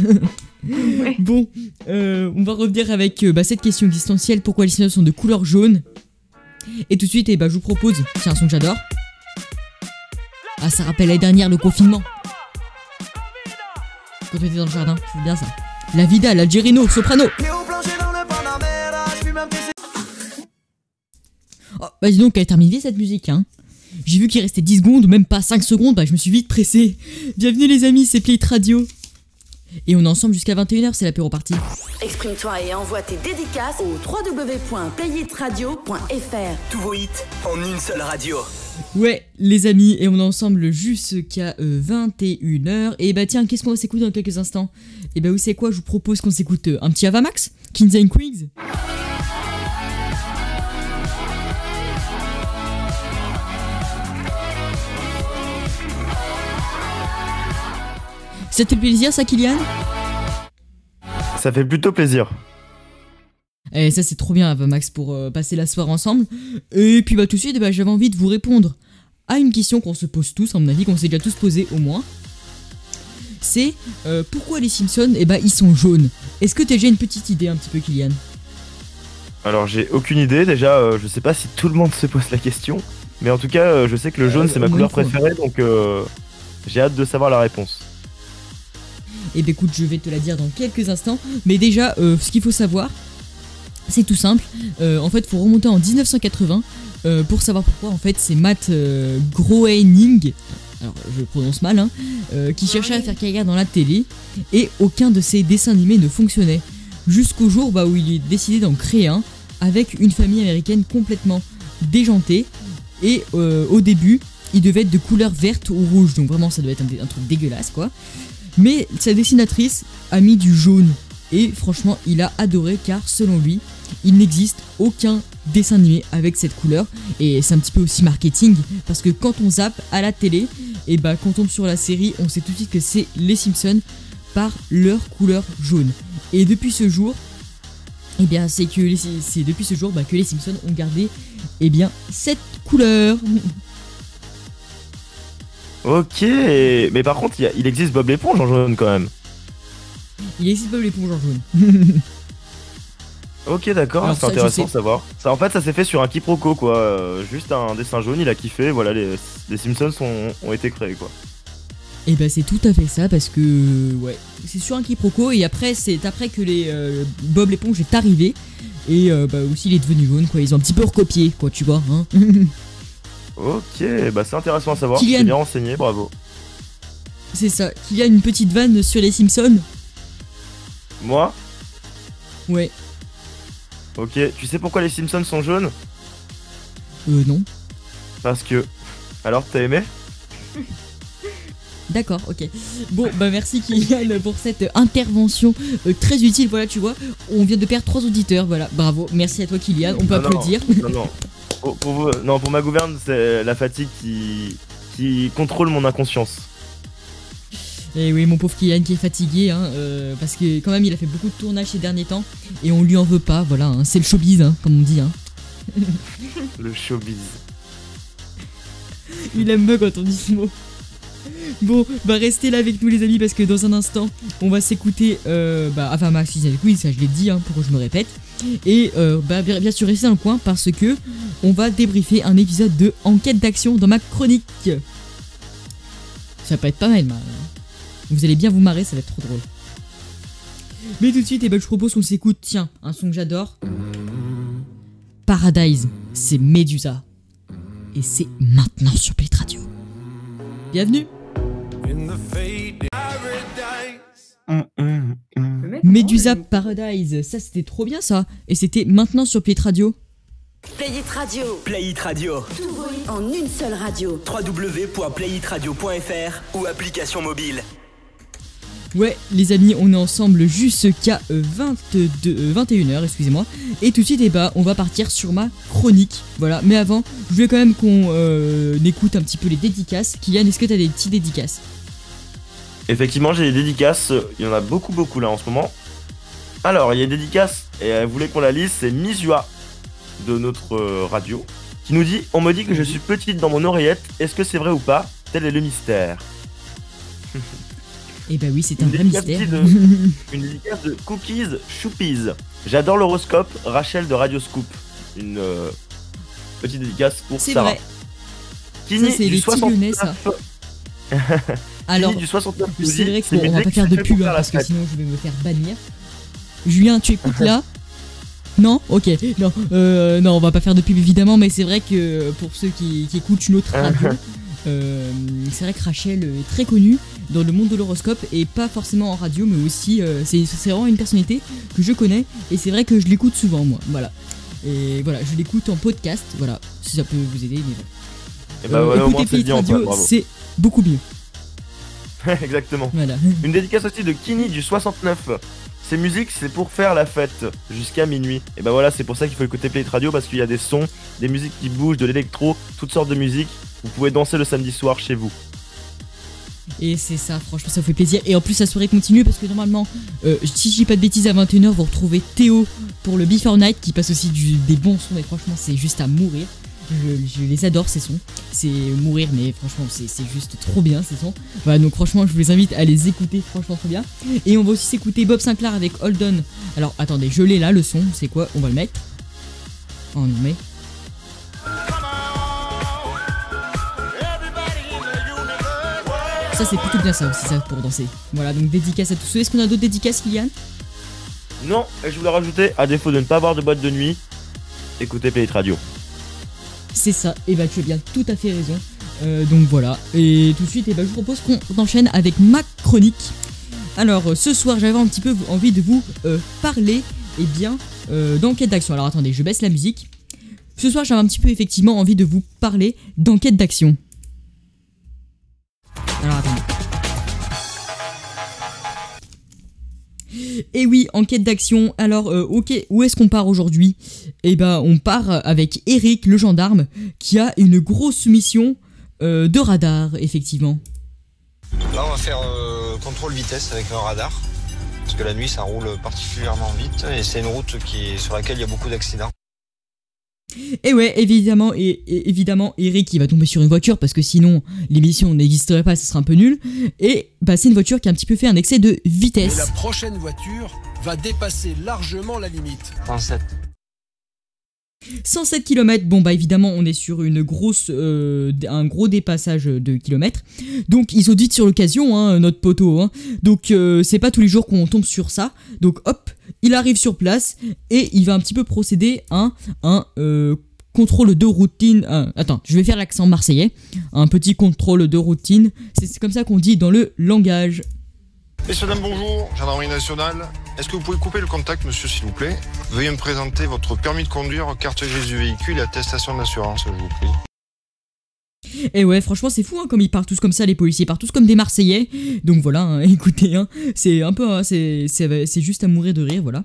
[0.66, 1.16] Ouais.
[1.20, 1.48] Bon,
[1.90, 5.12] euh, on va revenir avec euh, bah, cette question existentielle, pourquoi les signaux sont de
[5.12, 5.84] couleur jaune?
[6.90, 8.78] Et tout de suite, eh bah, je vous propose, c'est un son que j'adore.
[10.62, 12.02] Ah ça rappelle l'année dernière le confinement.
[14.32, 15.46] Quand on était dans le jardin, c'est bien ça.
[15.96, 17.26] La Vida, l'Algerino, Soprano.
[21.84, 23.44] Oh, bah dis donc, elle termine vite cette musique, hein.
[24.06, 26.32] J'ai vu qu'il restait 10 secondes, ou même pas 5 secondes, bah je me suis
[26.32, 26.96] vite pressé.
[27.38, 28.88] Bienvenue les amis, c'est Play Radio.
[29.86, 31.56] Et on est ensemble jusqu'à 21h, c'est l'apéro party.
[32.02, 36.72] Exprime-toi et envoie tes dédicaces au www.playhitradio.fr.
[36.72, 37.10] Tous vos hits
[37.44, 38.38] en une seule radio.
[38.96, 42.96] Ouais, les amis, et on est ensemble jusqu'à 21h.
[43.00, 44.72] Et bah tiens, qu'est-ce qu'on va s'écouter dans quelques instants?
[45.16, 47.98] Et bah vous savez quoi, je vous propose qu'on s'écoute euh, un petit Avamax, Kings
[47.98, 48.48] and Queens?
[58.54, 59.58] Ça te fait plaisir ça, Kylian?
[61.40, 62.30] Ça fait plutôt plaisir.
[63.72, 66.26] Et ça c'est trop bien Avamax pour euh, passer la soirée ensemble.
[66.72, 68.76] Et puis bah tout de suite, bah, j'avais envie de vous répondre
[69.28, 71.68] à une question qu'on se pose tous, à mon avis qu'on s'est déjà tous posé
[71.72, 72.04] au moins.
[73.42, 73.74] C'est
[74.06, 76.10] euh, pourquoi les Simpsons, eh bah ils sont jaunes?
[76.40, 78.10] Est-ce que t'as déjà une petite idée un petit peu Kylian?
[79.46, 80.46] Alors j'ai aucune idée.
[80.46, 82.78] Déjà, euh, je sais pas si tout le monde se pose la question,
[83.24, 85.60] mais en tout cas, euh, je sais que le jaune c'est ma couleur préférée, donc
[86.68, 87.83] j'ai hâte de savoir la réponse.
[89.36, 91.18] Eh ben écoute, je vais te la dire dans quelques instants.
[91.46, 92.90] Mais déjà, euh, ce qu'il faut savoir,
[93.90, 94.44] c'est tout simple.
[94.82, 96.64] Euh, en fait, faut remonter en 1980
[97.06, 97.90] euh, pour savoir pourquoi.
[97.90, 98.72] En fait, c'est Matt
[99.32, 100.34] Groening,
[100.82, 101.90] alors je prononce mal, hein,
[102.56, 104.06] qui cherchait à faire carrière dans la télé
[104.52, 106.62] et aucun de ses dessins animés ne fonctionnait.
[107.08, 109.24] Jusqu'au jour bah, où il est décidé d'en créer un
[109.60, 111.42] avec une famille américaine complètement
[111.82, 112.46] déjantée.
[113.02, 114.22] Et au début,
[114.54, 117.28] il devait être de couleur verte ou rouge, donc vraiment ça devait être un truc
[117.28, 117.90] dégueulasse quoi.
[118.58, 120.90] Mais sa dessinatrice a mis du jaune.
[121.32, 123.60] Et franchement, il a adoré car selon lui,
[124.04, 126.86] il n'existe aucun dessin animé avec cette couleur.
[127.20, 130.48] Et c'est un petit peu aussi marketing parce que quand on zappe à la télé,
[130.88, 133.08] et bah quand on tombe sur la série, on sait tout de suite que c'est
[133.16, 133.80] les Simpsons
[134.34, 135.92] par leur couleur jaune.
[136.34, 137.16] Et depuis ce jour,
[138.20, 138.82] eh bien, c'est que
[139.22, 141.10] c'est depuis ce jour bah, que les Simpsons ont gardé
[141.62, 143.18] eh bien cette couleur.
[145.84, 149.10] Ok, mais par contre, il, y a- il existe Bob l'éponge en jaune quand même.
[150.40, 152.02] Il existe pas l'éponge en jaune.
[153.46, 155.02] Ok, d'accord, c'est intéressant de savoir.
[155.20, 156.78] Ça, en fait, ça s'est fait sur un quiproquo, quoi.
[156.78, 159.16] euh, juste un dessin jaune, il a kiffé, voilà, les,
[159.50, 161.10] les Simpsons sont- ont été créés, quoi.
[162.08, 165.46] Et bah c'est tout à fait ça parce que ouais, c'est sur un quiproquo et
[165.46, 168.34] après c'est après que les euh, Bob l'éponge est arrivé
[168.90, 171.32] et euh, bah aussi il est devenu jaune quoi, ils ont un petit peu recopié
[171.40, 172.06] quoi, tu vois hein.
[173.36, 175.00] Ok, bah c'est intéressant à savoir.
[175.00, 175.18] Kylian.
[175.20, 176.10] C'est bien renseigné, bravo.
[177.34, 179.58] c'est ça, qu'il y a une petite vanne sur les Simpsons.
[181.04, 181.34] Moi,
[182.50, 182.70] Ouais,
[183.98, 185.72] ok, tu sais pourquoi les Simpsons sont jaunes?
[187.10, 187.42] Euh non.
[188.22, 188.66] Parce que.
[189.26, 189.82] Alors, t'as aimé?
[191.90, 192.48] D'accord, ok.
[192.92, 195.54] Bon, bah merci Kylian pour cette intervention
[195.86, 196.48] euh, très utile.
[196.50, 196.96] Voilà, tu vois,
[197.32, 198.46] on vient de perdre trois auditeurs.
[198.46, 199.08] Voilà, bravo.
[199.14, 199.96] Merci à toi Kylian.
[200.00, 200.28] On peut Non, non.
[200.28, 200.62] applaudir.
[200.82, 201.10] Non, non.
[201.64, 204.58] Pour, pour non, pour ma gouverne, c'est la fatigue qui,
[204.98, 206.42] qui contrôle mon inconscience.
[207.96, 210.92] Et oui, mon pauvre Kylian qui est fatigué, hein, euh, parce que quand même il
[210.92, 212.24] a fait beaucoup de tournages ces derniers temps
[212.64, 213.44] et on lui en veut pas.
[213.44, 215.00] Voilà, hein, c'est le showbiz, hein, comme on dit.
[215.00, 215.10] Hein.
[216.60, 217.16] Le showbiz.
[219.36, 220.50] Il aime bien quand on dit ce mot.
[221.62, 224.10] Bon, bah restez là avec nous les amis parce que dans un instant,
[224.42, 227.64] on va s'écouter, euh, bah, enfin Max avec oui, ça je l'ai dit, hein, pourquoi
[227.66, 228.08] je me répète.
[228.66, 230.96] Et euh, bah, bien, sûr, restez dans le coin parce que
[231.44, 234.44] on va débriefer un épisode de Enquête d'action dans ma chronique.
[236.44, 237.18] Ça va pas être pas mal, mal.
[238.10, 239.40] Vous allez bien vous marrer, ça va être trop drôle.
[241.02, 243.58] Mais tout de suite, ben, je propose qu'on s'écoute, tiens, un son que j'adore.
[245.26, 247.04] Paradise, c'est Medusa.
[247.96, 249.62] Et c'est maintenant sur Play Radio.
[250.74, 251.06] Bienvenue
[255.84, 258.26] Medusa Paradise, ça c'était trop bien ça.
[258.48, 259.96] Et c'était maintenant sur Play Radio.
[260.78, 261.60] Play It Radio.
[261.66, 262.42] Play It Radio.
[262.56, 264.22] Tout volume en une seule radio.
[264.26, 267.62] www.playitradio.fr ou application mobile.
[268.96, 273.46] Ouais, les amis, on est ensemble jusqu'à euh, 22, euh, 21h, excusez-moi.
[273.82, 276.22] Et tout de suite, eh bah, on va partir sur ma chronique.
[276.38, 280.18] Voilà, mais avant, je voulais quand même qu'on euh, écoute un petit peu les dédicaces.
[280.22, 281.62] Kylian, est-ce que t'as des petits dédicaces?
[282.90, 284.12] Effectivement, j'ai des dédicaces.
[284.40, 285.72] Il y en a beaucoup, beaucoup là en ce moment.
[286.64, 289.48] Alors, il y a une dédicace, et elle voulait qu'on la lise, c'est Misua
[290.28, 291.46] de notre euh, radio,
[291.86, 294.44] qui nous dit On me dit que je suis petite dans mon oreillette, est-ce que
[294.44, 295.06] c'est vrai ou pas?
[295.34, 296.18] Tel est le mystère.
[298.30, 299.50] Eh bah oui, c'est un Une vrai dédicace mystère.
[299.50, 299.64] de-
[300.34, 301.44] Une dédicace de Cookies
[301.82, 302.20] Choupies.
[302.66, 304.66] J'adore l'horoscope, Rachel de Radio Scoop.
[305.18, 305.70] Une euh,
[306.62, 307.72] petite dédicace pour c'est Sarah.
[307.72, 307.82] vrai.
[308.88, 310.14] Kini Ça, c'est les petits lyonnais, ça.
[311.86, 311.88] 69.
[311.88, 314.64] Alors, du 69 nous c'est vrai qu'on va pas faire de pub hein, parce que
[314.64, 315.76] sinon je vais me faire bannir.
[316.66, 317.64] Julien, tu écoutes là?
[318.58, 318.80] Non?
[318.90, 319.10] Ok,
[319.40, 322.52] non, euh, non, on va pas faire de pub évidemment, mais c'est vrai que pour
[322.54, 324.10] ceux qui, qui écoutent une autre radio,
[324.68, 325.12] euh,
[325.52, 326.98] c'est vrai que Rachel est très connue
[327.32, 330.70] dans le monde de l'horoscope et pas forcément en radio, mais aussi euh, c'est c'est
[330.70, 331.42] vraiment une personnalité
[331.76, 333.80] que je connais et c'est vrai que je l'écoute souvent moi.
[333.88, 334.12] Voilà.
[334.66, 337.58] Et voilà, je l'écoute en podcast, voilà, si ça peut vous aider.
[337.58, 337.84] Mais voilà.
[338.64, 340.26] Et bah Euh, voilà, au moins Radio, c'est
[340.58, 340.98] beaucoup mieux.
[342.44, 342.90] Exactement.
[342.94, 343.16] Voilà.
[343.44, 345.30] Une dédicace aussi de Kini du 69.
[345.90, 348.42] Ces musiques, c'est pour faire la fête jusqu'à minuit.
[348.58, 350.48] Et bah voilà, c'est pour ça qu'il faut écouter Play Radio parce qu'il y a
[350.48, 350.88] des sons,
[351.20, 353.50] des musiques qui bougent, de l'électro, toutes sortes de musiques.
[353.84, 355.32] Vous pouvez danser le samedi soir chez vous.
[356.80, 358.22] Et c'est ça, franchement, ça fait plaisir.
[358.26, 359.86] Et en plus, la soirée continue parce que normalement,
[360.26, 362.66] euh, si je dis pas de bêtises, à 21h, vous retrouvez Théo
[363.04, 365.18] pour le Before Night qui passe aussi du- des bons sons.
[365.18, 366.46] Et franchement, c'est juste à mourir.
[367.02, 368.20] Je, les adore ces sons.
[368.52, 371.34] C'est mourir, mais franchement, c'est juste trop bien ces sons.
[371.66, 374.04] Donc franchement, je vous invite à les écouter, franchement, trop bien.
[374.46, 376.44] Et on va aussi s'écouter Bob Sinclair avec Hold On.
[376.78, 378.48] Alors, attendez, je l'ai là, le son, c'est quoi?
[378.56, 379.00] On va le mettre.
[380.16, 380.56] Oh non, mais.
[386.56, 388.06] Ça, c'est plutôt bien ça aussi, ça, pour danser.
[388.34, 389.40] Voilà, donc dédicace à tous ceux.
[389.40, 390.48] Est-ce qu'on a d'autres dédicaces, Kylian?
[391.66, 394.18] Non, et je voulais rajouter, à défaut de ne pas avoir de boîte de nuit,
[395.00, 395.78] écoutez Play Radio.
[396.94, 398.80] C'est ça, et bah tu as bien tout à fait raison.
[399.24, 402.40] Euh, donc voilà, et tout de suite, et bah, je vous propose qu'on enchaîne avec
[402.40, 403.32] ma chronique.
[403.98, 407.02] Alors euh, ce soir, j'avais un petit peu envie de vous euh, parler,
[407.40, 407.78] et bien,
[408.12, 408.94] euh, d'enquête d'action.
[408.94, 410.10] Alors attendez, je baisse la musique.
[410.78, 413.96] Ce soir, j'avais un petit peu effectivement envie de vous parler d'enquête d'action.
[416.24, 416.53] Alors attendez.
[420.74, 421.94] Et oui, enquête d'action.
[421.98, 423.96] Alors, euh, ok, où est-ce qu'on part aujourd'hui?
[424.44, 426.88] Eh ben, on part avec Eric, le gendarme,
[427.20, 428.76] qui a une grosse mission
[429.22, 430.80] euh, de radar, effectivement.
[431.94, 434.32] Là, on va faire euh, contrôle vitesse avec un radar.
[435.04, 437.76] Parce que la nuit, ça roule particulièrement vite et c'est une route
[438.18, 439.33] sur laquelle il y a beaucoup d'accidents.
[440.84, 444.22] Et ouais, évidemment, et, et- évidemment, Eric il va tomber sur une voiture parce que
[444.22, 446.60] sinon l'émission n'existerait pas, ce serait un peu nul.
[447.00, 449.02] Et bah c'est une voiture qui a un petit peu fait un excès de Et
[449.06, 449.58] vitesse.
[449.58, 450.72] la prochaine voiture
[451.04, 452.94] va dépasser largement la limite.
[453.06, 453.40] 37.
[455.24, 459.98] 107 km, bon bah évidemment on est sur une grosse, euh, un gros dépassage de
[459.98, 460.42] kilomètres.
[460.90, 463.02] Donc ils dit sur l'occasion, hein, notre poteau.
[463.02, 463.12] hein.
[463.42, 465.54] Donc euh, c'est pas tous les jours qu'on tombe sur ça.
[465.82, 466.30] Donc hop,
[466.62, 467.58] il arrive sur place
[467.90, 469.52] et il va un petit peu procéder à
[469.84, 470.56] un euh,
[470.94, 472.06] contrôle de routine.
[472.36, 473.72] attends, je vais faire l'accent marseillais.
[474.12, 475.72] Un petit contrôle de routine.
[476.00, 477.82] C'est comme ça qu'on dit dans le langage.
[478.66, 480.48] Messieurs, dames, bonjour, gendarmerie nationale.
[480.78, 482.58] Est-ce que vous pouvez couper le contact, monsieur, s'il vous plaît
[482.92, 486.92] Veuillez me présenter votre permis de conduire, carte grise du véhicule et attestation d'assurance, je
[486.92, 488.90] vous prie.
[488.94, 491.20] Et ouais, franchement, c'est fou, hein, comme ils parlent tous comme ça, les policiers partent
[491.20, 492.10] tous comme des Marseillais.
[492.46, 495.08] Donc voilà, hein, écoutez, hein, c'est un peu, hein, c'est
[495.58, 496.64] juste à mourir de rire, voilà.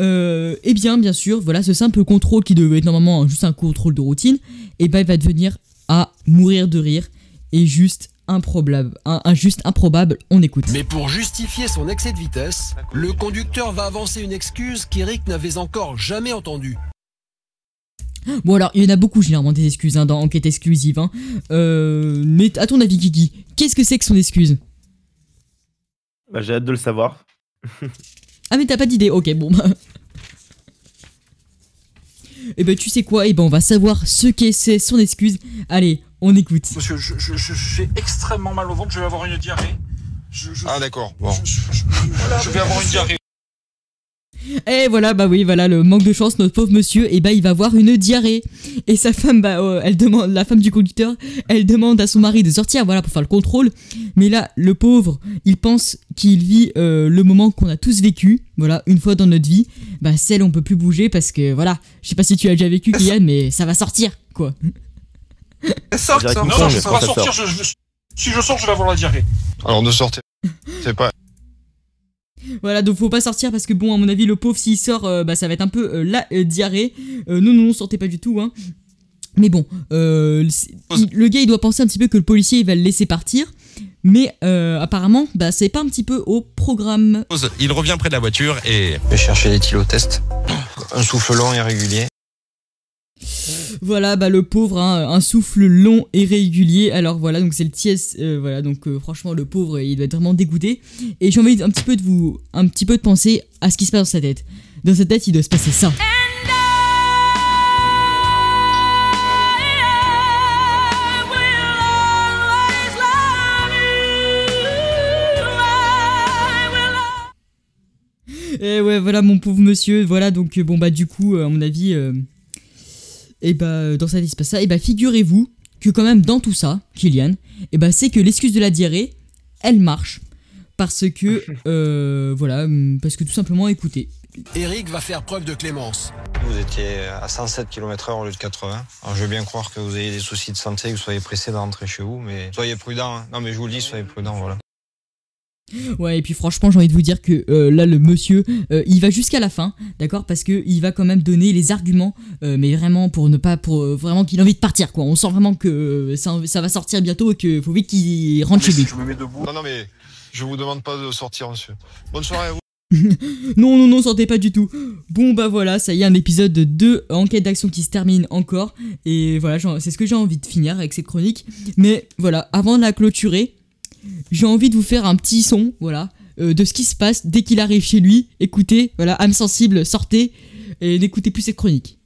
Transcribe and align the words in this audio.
Euh, 0.00 0.56
et 0.64 0.74
bien, 0.74 0.98
bien 0.98 1.12
sûr, 1.12 1.40
voilà, 1.40 1.62
ce 1.62 1.72
simple 1.72 2.02
contrôle 2.02 2.42
qui 2.42 2.56
devait 2.56 2.78
être 2.78 2.84
normalement 2.84 3.28
juste 3.28 3.44
un 3.44 3.52
contrôle 3.52 3.94
de 3.94 4.00
routine, 4.00 4.38
et 4.80 4.88
ben 4.88 4.98
il 4.98 5.06
va 5.06 5.16
devenir 5.16 5.56
à 5.86 6.10
mourir 6.26 6.66
de 6.66 6.80
rire 6.80 7.06
et 7.52 7.64
juste 7.64 8.10
improbable, 8.28 8.94
un, 9.04 9.20
un 9.24 9.34
juste 9.34 9.60
improbable. 9.64 10.18
On 10.30 10.42
écoute. 10.42 10.66
Mais 10.72 10.84
pour 10.84 11.08
justifier 11.08 11.68
son 11.68 11.88
excès 11.88 12.12
de 12.12 12.18
vitesse, 12.18 12.74
le 12.92 13.12
conducteur 13.12 13.72
va 13.72 13.84
avancer 13.84 14.22
une 14.22 14.32
excuse 14.32 14.84
qu'Eric 14.86 15.26
n'avait 15.26 15.56
encore 15.56 15.98
jamais 15.98 16.32
entendue. 16.32 16.76
Bon 18.44 18.54
alors, 18.56 18.70
il 18.74 18.82
y 18.84 18.86
en 18.86 18.90
a 18.90 18.96
beaucoup 18.96 19.22
généralement 19.22 19.52
des 19.52 19.66
excuses 19.66 19.96
hein, 19.96 20.04
dans 20.06 20.20
Enquête 20.20 20.46
exclusive. 20.46 20.98
Hein. 20.98 21.10
Euh, 21.50 22.22
mais 22.26 22.56
à 22.58 22.66
ton 22.66 22.80
avis, 22.80 22.98
Kiki, 22.98 23.32
qu'est-ce 23.56 23.74
que 23.74 23.84
c'est 23.84 23.98
que 23.98 24.04
son 24.04 24.16
excuse? 24.16 24.58
Bah, 26.32 26.42
J'ai 26.42 26.54
hâte 26.54 26.64
de 26.64 26.72
le 26.72 26.76
savoir. 26.76 27.24
Ah 28.50 28.56
mais 28.56 28.66
t'as 28.66 28.76
pas 28.76 28.86
d'idée, 28.86 29.10
ok 29.10 29.34
bon 29.34 29.50
bah. 29.50 29.64
Et 32.56 32.64
ben 32.64 32.74
tu 32.76 32.88
sais 32.88 33.02
quoi, 33.02 33.26
et 33.26 33.32
ben 33.34 33.42
on 33.42 33.48
va 33.48 33.60
savoir 33.60 34.06
ce 34.06 34.28
qu'est 34.28 34.52
c'est 34.52 34.78
son 34.78 34.98
excuse. 34.98 35.38
Allez, 35.68 36.02
on 36.20 36.34
écoute. 36.36 36.64
Monsieur, 36.76 36.96
je- 36.96 37.14
je- 37.18 37.36
je- 37.36 37.52
j'ai 37.54 37.88
extrêmement 37.96 38.54
mal 38.54 38.70
au 38.70 38.74
ventre, 38.74 38.90
je 38.92 39.00
vais 39.00 39.06
avoir 39.06 39.24
une 39.24 39.36
diarrhée. 39.36 39.74
Je, 40.30 40.52
je- 40.52 40.66
Ah, 40.68 40.78
d'accord, 40.80 41.14
bon. 41.20 41.30
je- 41.44 41.56
je- 41.72 41.72
je- 41.72 42.44
je 42.44 42.50
vais 42.50 42.60
avoir 42.60 42.80
une 42.82 42.88
diarrhée. 42.88 43.16
Et 44.66 44.86
voilà, 44.88 45.14
bah 45.14 45.26
oui, 45.26 45.44
voilà 45.44 45.68
le 45.68 45.82
manque 45.82 46.04
de 46.04 46.12
chance, 46.12 46.38
notre 46.38 46.54
pauvre 46.54 46.72
monsieur, 46.72 47.12
et 47.12 47.20
ben 47.20 47.30
il 47.30 47.42
va 47.42 47.50
avoir 47.50 47.74
une 47.74 47.96
diarrhée. 47.96 48.42
Et 48.86 48.96
sa 48.96 49.12
femme, 49.12 49.42
bah 49.42 49.60
euh, 49.60 49.80
elle 49.84 49.96
demande, 49.96 50.30
la 50.32 50.44
femme 50.44 50.60
du 50.60 50.70
conducteur, 50.70 51.14
elle 51.48 51.66
demande 51.66 52.00
à 52.00 52.06
son 52.06 52.20
mari 52.20 52.42
de 52.42 52.50
sortir, 52.50 52.84
voilà, 52.86 53.02
pour 53.02 53.12
faire 53.12 53.20
le 53.20 53.28
contrôle. 53.28 53.70
Mais 54.16 54.28
là, 54.28 54.50
le 54.56 54.74
pauvre, 54.74 55.18
il 55.44 55.56
pense 55.56 55.98
qu'il 56.16 56.42
vit 56.42 56.70
euh, 56.78 57.08
le 57.08 57.22
moment 57.24 57.50
qu'on 57.50 57.68
a 57.68 57.76
tous 57.76 58.00
vécu, 58.00 58.40
voilà, 58.56 58.82
une 58.86 58.98
fois 58.98 59.16
dans 59.16 59.26
notre 59.26 59.48
vie. 59.48 59.66
Bah 60.00 60.16
celle 60.16 60.42
on 60.42 60.50
peut 60.50 60.62
plus 60.62 60.76
bouger 60.76 61.08
parce 61.08 61.32
que 61.32 61.52
voilà, 61.52 61.78
je 62.02 62.08
sais 62.10 62.14
pas 62.14 62.22
si 62.22 62.36
tu 62.36 62.48
as 62.48 62.52
déjà 62.52 62.68
vécu, 62.68 62.92
Kylian, 62.98 63.20
mais 63.20 63.50
ça 63.50 63.66
va 63.66 63.74
sortir, 63.74 64.12
quoi. 64.34 64.54
Sors, 65.96 66.22
Non, 66.22 66.44
non, 66.58 66.68
je 66.68 66.76
peux 66.76 66.80
ça 66.82 66.90
pas 66.90 67.00
sort. 67.00 67.14
sortir, 67.14 67.32
je- 67.32 67.46
je- 67.64 67.72
si 68.16 68.30
je 68.30 68.40
sors, 68.40 68.58
je 68.58 68.66
vais 68.66 68.72
avoir 68.72 68.88
la 68.88 68.96
diarrhée. 68.96 69.24
Alors, 69.64 69.82
ne 69.82 69.90
sortez 69.90 70.20
C'est 70.84 70.94
pas... 70.94 71.10
Voilà, 72.62 72.82
donc 72.82 72.96
faut 72.96 73.08
pas 73.10 73.20
sortir 73.20 73.50
parce 73.50 73.66
que 73.66 73.74
bon, 73.74 73.92
à 73.94 73.98
mon 73.98 74.08
avis, 74.08 74.24
le 74.24 74.36
pauvre 74.36 74.56
s'il 74.56 74.78
sort, 74.78 75.04
euh, 75.04 75.24
bah 75.24 75.34
ça 75.36 75.48
va 75.48 75.54
être 75.54 75.60
un 75.60 75.68
peu 75.68 75.92
euh, 75.96 76.02
la 76.04 76.26
euh, 76.32 76.44
diarrhée. 76.44 76.94
Euh, 77.28 77.40
non, 77.40 77.52
non, 77.52 77.64
non, 77.64 77.72
sortez 77.72 77.98
pas 77.98 78.06
du 78.08 78.18
tout, 78.20 78.40
hein. 78.40 78.52
Mais 79.36 79.48
bon, 79.50 79.66
euh, 79.92 80.48
il- 80.96 81.08
le 81.12 81.28
gars 81.28 81.40
il 81.40 81.46
doit 81.46 81.60
penser 81.60 81.82
un 81.82 81.86
petit 81.86 81.98
peu 81.98 82.06
que 82.08 82.16
le 82.16 82.22
policier 82.22 82.60
il 82.60 82.66
va 82.66 82.74
le 82.74 82.80
laisser 82.82 83.06
partir. 83.06 83.46
Mais 84.04 84.34
euh, 84.44 84.80
apparemment, 84.80 85.26
bah 85.34 85.52
c'est 85.52 85.68
pas 85.68 85.80
un 85.80 85.86
petit 85.88 86.04
peu 86.04 86.22
au 86.26 86.40
programme. 86.40 87.24
Il 87.60 87.70
revient 87.72 87.96
près 87.98 88.08
de 88.08 88.14
la 88.14 88.20
voiture 88.20 88.56
et 88.64 88.94
Je 89.04 89.10
vais 89.10 89.16
chercher 89.16 89.50
l'éthylotest. 89.50 90.22
Un 90.94 91.02
souffle 91.02 91.34
long 91.34 91.52
et 91.52 91.60
régulier. 91.60 92.06
Voilà, 93.80 94.16
bah 94.16 94.28
le 94.28 94.42
pauvre, 94.42 94.78
hein, 94.78 95.08
un 95.08 95.20
souffle 95.20 95.66
long 95.66 96.06
et 96.12 96.24
régulier. 96.24 96.90
Alors 96.90 97.18
voilà, 97.18 97.40
donc 97.40 97.54
c'est 97.54 97.64
le 97.64 97.70
tiers. 97.70 97.96
euh, 98.18 98.38
voilà, 98.40 98.62
donc 98.62 98.86
euh, 98.86 98.98
franchement, 98.98 99.32
le 99.32 99.44
pauvre, 99.44 99.80
il 99.80 99.96
doit 99.96 100.04
être 100.04 100.14
vraiment 100.14 100.34
dégoûté. 100.34 100.80
Et 101.20 101.30
j'ai 101.30 101.40
envie 101.40 101.62
un 101.62 101.70
petit 101.70 101.84
peu 101.84 101.96
de 101.96 102.02
vous, 102.02 102.38
un 102.52 102.66
petit 102.66 102.86
peu 102.86 102.96
de 102.96 103.02
penser 103.02 103.42
à 103.60 103.70
ce 103.70 103.76
qui 103.78 103.86
se 103.86 103.92
passe 103.92 104.00
dans 104.00 104.04
sa 104.04 104.20
tête. 104.20 104.44
Dans 104.84 104.94
sa 104.94 105.04
tête, 105.04 105.26
il 105.26 105.32
doit 105.32 105.42
se 105.42 105.48
passer 105.48 105.70
ça. 105.70 105.92
Et 118.60 118.80
ouais, 118.80 118.98
voilà 118.98 119.22
mon 119.22 119.38
pauvre 119.38 119.60
monsieur. 119.60 120.02
Voilà, 120.04 120.30
donc 120.32 120.58
euh, 120.58 120.64
bon 120.64 120.78
bah 120.78 120.90
du 120.90 121.06
coup, 121.06 121.36
euh, 121.36 121.46
à 121.46 121.48
mon 121.48 121.60
avis, 121.60 121.94
et 123.42 123.54
bah 123.54 123.66
euh, 123.66 123.96
dans 123.96 124.08
sa 124.08 124.20
vie 124.20 124.26
il 124.26 124.30
se 124.30 124.36
passe 124.36 124.48
ça. 124.48 124.62
Et 124.62 124.66
bah 124.66 124.78
figurez-vous 124.78 125.50
que 125.80 125.90
quand 125.90 126.04
même 126.04 126.22
dans 126.22 126.40
tout 126.40 126.52
ça, 126.54 126.80
Kylian, 126.94 127.32
et 127.72 127.78
bah 127.78 127.92
c'est 127.92 128.10
que 128.10 128.20
l'excuse 128.20 128.52
de 128.52 128.60
la 128.60 128.70
diarrhée, 128.70 129.14
elle 129.60 129.80
marche 129.80 130.20
parce 130.76 131.04
que 131.10 131.44
euh, 131.66 132.34
voilà, 132.36 132.64
hum, 132.64 132.98
parce 133.02 133.16
que 133.16 133.24
tout 133.24 133.32
simplement, 133.32 133.68
écoutez. 133.68 134.08
Eric 134.54 134.88
va 134.88 135.00
faire 135.00 135.22
preuve 135.24 135.44
de 135.44 135.54
clémence. 135.54 136.12
Vous 136.46 136.56
étiez 136.58 136.98
à 137.20 137.26
107 137.26 137.68
km/h 137.70 138.20
au 138.20 138.24
lieu 138.24 138.30
de 138.30 138.36
80. 138.36 138.86
Alors, 139.02 139.16
je 139.16 139.22
veux 139.22 139.28
bien 139.28 139.44
croire 139.44 139.72
que 139.72 139.80
vous 139.80 139.96
ayez 139.96 140.12
des 140.12 140.20
soucis 140.20 140.52
de 140.52 140.56
santé, 140.56 140.90
que 140.90 140.94
vous 140.96 141.02
soyez 141.02 141.18
pressé 141.18 141.50
de 141.50 141.56
rentrer 141.56 141.88
chez 141.88 142.04
vous, 142.04 142.20
mais 142.20 142.50
soyez 142.54 142.76
prudent. 142.76 143.16
hein. 143.16 143.26
Non, 143.32 143.40
mais 143.40 143.52
je 143.52 143.58
vous 143.58 143.66
le 143.66 143.72
dis, 143.72 143.80
soyez 143.80 144.04
prudent, 144.04 144.36
voilà. 144.38 144.56
Ouais, 145.98 146.18
et 146.18 146.22
puis 146.22 146.34
franchement, 146.34 146.70
j'ai 146.70 146.78
envie 146.78 146.88
de 146.88 146.92
vous 146.92 147.02
dire 147.02 147.20
que 147.20 147.44
euh, 147.50 147.70
là, 147.70 147.86
le 147.86 147.98
monsieur, 147.98 148.44
euh, 148.72 148.82
il 148.86 149.00
va 149.00 149.10
jusqu'à 149.10 149.40
la 149.40 149.48
fin, 149.48 149.74
d'accord 149.98 150.24
Parce 150.24 150.44
que 150.44 150.62
il 150.66 150.80
va 150.80 150.92
quand 150.92 151.04
même 151.04 151.22
donner 151.22 151.52
les 151.52 151.72
arguments, 151.72 152.14
euh, 152.42 152.56
mais 152.58 152.74
vraiment 152.76 153.08
pour 153.08 153.28
ne 153.28 153.36
pas, 153.36 153.56
pour 153.56 153.84
vraiment 153.96 154.24
qu'il 154.24 154.40
a 154.40 154.42
envie 154.42 154.54
de 154.54 154.58
partir, 154.58 154.92
quoi. 154.92 155.04
On 155.04 155.16
sent 155.16 155.30
vraiment 155.30 155.54
que 155.54 156.14
ça, 156.16 156.40
ça 156.44 156.60
va 156.60 156.68
sortir 156.68 157.02
bientôt 157.02 157.32
et 157.32 157.36
qu'il 157.36 157.62
faut 157.62 157.72
vite 157.72 157.88
qu'il 157.88 158.44
rentre 158.44 158.64
chez 158.64 158.72
lui. 158.72 158.86
Je 158.88 158.94
me 158.94 159.04
mets 159.04 159.14
debout. 159.14 159.44
Non, 159.46 159.52
non, 159.52 159.62
mais 159.62 159.86
je 160.32 160.44
vous 160.44 160.56
demande 160.56 160.82
pas 160.82 160.96
de 160.96 161.10
sortir, 161.10 161.50
monsieur. 161.50 161.74
Bonne 162.12 162.24
soirée 162.24 162.48
à 162.48 162.52
vous. 162.52 162.58
Non, 163.56 163.76
non, 163.76 163.86
non, 163.86 164.02
sortez 164.02 164.26
pas 164.26 164.38
du 164.38 164.52
tout. 164.52 164.70
Bon, 165.10 165.34
bah 165.34 165.48
voilà, 165.48 165.78
ça 165.78 165.92
y 165.92 166.02
est, 166.02 166.04
un 166.04 166.14
épisode 166.14 166.52
de 166.52 166.64
deux 166.64 167.04
enquêtes 167.10 167.44
d'action 167.44 167.68
qui 167.68 167.82
se 167.82 167.90
termine 167.90 168.26
encore. 168.30 168.74
Et 169.04 169.38
voilà, 169.38 169.58
c'est 169.80 169.90
ce 169.90 169.98
que 169.98 170.06
j'ai 170.06 170.14
envie 170.14 170.38
de 170.38 170.46
finir 170.46 170.76
avec 170.76 170.94
cette 170.94 171.06
chronique. 171.06 171.44
Mais 171.76 172.08
voilà, 172.18 172.48
avant 172.52 172.76
de 172.76 172.82
la 172.82 172.92
clôturer, 172.92 173.54
j'ai 174.30 174.46
envie 174.46 174.70
de 174.70 174.76
vous 174.76 174.82
faire 174.82 175.06
un 175.06 175.16
petit 175.16 175.42
son, 175.42 175.72
voilà, 175.80 176.10
euh, 176.40 176.54
de 176.54 176.64
ce 176.64 176.72
qui 176.72 176.84
se 176.84 176.96
passe 176.96 177.26
dès 177.26 177.42
qu'il 177.42 177.60
arrive 177.60 177.82
chez 177.82 178.00
lui. 178.00 178.28
Écoutez, 178.40 178.92
voilà, 178.96 179.14
âme 179.14 179.32
sensible, 179.32 179.84
sortez 179.84 180.32
et 180.80 180.98
n'écoutez 180.98 181.30
plus 181.30 181.42
cette 181.42 181.56
chronique. 181.56 181.98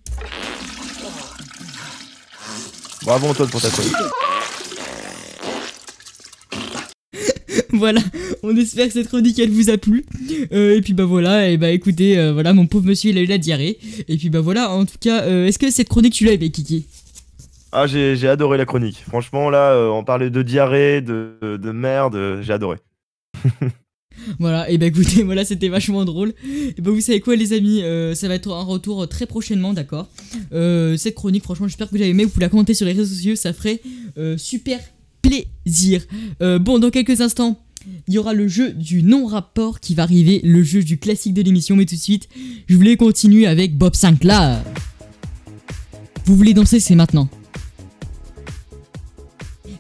Bravo 3.04 3.26
Antoine 3.28 3.50
pour 3.50 3.60
ta 3.60 3.68
chronique. 3.68 3.92
voilà, 7.72 8.00
on 8.42 8.56
espère 8.56 8.86
que 8.86 8.92
cette 8.92 9.08
chronique 9.08 9.38
elle 9.38 9.50
vous 9.50 9.70
a 9.70 9.78
plu. 9.78 10.04
Euh, 10.52 10.76
et 10.76 10.80
puis 10.80 10.92
bah 10.92 11.04
voilà, 11.04 11.50
et 11.50 11.56
bah 11.56 11.70
écoutez, 11.70 12.18
euh, 12.18 12.32
voilà, 12.32 12.52
mon 12.52 12.66
pauvre 12.66 12.86
monsieur 12.86 13.10
il 13.10 13.18
a 13.18 13.22
eu 13.22 13.26
la 13.26 13.38
diarrhée. 13.38 13.78
Et 14.08 14.16
puis 14.16 14.30
bah 14.30 14.40
voilà, 14.40 14.72
en 14.72 14.84
tout 14.84 14.98
cas, 15.00 15.22
euh, 15.22 15.46
est-ce 15.46 15.58
que 15.58 15.70
cette 15.70 15.88
chronique 15.88 16.14
tu 16.14 16.24
l'as 16.24 16.32
aimée, 16.32 16.50
Kiki? 16.50 16.86
Ah, 17.74 17.86
j'ai 17.86 18.28
adoré 18.28 18.58
la 18.58 18.66
chronique. 18.66 19.02
Franchement, 19.08 19.48
là, 19.48 19.72
euh, 19.72 19.88
on 19.88 20.04
parlait 20.04 20.28
de 20.28 20.42
diarrhée, 20.42 21.00
de, 21.00 21.38
de 21.40 21.70
merde, 21.72 22.14
euh, 22.14 22.42
j'ai 22.42 22.52
adoré. 22.52 22.78
Voilà, 24.38 24.70
et 24.70 24.78
bah 24.78 24.86
écoutez, 24.86 25.22
voilà, 25.24 25.44
c'était 25.44 25.68
vachement 25.68 26.04
drôle. 26.04 26.32
Et 26.46 26.80
bah 26.80 26.92
vous 26.92 27.00
savez 27.00 27.18
quoi, 27.18 27.34
les 27.34 27.54
amis, 27.54 27.82
euh, 27.82 28.14
ça 28.14 28.28
va 28.28 28.34
être 28.34 28.52
un 28.52 28.62
retour 28.62 29.08
très 29.08 29.26
prochainement, 29.26 29.72
d'accord? 29.72 30.06
Cette 30.52 31.14
chronique, 31.14 31.42
franchement, 31.42 31.66
j'espère 31.66 31.88
que 31.88 31.96
vous 31.96 32.02
avez 32.02 32.10
aimé. 32.10 32.24
Vous 32.24 32.30
pouvez 32.30 32.44
la 32.44 32.50
commenter 32.50 32.74
sur 32.74 32.86
les 32.86 32.92
réseaux 32.92 33.12
sociaux, 33.12 33.34
ça 33.34 33.52
ferait 33.52 33.80
super 34.36 34.78
plaisir. 35.22 36.02
Bon, 36.40 36.78
dans 36.78 36.90
quelques 36.90 37.20
instants. 37.20 37.58
Il 38.06 38.14
y 38.14 38.18
aura 38.18 38.32
le 38.32 38.46
jeu 38.46 38.70
du 38.70 39.02
non-rapport 39.02 39.80
qui 39.80 39.96
va 39.96 40.04
arriver, 40.04 40.40
le 40.44 40.62
jeu 40.62 40.84
du 40.84 40.98
classique 40.98 41.34
de 41.34 41.42
l'émission, 41.42 41.74
mais 41.74 41.86
tout 41.86 41.96
de 41.96 42.00
suite, 42.00 42.28
je 42.68 42.76
voulais 42.76 42.96
continuer 42.96 43.46
avec 43.46 43.76
Bob 43.76 43.96
Sinclair. 43.96 44.62
Vous 46.26 46.36
voulez 46.36 46.54
danser, 46.54 46.78
c'est 46.78 46.94
maintenant. 46.94 47.28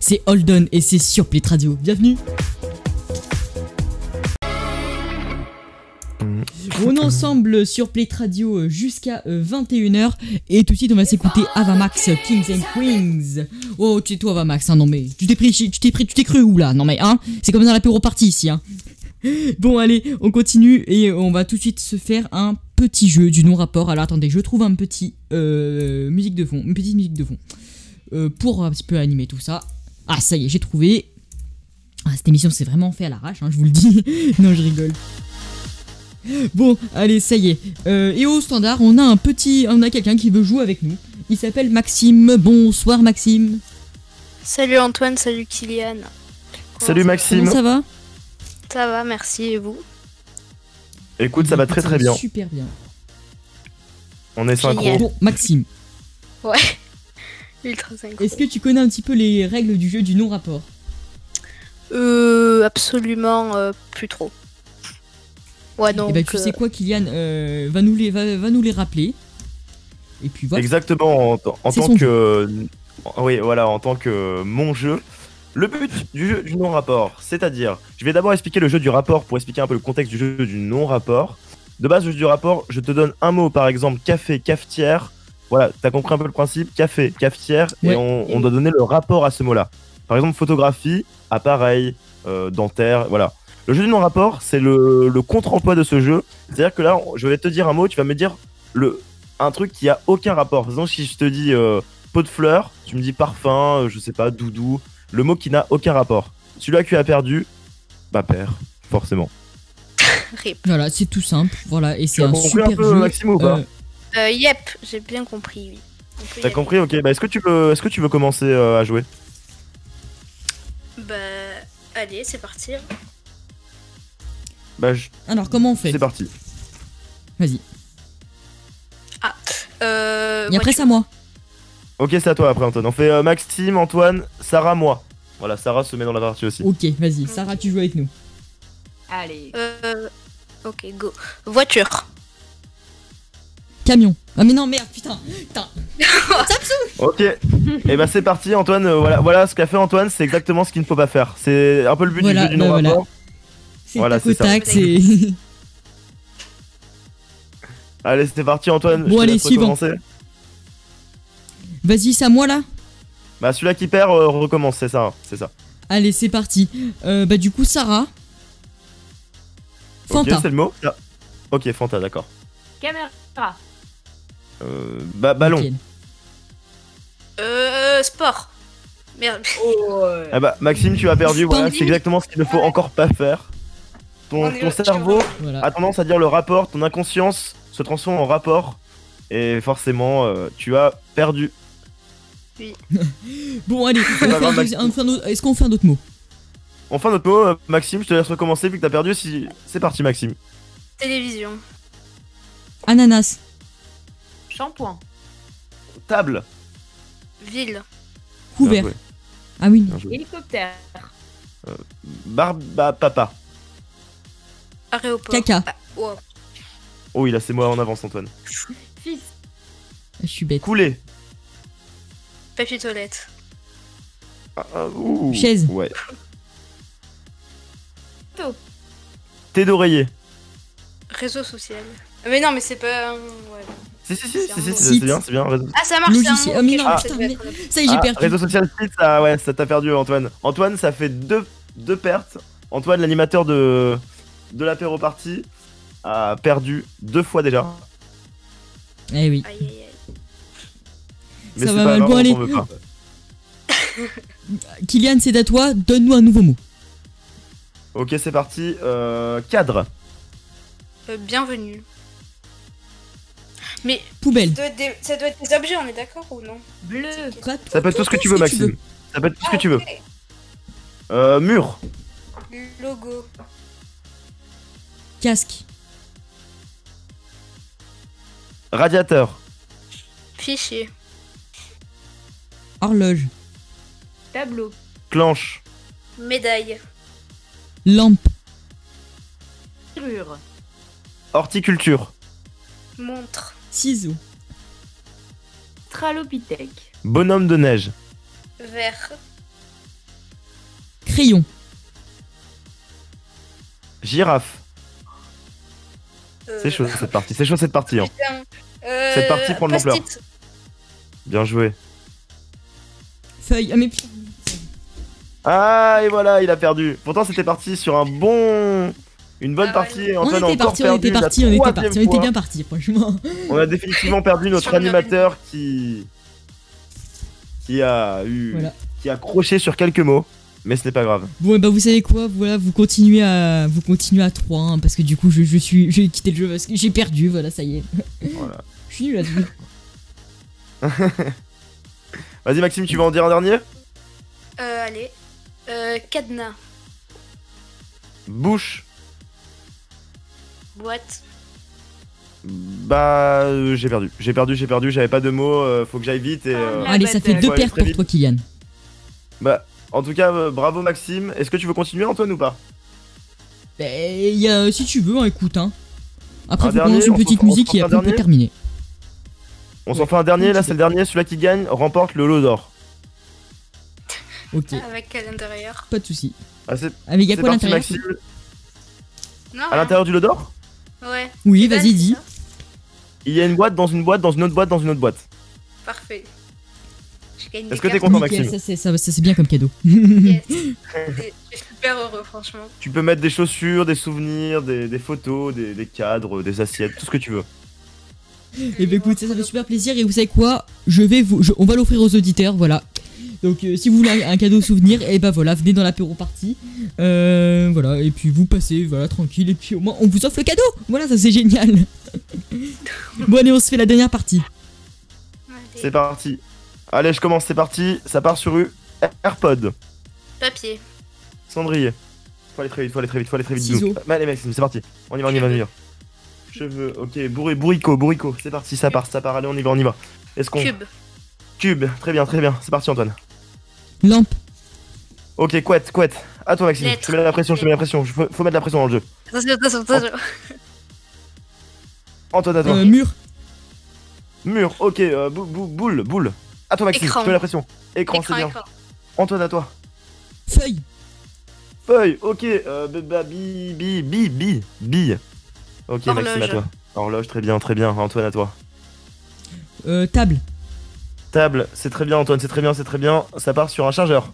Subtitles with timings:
[0.04, 1.78] C'est Holden et c'est sur Play Radio.
[1.80, 2.16] Bienvenue
[6.84, 10.10] On est ensemble sur Play Radio euh, jusqu'à 21h.
[10.48, 13.46] Et tout de suite, on va s'écouter Avamax Kings and Queens.
[13.78, 14.70] Oh, tu es toi, Avamax.
[14.70, 16.74] Hein, non, mais tu t'es pris, tu t'es pris, tu t'es cru où là?
[16.74, 18.50] Non, mais hein, c'est comme dans l'apéro partie ici.
[18.50, 18.60] Hein.
[19.60, 23.30] Bon, allez, on continue et on va tout de suite se faire un petit jeu
[23.30, 23.88] du non-rapport.
[23.88, 27.38] Alors attendez, je trouve un petit euh, musique de fond, une petite musique de fond
[28.12, 29.60] euh, pour un petit peu animer tout ça.
[30.08, 31.06] Ah, ça y est, j'ai trouvé.
[32.04, 34.02] Ah, cette émission c'est vraiment fait à l'arrache, hein, je vous le dis.
[34.38, 34.92] non, je rigole.
[36.54, 37.58] Bon, allez, ça y est.
[37.86, 40.82] Euh, et au standard, on a un petit, on a quelqu'un qui veut jouer avec
[40.82, 40.96] nous.
[41.30, 42.36] Il s'appelle Maxime.
[42.36, 43.58] Bonsoir Maxime.
[44.44, 45.96] Salut Antoine, salut Kylian.
[46.80, 47.40] Salut Maxime.
[47.40, 47.82] Comment ça va
[48.72, 49.78] Ça va, merci et vous
[51.18, 52.14] Écoute, ça va très très bien.
[52.14, 52.66] Super bien.
[54.36, 54.98] On est synchro.
[54.98, 55.64] Bon, Maxime,
[56.42, 56.58] Ouais.
[57.64, 58.24] Ultra synchro.
[58.24, 60.62] est-ce que tu connais un petit peu les règles du jeu du non-rapport?
[61.92, 64.30] Euh, absolument euh, plus trop.
[65.78, 66.10] Ouais, donc.
[66.10, 68.72] Eh ben, tu euh, sais quoi, Kylian euh, va, nous les, va, va nous les
[68.72, 69.14] rappeler.
[70.24, 70.62] Et puis voilà.
[70.62, 72.48] Exactement, en, t- en C'est tant son que.
[73.18, 75.00] Oui, voilà, en tant que mon jeu.
[75.54, 79.24] Le but du jeu du non-rapport, c'est-à-dire, je vais d'abord expliquer le jeu du rapport
[79.24, 81.36] pour expliquer un peu le contexte du jeu du non-rapport.
[81.78, 85.12] De base, le jeu du rapport, je te donne un mot, par exemple, café, cafetière.
[85.52, 87.92] Voilà, t'as compris un peu le principe, café, cafetière, Ouais.
[87.92, 89.68] et on, on doit donner le rapport à ce mot-là.
[90.08, 91.94] Par exemple, photographie, appareil,
[92.26, 93.34] euh, dentaire, voilà.
[93.66, 96.22] Le jeu du non-rapport, c'est le, le contre-emploi de ce jeu.
[96.48, 98.34] C'est-à-dire que là, je vais te dire un mot, tu vas me dire
[98.72, 98.98] le,
[99.40, 100.62] un truc qui a aucun rapport.
[100.62, 101.82] Par exemple, si je te dis euh,
[102.14, 104.80] pot de fleurs, tu me dis parfum, euh, je sais pas, doudou,
[105.12, 106.32] le mot qui n'a aucun rapport.
[106.60, 107.46] Celui-là qui a perdu,
[108.10, 108.50] bah perd,
[108.90, 109.28] forcément.
[110.42, 110.58] Rip.
[110.66, 111.54] Voilà, c'est tout simple.
[111.68, 112.94] Voilà, et c'est un super un peu, jeu.
[112.94, 113.62] Maxime, ou pas Euh,
[114.16, 115.78] Euh, yep, j'ai bien compris, oui.
[116.40, 118.84] T'as compris Ok, bah est-ce que tu veux, est-ce que tu veux commencer euh, à
[118.84, 119.04] jouer?
[120.98, 121.14] Bah,
[121.94, 122.72] allez, c'est parti.
[124.78, 125.92] Bah je- Alors, comment on fait?
[125.92, 126.28] C'est parti.
[127.38, 127.58] Vas-y.
[129.82, 131.04] Euh, Et après, c'est à moi.
[131.98, 132.86] Ok, c'est à toi après Antoine.
[132.86, 135.02] On fait euh, Maxime, Antoine, Sarah, moi.
[135.40, 136.62] Voilà, Sarah se met dans la partie aussi.
[136.62, 137.26] Ok, vas-y.
[137.26, 138.08] Sarah, tu joues avec nous.
[139.10, 139.50] Allez.
[139.56, 140.08] Euh,
[140.64, 141.12] ok, go.
[141.46, 142.06] Voiture.
[143.84, 144.14] Camion.
[144.36, 145.18] Ah, mais non, merde, putain.
[145.26, 145.66] Putain.
[146.00, 147.08] Ça me saoule.
[147.08, 147.20] Ok,
[147.88, 148.86] et bah c'est parti Antoine.
[148.86, 151.34] euh, voilà, voilà ce qu'a fait Antoine, c'est exactement ce qu'il ne faut pas faire.
[151.40, 152.92] C'est un peu le but Voilà, du jeu du bah non-rapport.
[152.92, 153.06] voilà.
[153.86, 154.44] C'est Voilà, c'est ça.
[158.04, 159.04] Allez, c'était parti Antoine.
[159.04, 159.76] Bon, je allez, suivant.
[161.84, 162.62] Vas-y, c'est à moi là
[163.40, 165.50] Bah celui-là qui perd euh, recommence, c'est ça, c'est ça.
[165.88, 166.68] Allez, c'est parti.
[167.04, 168.06] Euh, bah, du coup, Sarah.
[170.08, 170.36] Fanta.
[170.36, 170.72] Ok, c'est le mot.
[170.84, 170.94] Ah.
[171.50, 172.24] Ok, Fanta, d'accord.
[172.80, 173.08] Caméra.
[174.62, 175.62] Euh, bah ballon.
[177.40, 178.48] Euh, sport.
[179.18, 179.42] Merde.
[179.64, 180.04] Oh.
[180.32, 181.44] Ah bah Maxime, tu as perdu.
[181.44, 183.50] Voilà, c'est exactement ce qu'il ne faut encore pas faire.
[184.30, 185.60] Ton, On cerveau Voilà.
[185.64, 188.78] a tendance à dire le rapport, ton inconscience se transforme en rapport.
[189.30, 191.52] Et forcément, euh, tu as perdu.
[193.66, 194.00] Bon, allez.
[194.00, 195.96] on pas fait un autre- Est-ce qu'on fait un autre mot?
[196.90, 199.14] Mot, euh, Maxime, je te laisse recommencer vu que t'as perdu.
[199.14, 199.48] Si...
[199.66, 200.34] C'est parti, Maxime.
[200.98, 201.50] Télévision.
[202.86, 203.38] Ananas.
[204.54, 204.98] Shampoing.
[206.06, 206.42] Table.
[207.42, 207.82] Ville.
[208.56, 208.84] Couvert.
[209.60, 209.88] Ah oui.
[210.10, 210.74] Hélicoptère.
[212.26, 213.32] Barba papa.
[214.90, 215.32] Aéroport.
[215.32, 215.62] Caca.
[215.66, 216.16] Ah, wow.
[217.14, 218.28] Oh, il a ses mots en avance, Antoine.
[219.00, 219.20] Fils.
[220.22, 220.62] Je suis bête.
[220.62, 221.00] Couler.
[222.56, 223.28] Papier toilette.
[224.56, 225.32] Ah, ah, ouh.
[225.34, 225.66] Chaise.
[225.68, 225.90] Ouais.
[229.52, 230.08] Thé d'oreiller.
[231.10, 231.84] Réseau social.
[232.26, 233.14] Mais non, mais c'est pas.
[233.14, 233.64] Ouais.
[234.04, 235.46] Si, si, si, C'est si, c'est bien, c'est bien.
[235.74, 236.62] Ah, ça marche, c'est un mot.
[236.62, 236.76] Mais-
[237.70, 238.18] ça y est, j'ai Ah, perdu.
[238.18, 240.28] réseau social site, ça, ouais, ça t'a perdu, Antoine.
[240.42, 241.46] Antoine, ça fait deux,
[241.76, 242.36] deux pertes.
[242.72, 243.96] Antoine, l'animateur de,
[244.52, 245.44] de l'apéro party,
[246.02, 247.64] a perdu deux fois déjà.
[249.14, 249.44] Eh oui.
[249.46, 250.14] Aïe, aïe, aïe.
[251.56, 252.08] Mais Ça va pas mal.
[252.08, 252.34] Bon, on allez.
[254.88, 255.74] Kylian, c'est à toi.
[255.74, 256.56] Donne-nous un nouveau mot.
[257.94, 258.74] Ok, c'est parti.
[258.82, 259.86] Euh, cadre.
[261.10, 261.82] Euh, bienvenue.
[263.84, 264.50] Mais Poubelle.
[264.50, 264.92] ça doit, être des...
[265.00, 267.08] ça doit être des objets, on est d'accord ou non Bleu.
[267.70, 268.76] Ça peut être tout ce que tu veux, Maxime.
[269.12, 269.80] Ça peut être tout ce que tu veux.
[271.10, 271.78] Euh, mur.
[272.80, 273.26] Logo.
[275.20, 275.64] Casque.
[278.72, 279.38] Radiateur.
[280.38, 280.88] Fichier.
[282.80, 283.26] Horloge.
[284.32, 284.72] Tableau.
[285.10, 285.62] Clanche.
[286.18, 286.80] Médaille.
[287.84, 288.18] Lampe.
[289.94, 290.38] Serrure.
[291.32, 292.12] Horticulture.
[292.98, 293.54] Montre.
[293.72, 294.14] Ciseaux.
[295.88, 296.92] Stralopithèque.
[297.02, 297.90] Bonhomme de neige.
[298.60, 299.12] Verre.
[301.06, 301.42] Crayon.
[304.02, 304.58] Girafe.
[306.60, 307.98] C'est chaud cette partie, c'est chaud cette partie.
[307.98, 308.06] Hein.
[308.84, 309.96] Euh, Cette partie prend de l'ampleur.
[311.26, 311.72] Bien joué.
[313.40, 313.70] Feuille.
[313.72, 314.08] Ah, mais putain.
[315.44, 316.98] Ah, et voilà, il a perdu.
[317.04, 318.92] Pourtant, c'était parti sur un bon.
[319.42, 320.02] Une bonne partie.
[320.02, 323.16] et On était parti, on était parti, on était parti, on était bien parti, franchement.
[323.50, 326.06] On a définitivement perdu notre animateur qui.
[327.66, 328.52] qui a eu.
[328.52, 328.72] Voilà.
[329.02, 330.24] qui a croché sur quelques mots.
[330.64, 331.26] Mais ce n'est pas grave.
[331.40, 334.78] Bon, et bah, vous savez quoi, voilà, vous continuez à, vous continuez à 3, hein,
[334.78, 337.26] parce que du coup, je, je suis, j'ai quitté le jeu parce que j'ai perdu,
[337.28, 337.82] voilà, ça y est.
[338.34, 338.58] Voilà.
[338.88, 339.46] Je suis nul là-dessus.
[342.44, 343.58] Vas-y, Maxime, tu vas en dire un dernier?
[344.60, 345.10] Euh, allez.
[345.70, 346.52] Euh, cadenas.
[348.28, 348.84] Bouche.
[350.76, 351.22] Boîte.
[352.44, 354.10] Bah, euh, j'ai perdu.
[354.18, 355.60] J'ai perdu, j'ai perdu, j'avais pas de mots.
[355.62, 356.54] euh, faut que j'aille vite et.
[356.54, 357.94] euh, Allez, ça fait deux très pour vite.
[357.94, 358.36] toi, Kylian.
[359.40, 361.32] Bah, en tout cas, euh, bravo Maxime.
[361.36, 362.56] Est-ce que tu veux continuer, Antoine, ou pas?
[363.78, 365.70] Bah, y a, si tu veux, hein, écoute, hein.
[366.48, 368.50] Après, Un faut qu'on dernier, lance une petite musique et après on peut dernier terminer.
[369.86, 371.04] On s'en fait un dernier, là c'est le dernier.
[371.04, 372.70] Celui-là qui gagne remporte le lot d'or.
[374.52, 375.86] Ok, Avec à l'intérieur.
[375.90, 376.34] pas de soucis.
[376.68, 377.78] Ah, c'est Ah, quoi à parti, l'intérieur?
[377.78, 378.02] Maxime?
[379.54, 380.52] Non, À l'intérieur du lot d'or?
[381.02, 381.30] Ouais.
[381.44, 382.14] Oui, vas-y, dis.
[383.26, 385.00] Il y a une boîte dans une boîte, dans une autre boîte, dans une autre
[385.00, 385.16] boîte.
[385.86, 386.24] Parfait.
[387.54, 389.68] Est-ce que t'es content, Nickel, Maxime ça c'est ça, ça, c'est bien comme cadeau.
[389.84, 390.42] Yes.
[390.48, 392.60] Je suis super heureux, franchement.
[392.80, 396.92] Tu peux mettre des chaussures, des souvenirs, des, des photos, des, des cadres, des assiettes,
[396.98, 397.44] tout ce que tu veux.
[398.78, 399.96] Et bah écoute, ça, ça fait super plaisir.
[399.98, 400.66] Et vous savez quoi?
[400.86, 402.82] Je vais vous, je- on va l'offrir aux auditeurs, voilà.
[403.42, 406.56] Donc euh, si vous voulez un, cadeau souvenir, et bah voilà, venez dans l'apéro party.
[407.00, 409.50] Euh, voilà, et puis vous passez, voilà, tranquille.
[409.50, 410.62] Et puis au moins on vous offre le cadeau.
[410.88, 411.70] Voilà, ça c'est génial.
[413.28, 414.40] bon allez, on se fait la dernière partie.
[415.74, 416.38] C'est parti.
[416.92, 417.98] Allez, je commence, c'est parti.
[418.06, 418.70] Ça part sur U.
[419.24, 419.72] AirPod.
[420.38, 420.78] Papier.
[421.48, 421.92] Cendrier.
[422.54, 423.64] Faut aller très vite, faut aller très vite, faut aller très vite.
[423.64, 423.88] Ciseaux.
[423.88, 423.98] Bisous.
[424.06, 424.80] Bah, allez, Maxime, c'est parti.
[425.10, 425.68] On y va, on y va, on y va.
[426.52, 427.28] Cheveux, ok.
[427.28, 428.36] Bourri, bourrico, bourrico.
[428.40, 429.36] C'est parti, ça part, ça part.
[429.36, 429.96] Allez, on y va, on y va.
[430.36, 430.62] Est-ce qu'on.
[430.62, 430.84] Cube.
[431.58, 431.84] Cube.
[432.00, 432.54] Très bien, très bien.
[432.60, 433.12] C'est parti, Antoine.
[434.02, 434.34] Lampe.
[435.36, 436.14] Ok, couette, couette.
[436.44, 436.86] À toi, Maxime.
[436.88, 437.02] Lettre.
[437.06, 438.04] Je te mets la pression, je te mets la pression.
[438.04, 439.02] Faut, faut mettre la pression dans le jeu.
[439.28, 440.16] Attention, attention, attention.
[442.32, 442.72] Antoine, à toi.
[442.76, 443.14] Euh, mur.
[444.44, 445.00] Mur, ok.
[445.00, 446.32] euh, bou- bou- boule, boule.
[446.70, 447.04] À toi, Maxime.
[447.06, 447.20] Écran.
[447.20, 447.64] Je te mets la pression.
[447.94, 448.48] Écran, c'est bien.
[448.48, 448.60] écran.
[449.18, 449.70] Antoine, à toi.
[450.48, 450.80] Feuille.
[451.86, 452.44] Feuille, ok.
[452.44, 455.18] Euh, b- bah, bi, bi, bi, bi, bille.
[455.88, 456.64] Ok, Maxime, à toi.
[456.94, 457.90] Horloge, très bien, très bien.
[457.90, 458.52] Antoine, à toi.
[459.86, 460.38] Euh, table.
[461.32, 463.24] Table, c'est très bien, Antoine, c'est très bien, c'est très bien.
[463.38, 464.32] Ça part sur un chargeur.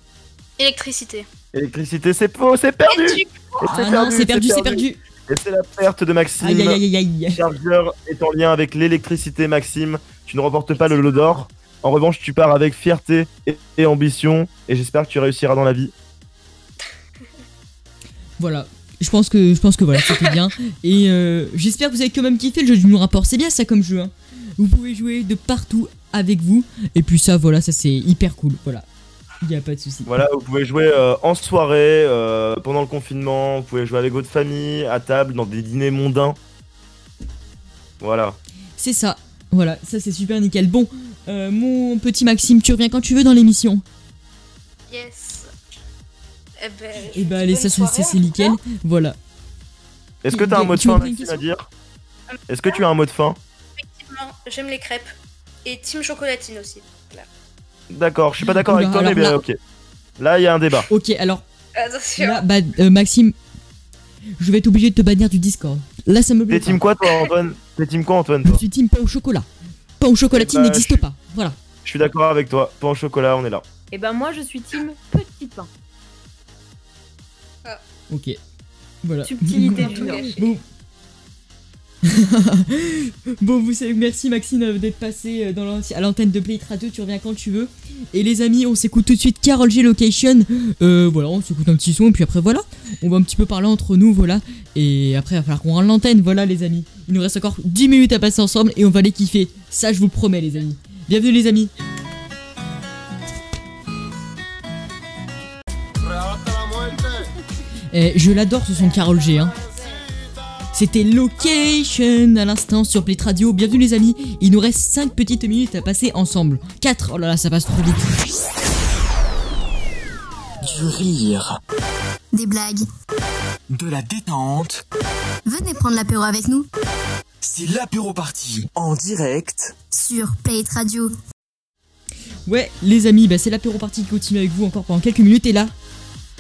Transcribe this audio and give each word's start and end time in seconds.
Électricité. 0.59 1.25
Électricité, 1.55 2.13
c'est 2.13 2.37
faux, 2.37 2.57
c'est 2.57 2.73
perdu. 2.73 3.25
Ah 3.63 3.91
non, 3.91 4.09
c'est 4.11 4.27
perdu, 4.27 4.49
c'est 4.55 4.63
perdu. 4.63 4.97
Et 5.31 5.35
c'est 5.43 5.51
la 5.51 5.63
perte 5.77 6.05
de 6.05 6.13
Maxime. 6.13 6.47
Aïe 6.49 6.61
aïe 6.63 6.69
aïe 6.69 6.97
aïe 6.97 7.27
aïe. 7.27 7.33
Chargeur 7.35 7.95
est 8.09 8.23
en 8.23 8.31
lien 8.33 8.51
avec 8.53 8.75
l'électricité, 8.75 9.47
Maxime. 9.47 9.99
Tu 10.27 10.37
ne 10.37 10.43
remportes 10.43 10.75
pas 10.75 10.89
le 10.89 11.01
lot 11.01 11.13
d'or. 11.13 11.49
En 11.83 11.91
revanche, 11.91 12.19
tu 12.19 12.33
pars 12.35 12.51
avec 12.51 12.75
fierté 12.75 13.27
et, 13.47 13.57
et 13.77 13.87
ambition. 13.87 14.49
Et 14.69 14.75
j'espère 14.77 15.07
que 15.07 15.09
tu 15.13 15.19
réussiras 15.21 15.55
dans 15.55 15.65
la 15.65 15.73
vie. 15.73 15.91
Voilà. 18.41 18.67
Je 19.01 19.11
pense 19.11 19.29
que 19.29 19.55
je 19.55 19.61
pense 19.61 19.77
que 19.77 19.85
voilà, 19.85 20.01
c'était 20.01 20.31
bien. 20.31 20.49
Et 20.83 21.09
euh, 21.09 21.47
j'espère 21.55 21.89
que 21.89 21.95
vous 21.95 22.01
avez 22.01 22.11
quand 22.11 22.23
même 22.23 22.37
kiffé 22.39 22.63
le 22.63 22.75
jeu 22.75 22.77
du 22.77 22.95
rapport. 22.97 23.27
C'est 23.27 23.37
bien 23.37 23.51
ça 23.51 23.65
comme 23.65 23.83
jeu. 23.83 24.01
hein. 24.01 24.11
Vous 24.57 24.67
pouvez 24.67 24.95
jouer 24.95 25.23
de 25.23 25.37
partout 25.37 25.87
avec 26.13 26.41
vous. 26.41 26.65
Et 26.95 27.03
puis 27.03 27.19
ça, 27.19 27.37
voilà, 27.37 27.61
ça 27.61 27.73
c'est 27.73 27.93
hyper 27.93 28.35
cool. 28.37 28.53
Voilà. 28.65 28.85
Il 29.43 29.51
y 29.51 29.55
a 29.57 29.61
pas 29.61 29.75
de 29.75 29.81
souci. 29.81 30.03
Voilà, 30.05 30.29
vous 30.33 30.41
pouvez 30.41 30.65
jouer 30.65 30.87
euh, 30.93 31.15
en 31.23 31.35
soirée, 31.35 32.05
euh, 32.05 32.57
pendant 32.57 32.81
le 32.81 32.89
confinement. 32.89 33.59
Vous 33.59 33.63
pouvez 33.63 33.87
jouer 33.87 33.99
avec 34.01 34.13
votre 34.13 34.29
famille, 34.29 34.85
à 34.87 34.99
table, 34.99 35.35
dans 35.35 35.47
des 35.47 35.63
dîners 35.63 35.93
mondains. 35.93 36.35
Voilà. 38.01 38.35
C'est 38.77 38.93
ça. 38.93 39.17
Voilà, 39.51 39.79
ça 39.87 39.99
c'est 40.01 40.13
super 40.13 40.41
nickel. 40.41 40.69
Bon, 40.69 40.87
euh, 41.29 41.51
mon 41.51 41.99
petit 41.99 42.25
Maxime, 42.25 42.61
tu 42.61 42.73
reviens 42.73 42.89
quand 42.89 43.01
tu 43.01 43.15
veux 43.15 43.25
dans 43.25 43.33
l'émission. 43.33 43.81
Yes. 44.93 45.47
Eh 46.65 46.69
ben. 46.81 46.91
Et 47.15 47.25
bah 47.25 47.39
allez, 47.39 47.55
bonne 47.55 47.69
ça 47.71 47.87
c'est- 47.87 48.19
nickel. 48.19 48.51
Voilà. 48.85 49.15
Est-ce 50.25 50.37
que 50.37 50.45
tu 50.45 50.53
as 50.55 50.59
un 50.59 50.65
mot 50.65 50.75
de 50.75 50.81
fin, 50.81 50.99
Maxime, 50.99 51.31
à 51.31 51.37
dire? 51.37 51.71
Est-ce 52.49 52.61
que 52.61 52.71
tu 52.71 52.85
as 52.85 52.89
un 52.89 52.95
mot 52.95 53.07
de 53.07 53.11
fin? 53.11 53.35
Effectivement, 53.79 54.33
j'aime 54.51 54.67
les 54.67 54.79
crêpes. 54.79 55.03
Et 55.71 55.79
team 55.83 56.03
chocolatine 56.03 56.59
aussi. 56.59 56.81
D'accord, 57.91 58.33
je 58.33 58.39
suis 58.39 58.47
pas 58.47 58.55
d'accord 58.55 58.77
avec 58.77 58.91
toi, 58.91 59.01
mais 59.03 59.09
alors 59.09 59.15
ben, 59.15 59.23
là- 59.23 59.37
ok. 59.37 59.53
Là, 60.21 60.39
il 60.39 60.43
y 60.43 60.47
a 60.47 60.55
un 60.55 60.59
débat. 60.59 60.85
Ok, 60.91 61.11
alors 61.19 61.43
Attention. 61.75 62.27
là, 62.27 62.41
bah, 62.43 62.57
euh, 62.81 62.91
Maxime, 62.91 63.33
je 64.41 64.51
vais 64.53 64.59
être 64.59 64.67
obligé 64.67 64.91
de 64.91 64.95
te 64.95 65.03
bannir 65.03 65.29
du 65.29 65.39
Discord. 65.39 65.79
Là, 66.07 66.23
ça 66.23 66.35
me 66.35 66.45
plaît. 66.47 66.59
T'es 66.59 66.67
team 66.67 66.79
quoi, 66.79 66.95
toi, 66.95 67.11
Antoine 67.23 67.55
T'es 67.77 67.87
team 67.87 68.05
quoi, 68.05 68.17
Antoine 68.17 68.45
Je 68.47 68.57
suis 68.59 68.69
team 68.71 68.89
pain 68.89 69.01
au 69.03 69.07
chocolat. 69.07 69.43
Pain 70.01 70.09
au 70.09 70.17
chocolatine 70.17 70.61
Eh 70.61 70.63
bah, 70.63 70.69
n'existe 70.69 70.89
suis- 70.91 70.97
pas. 70.99 71.13
Voilà. 71.35 71.53
Je 71.85 71.91
suis 71.91 71.99
d'accord 71.99 72.31
avec 72.31 72.49
toi. 72.49 72.73
Pain 72.81 72.89
au 72.89 72.95
chocolat, 72.95 73.37
on 73.37 73.45
est 73.45 73.51
là. 73.51 73.63
Et 73.93 73.97
ben 73.99 74.13
moi 74.13 74.33
je 74.33 74.41
suis 74.43 74.61
team 74.61 74.91
petit 75.11 75.47
pain. 75.47 75.67
Ok. 78.13 78.31
Voilà. 79.05 79.25
Subtilité 79.25 79.87
Tout 79.95 80.05
gâché. 80.05 80.35
Bon. 80.39 80.59
bon, 83.43 83.61
vous 83.61 83.73
savez, 83.73 83.93
merci 83.93 84.29
Maxime 84.29 84.63
euh, 84.63 84.79
d'être 84.79 84.99
passé 84.99 85.45
euh, 85.45 85.81
à 85.95 86.01
l'antenne 86.01 86.31
de 86.31 86.41
Play 86.41 86.61
Radio. 86.69 86.89
Tu 86.93 87.01
reviens 87.01 87.19
quand 87.19 87.35
tu 87.35 87.51
veux. 87.51 87.69
Et 88.15 88.23
les 88.23 88.41
amis, 88.43 88.67
on 88.67 88.75
s'écoute 88.75 89.05
tout 89.05 89.15
de 89.15 89.19
suite 89.19 89.39
Carol 89.41 89.71
G 89.71 89.83
Location. 89.83 90.39
Euh, 90.81 91.11
voilà, 91.13 91.29
on 91.29 91.43
s'écoute 91.43 91.69
un 91.69 91.75
petit 91.75 91.93
son. 91.93 92.09
Et 92.09 92.13
puis 92.13 92.23
après, 92.23 92.41
voilà. 92.41 92.61
On 93.03 93.09
va 93.09 93.17
un 93.17 93.23
petit 93.23 93.37
peu 93.37 93.47
parler 93.47 93.67
entre 93.67 93.97
nous. 93.97 94.13
Voilà. 94.15 94.41
Et 94.77 95.17
après, 95.17 95.35
il 95.35 95.39
va 95.39 95.43
falloir 95.43 95.61
qu'on 95.61 95.73
rende 95.73 95.87
l'antenne. 95.87 96.21
Voilà, 96.21 96.47
les 96.47 96.63
amis. 96.63 96.85
Il 97.09 97.15
nous 97.15 97.21
reste 97.21 97.37
encore 97.37 97.57
10 97.65 97.89
minutes 97.89 98.13
à 98.13 98.19
passer 98.21 98.41
ensemble. 98.41 98.73
Et 98.77 98.85
on 98.85 98.91
va 98.91 99.03
les 99.03 99.13
kiffer. 99.13 99.49
Ça, 99.71 99.93
je 99.93 99.99
vous 99.99 100.09
promets, 100.09 100.41
les 100.41 100.57
amis. 100.57 100.77
Bienvenue, 101.09 101.33
les 101.33 101.47
amis. 101.49 101.69
Eh, 107.93 108.13
je 108.17 108.31
l'adore 108.31 108.65
ce 108.67 108.75
son 108.75 108.89
de 108.89 108.93
Carol 108.93 109.21
G. 109.21 109.39
Hein. 109.39 109.51
C'était 110.79 111.03
Location 111.03 112.37
à 112.37 112.45
l'instant 112.45 112.85
sur 112.85 113.05
Play 113.05 113.17
Radio. 113.21 113.53
Bienvenue 113.53 113.81
les 113.81 113.95
amis. 113.95 114.15
Il 114.41 114.53
nous 114.53 114.61
reste 114.61 114.93
5 114.93 115.13
petites 115.13 115.43
minutes 115.43 115.75
à 115.75 115.83
passer 115.83 116.13
ensemble. 116.15 116.61
4. 116.81 117.11
Oh 117.15 117.19
là 117.19 117.27
là, 117.27 117.37
ça 117.37 117.51
passe 117.51 117.65
trop 117.65 117.83
vite. 117.83 117.97
Du 120.79 120.85
rire, 120.87 121.61
Des 122.33 122.47
blagues. 122.47 122.79
de 123.71 123.89
la 123.89 124.03
détente. 124.03 124.87
Venez 125.47 125.75
prendre 125.75 125.97
l'apéro 125.97 126.23
avec 126.23 126.47
nous 126.47 126.65
C'est 127.41 127.67
l'apéro 127.67 128.13
party 128.13 128.69
en 128.77 128.95
direct. 128.95 129.75
sur 129.91 130.29
Play 130.45 130.63
Radio. 130.73 131.11
Ouais, 132.47 132.71
les 132.85 133.09
amis, 133.09 133.27
bah, 133.27 133.37
c'est 133.37 133.51
l'apéro 133.51 133.79
party 133.79 134.05
qui 134.05 134.09
continue 134.11 134.39
avec 134.39 134.53
vous 134.53 134.65
encore 134.67 134.85
pendant 134.85 135.01
quelques 135.01 135.19
minutes. 135.19 135.47
Et 135.47 135.53
là, 135.53 135.67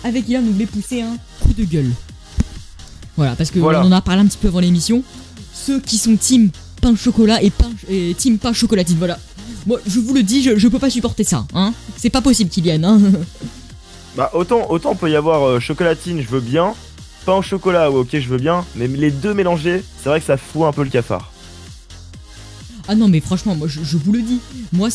avec 0.04 0.28
Ilan, 0.28 0.42
on 0.46 0.52
voulait 0.52 0.66
pousser 0.66 1.02
un 1.02 1.16
coup 1.42 1.52
de 1.54 1.64
gueule. 1.64 1.90
Voilà, 3.18 3.34
parce 3.36 3.50
que 3.50 3.58
Voilà. 3.58 3.82
on 3.82 3.88
en 3.88 3.92
a 3.92 4.00
parlé 4.00 4.22
un 4.22 4.26
petit 4.26 4.38
peu 4.38 4.46
avant 4.48 4.60
l'émission. 4.60 5.02
ceux 5.52 5.80
qui 5.80 5.98
sont 5.98 6.16
team 6.16 6.50
pain 6.80 6.94
chocolat 6.96 7.42
et, 7.42 7.50
pain, 7.50 7.70
et 7.90 8.14
team 8.16 8.38
pain 8.38 8.52
chocolatine. 8.52 8.96
Voilà. 8.96 9.18
Moi, 9.66 9.80
je 9.86 9.98
vous 9.98 10.14
le 10.14 10.22
dis, 10.22 10.42
je, 10.42 10.56
je 10.56 10.68
peux 10.68 10.78
pas 10.78 10.88
supporter 10.88 11.24
ça. 11.24 11.44
Hein. 11.52 11.74
C'est 11.96 12.10
pas 12.10 12.20
possible, 12.22 12.48
Kylian. 12.48 12.82
Hein. 12.84 13.00
Bah 14.16 14.30
autant, 14.34 14.68
autant 14.70 14.94
peut 14.96 15.10
y 15.10 15.14
avoir 15.16 15.46
euh, 15.46 15.60
chocolatine, 15.60 16.20
je 16.22 16.26
veux 16.28 16.40
bien. 16.40 16.74
Pain 17.26 17.34
au 17.34 17.42
chocolat, 17.42 17.90
ouais, 17.90 17.98
ok, 17.98 18.08
je 18.18 18.28
veux 18.28 18.38
bien. 18.38 18.64
Mais 18.74 18.86
les 18.88 19.10
deux 19.12 19.34
mélangés, 19.34 19.84
c'est 20.02 20.08
vrai 20.08 20.18
que 20.20 20.26
ça 20.26 20.36
fout 20.36 20.62
un 20.62 20.72
peu 20.72 20.82
le 20.82 20.90
cafard. 20.90 21.30
Ah 22.88 22.94
non, 22.94 23.08
mais 23.08 23.20
franchement, 23.20 23.54
moi 23.54 23.68
je, 23.68 23.80
je 23.84 23.96
vous 23.98 24.12
le 24.12 24.22
dis. 24.22 24.40
Moi, 24.72 24.88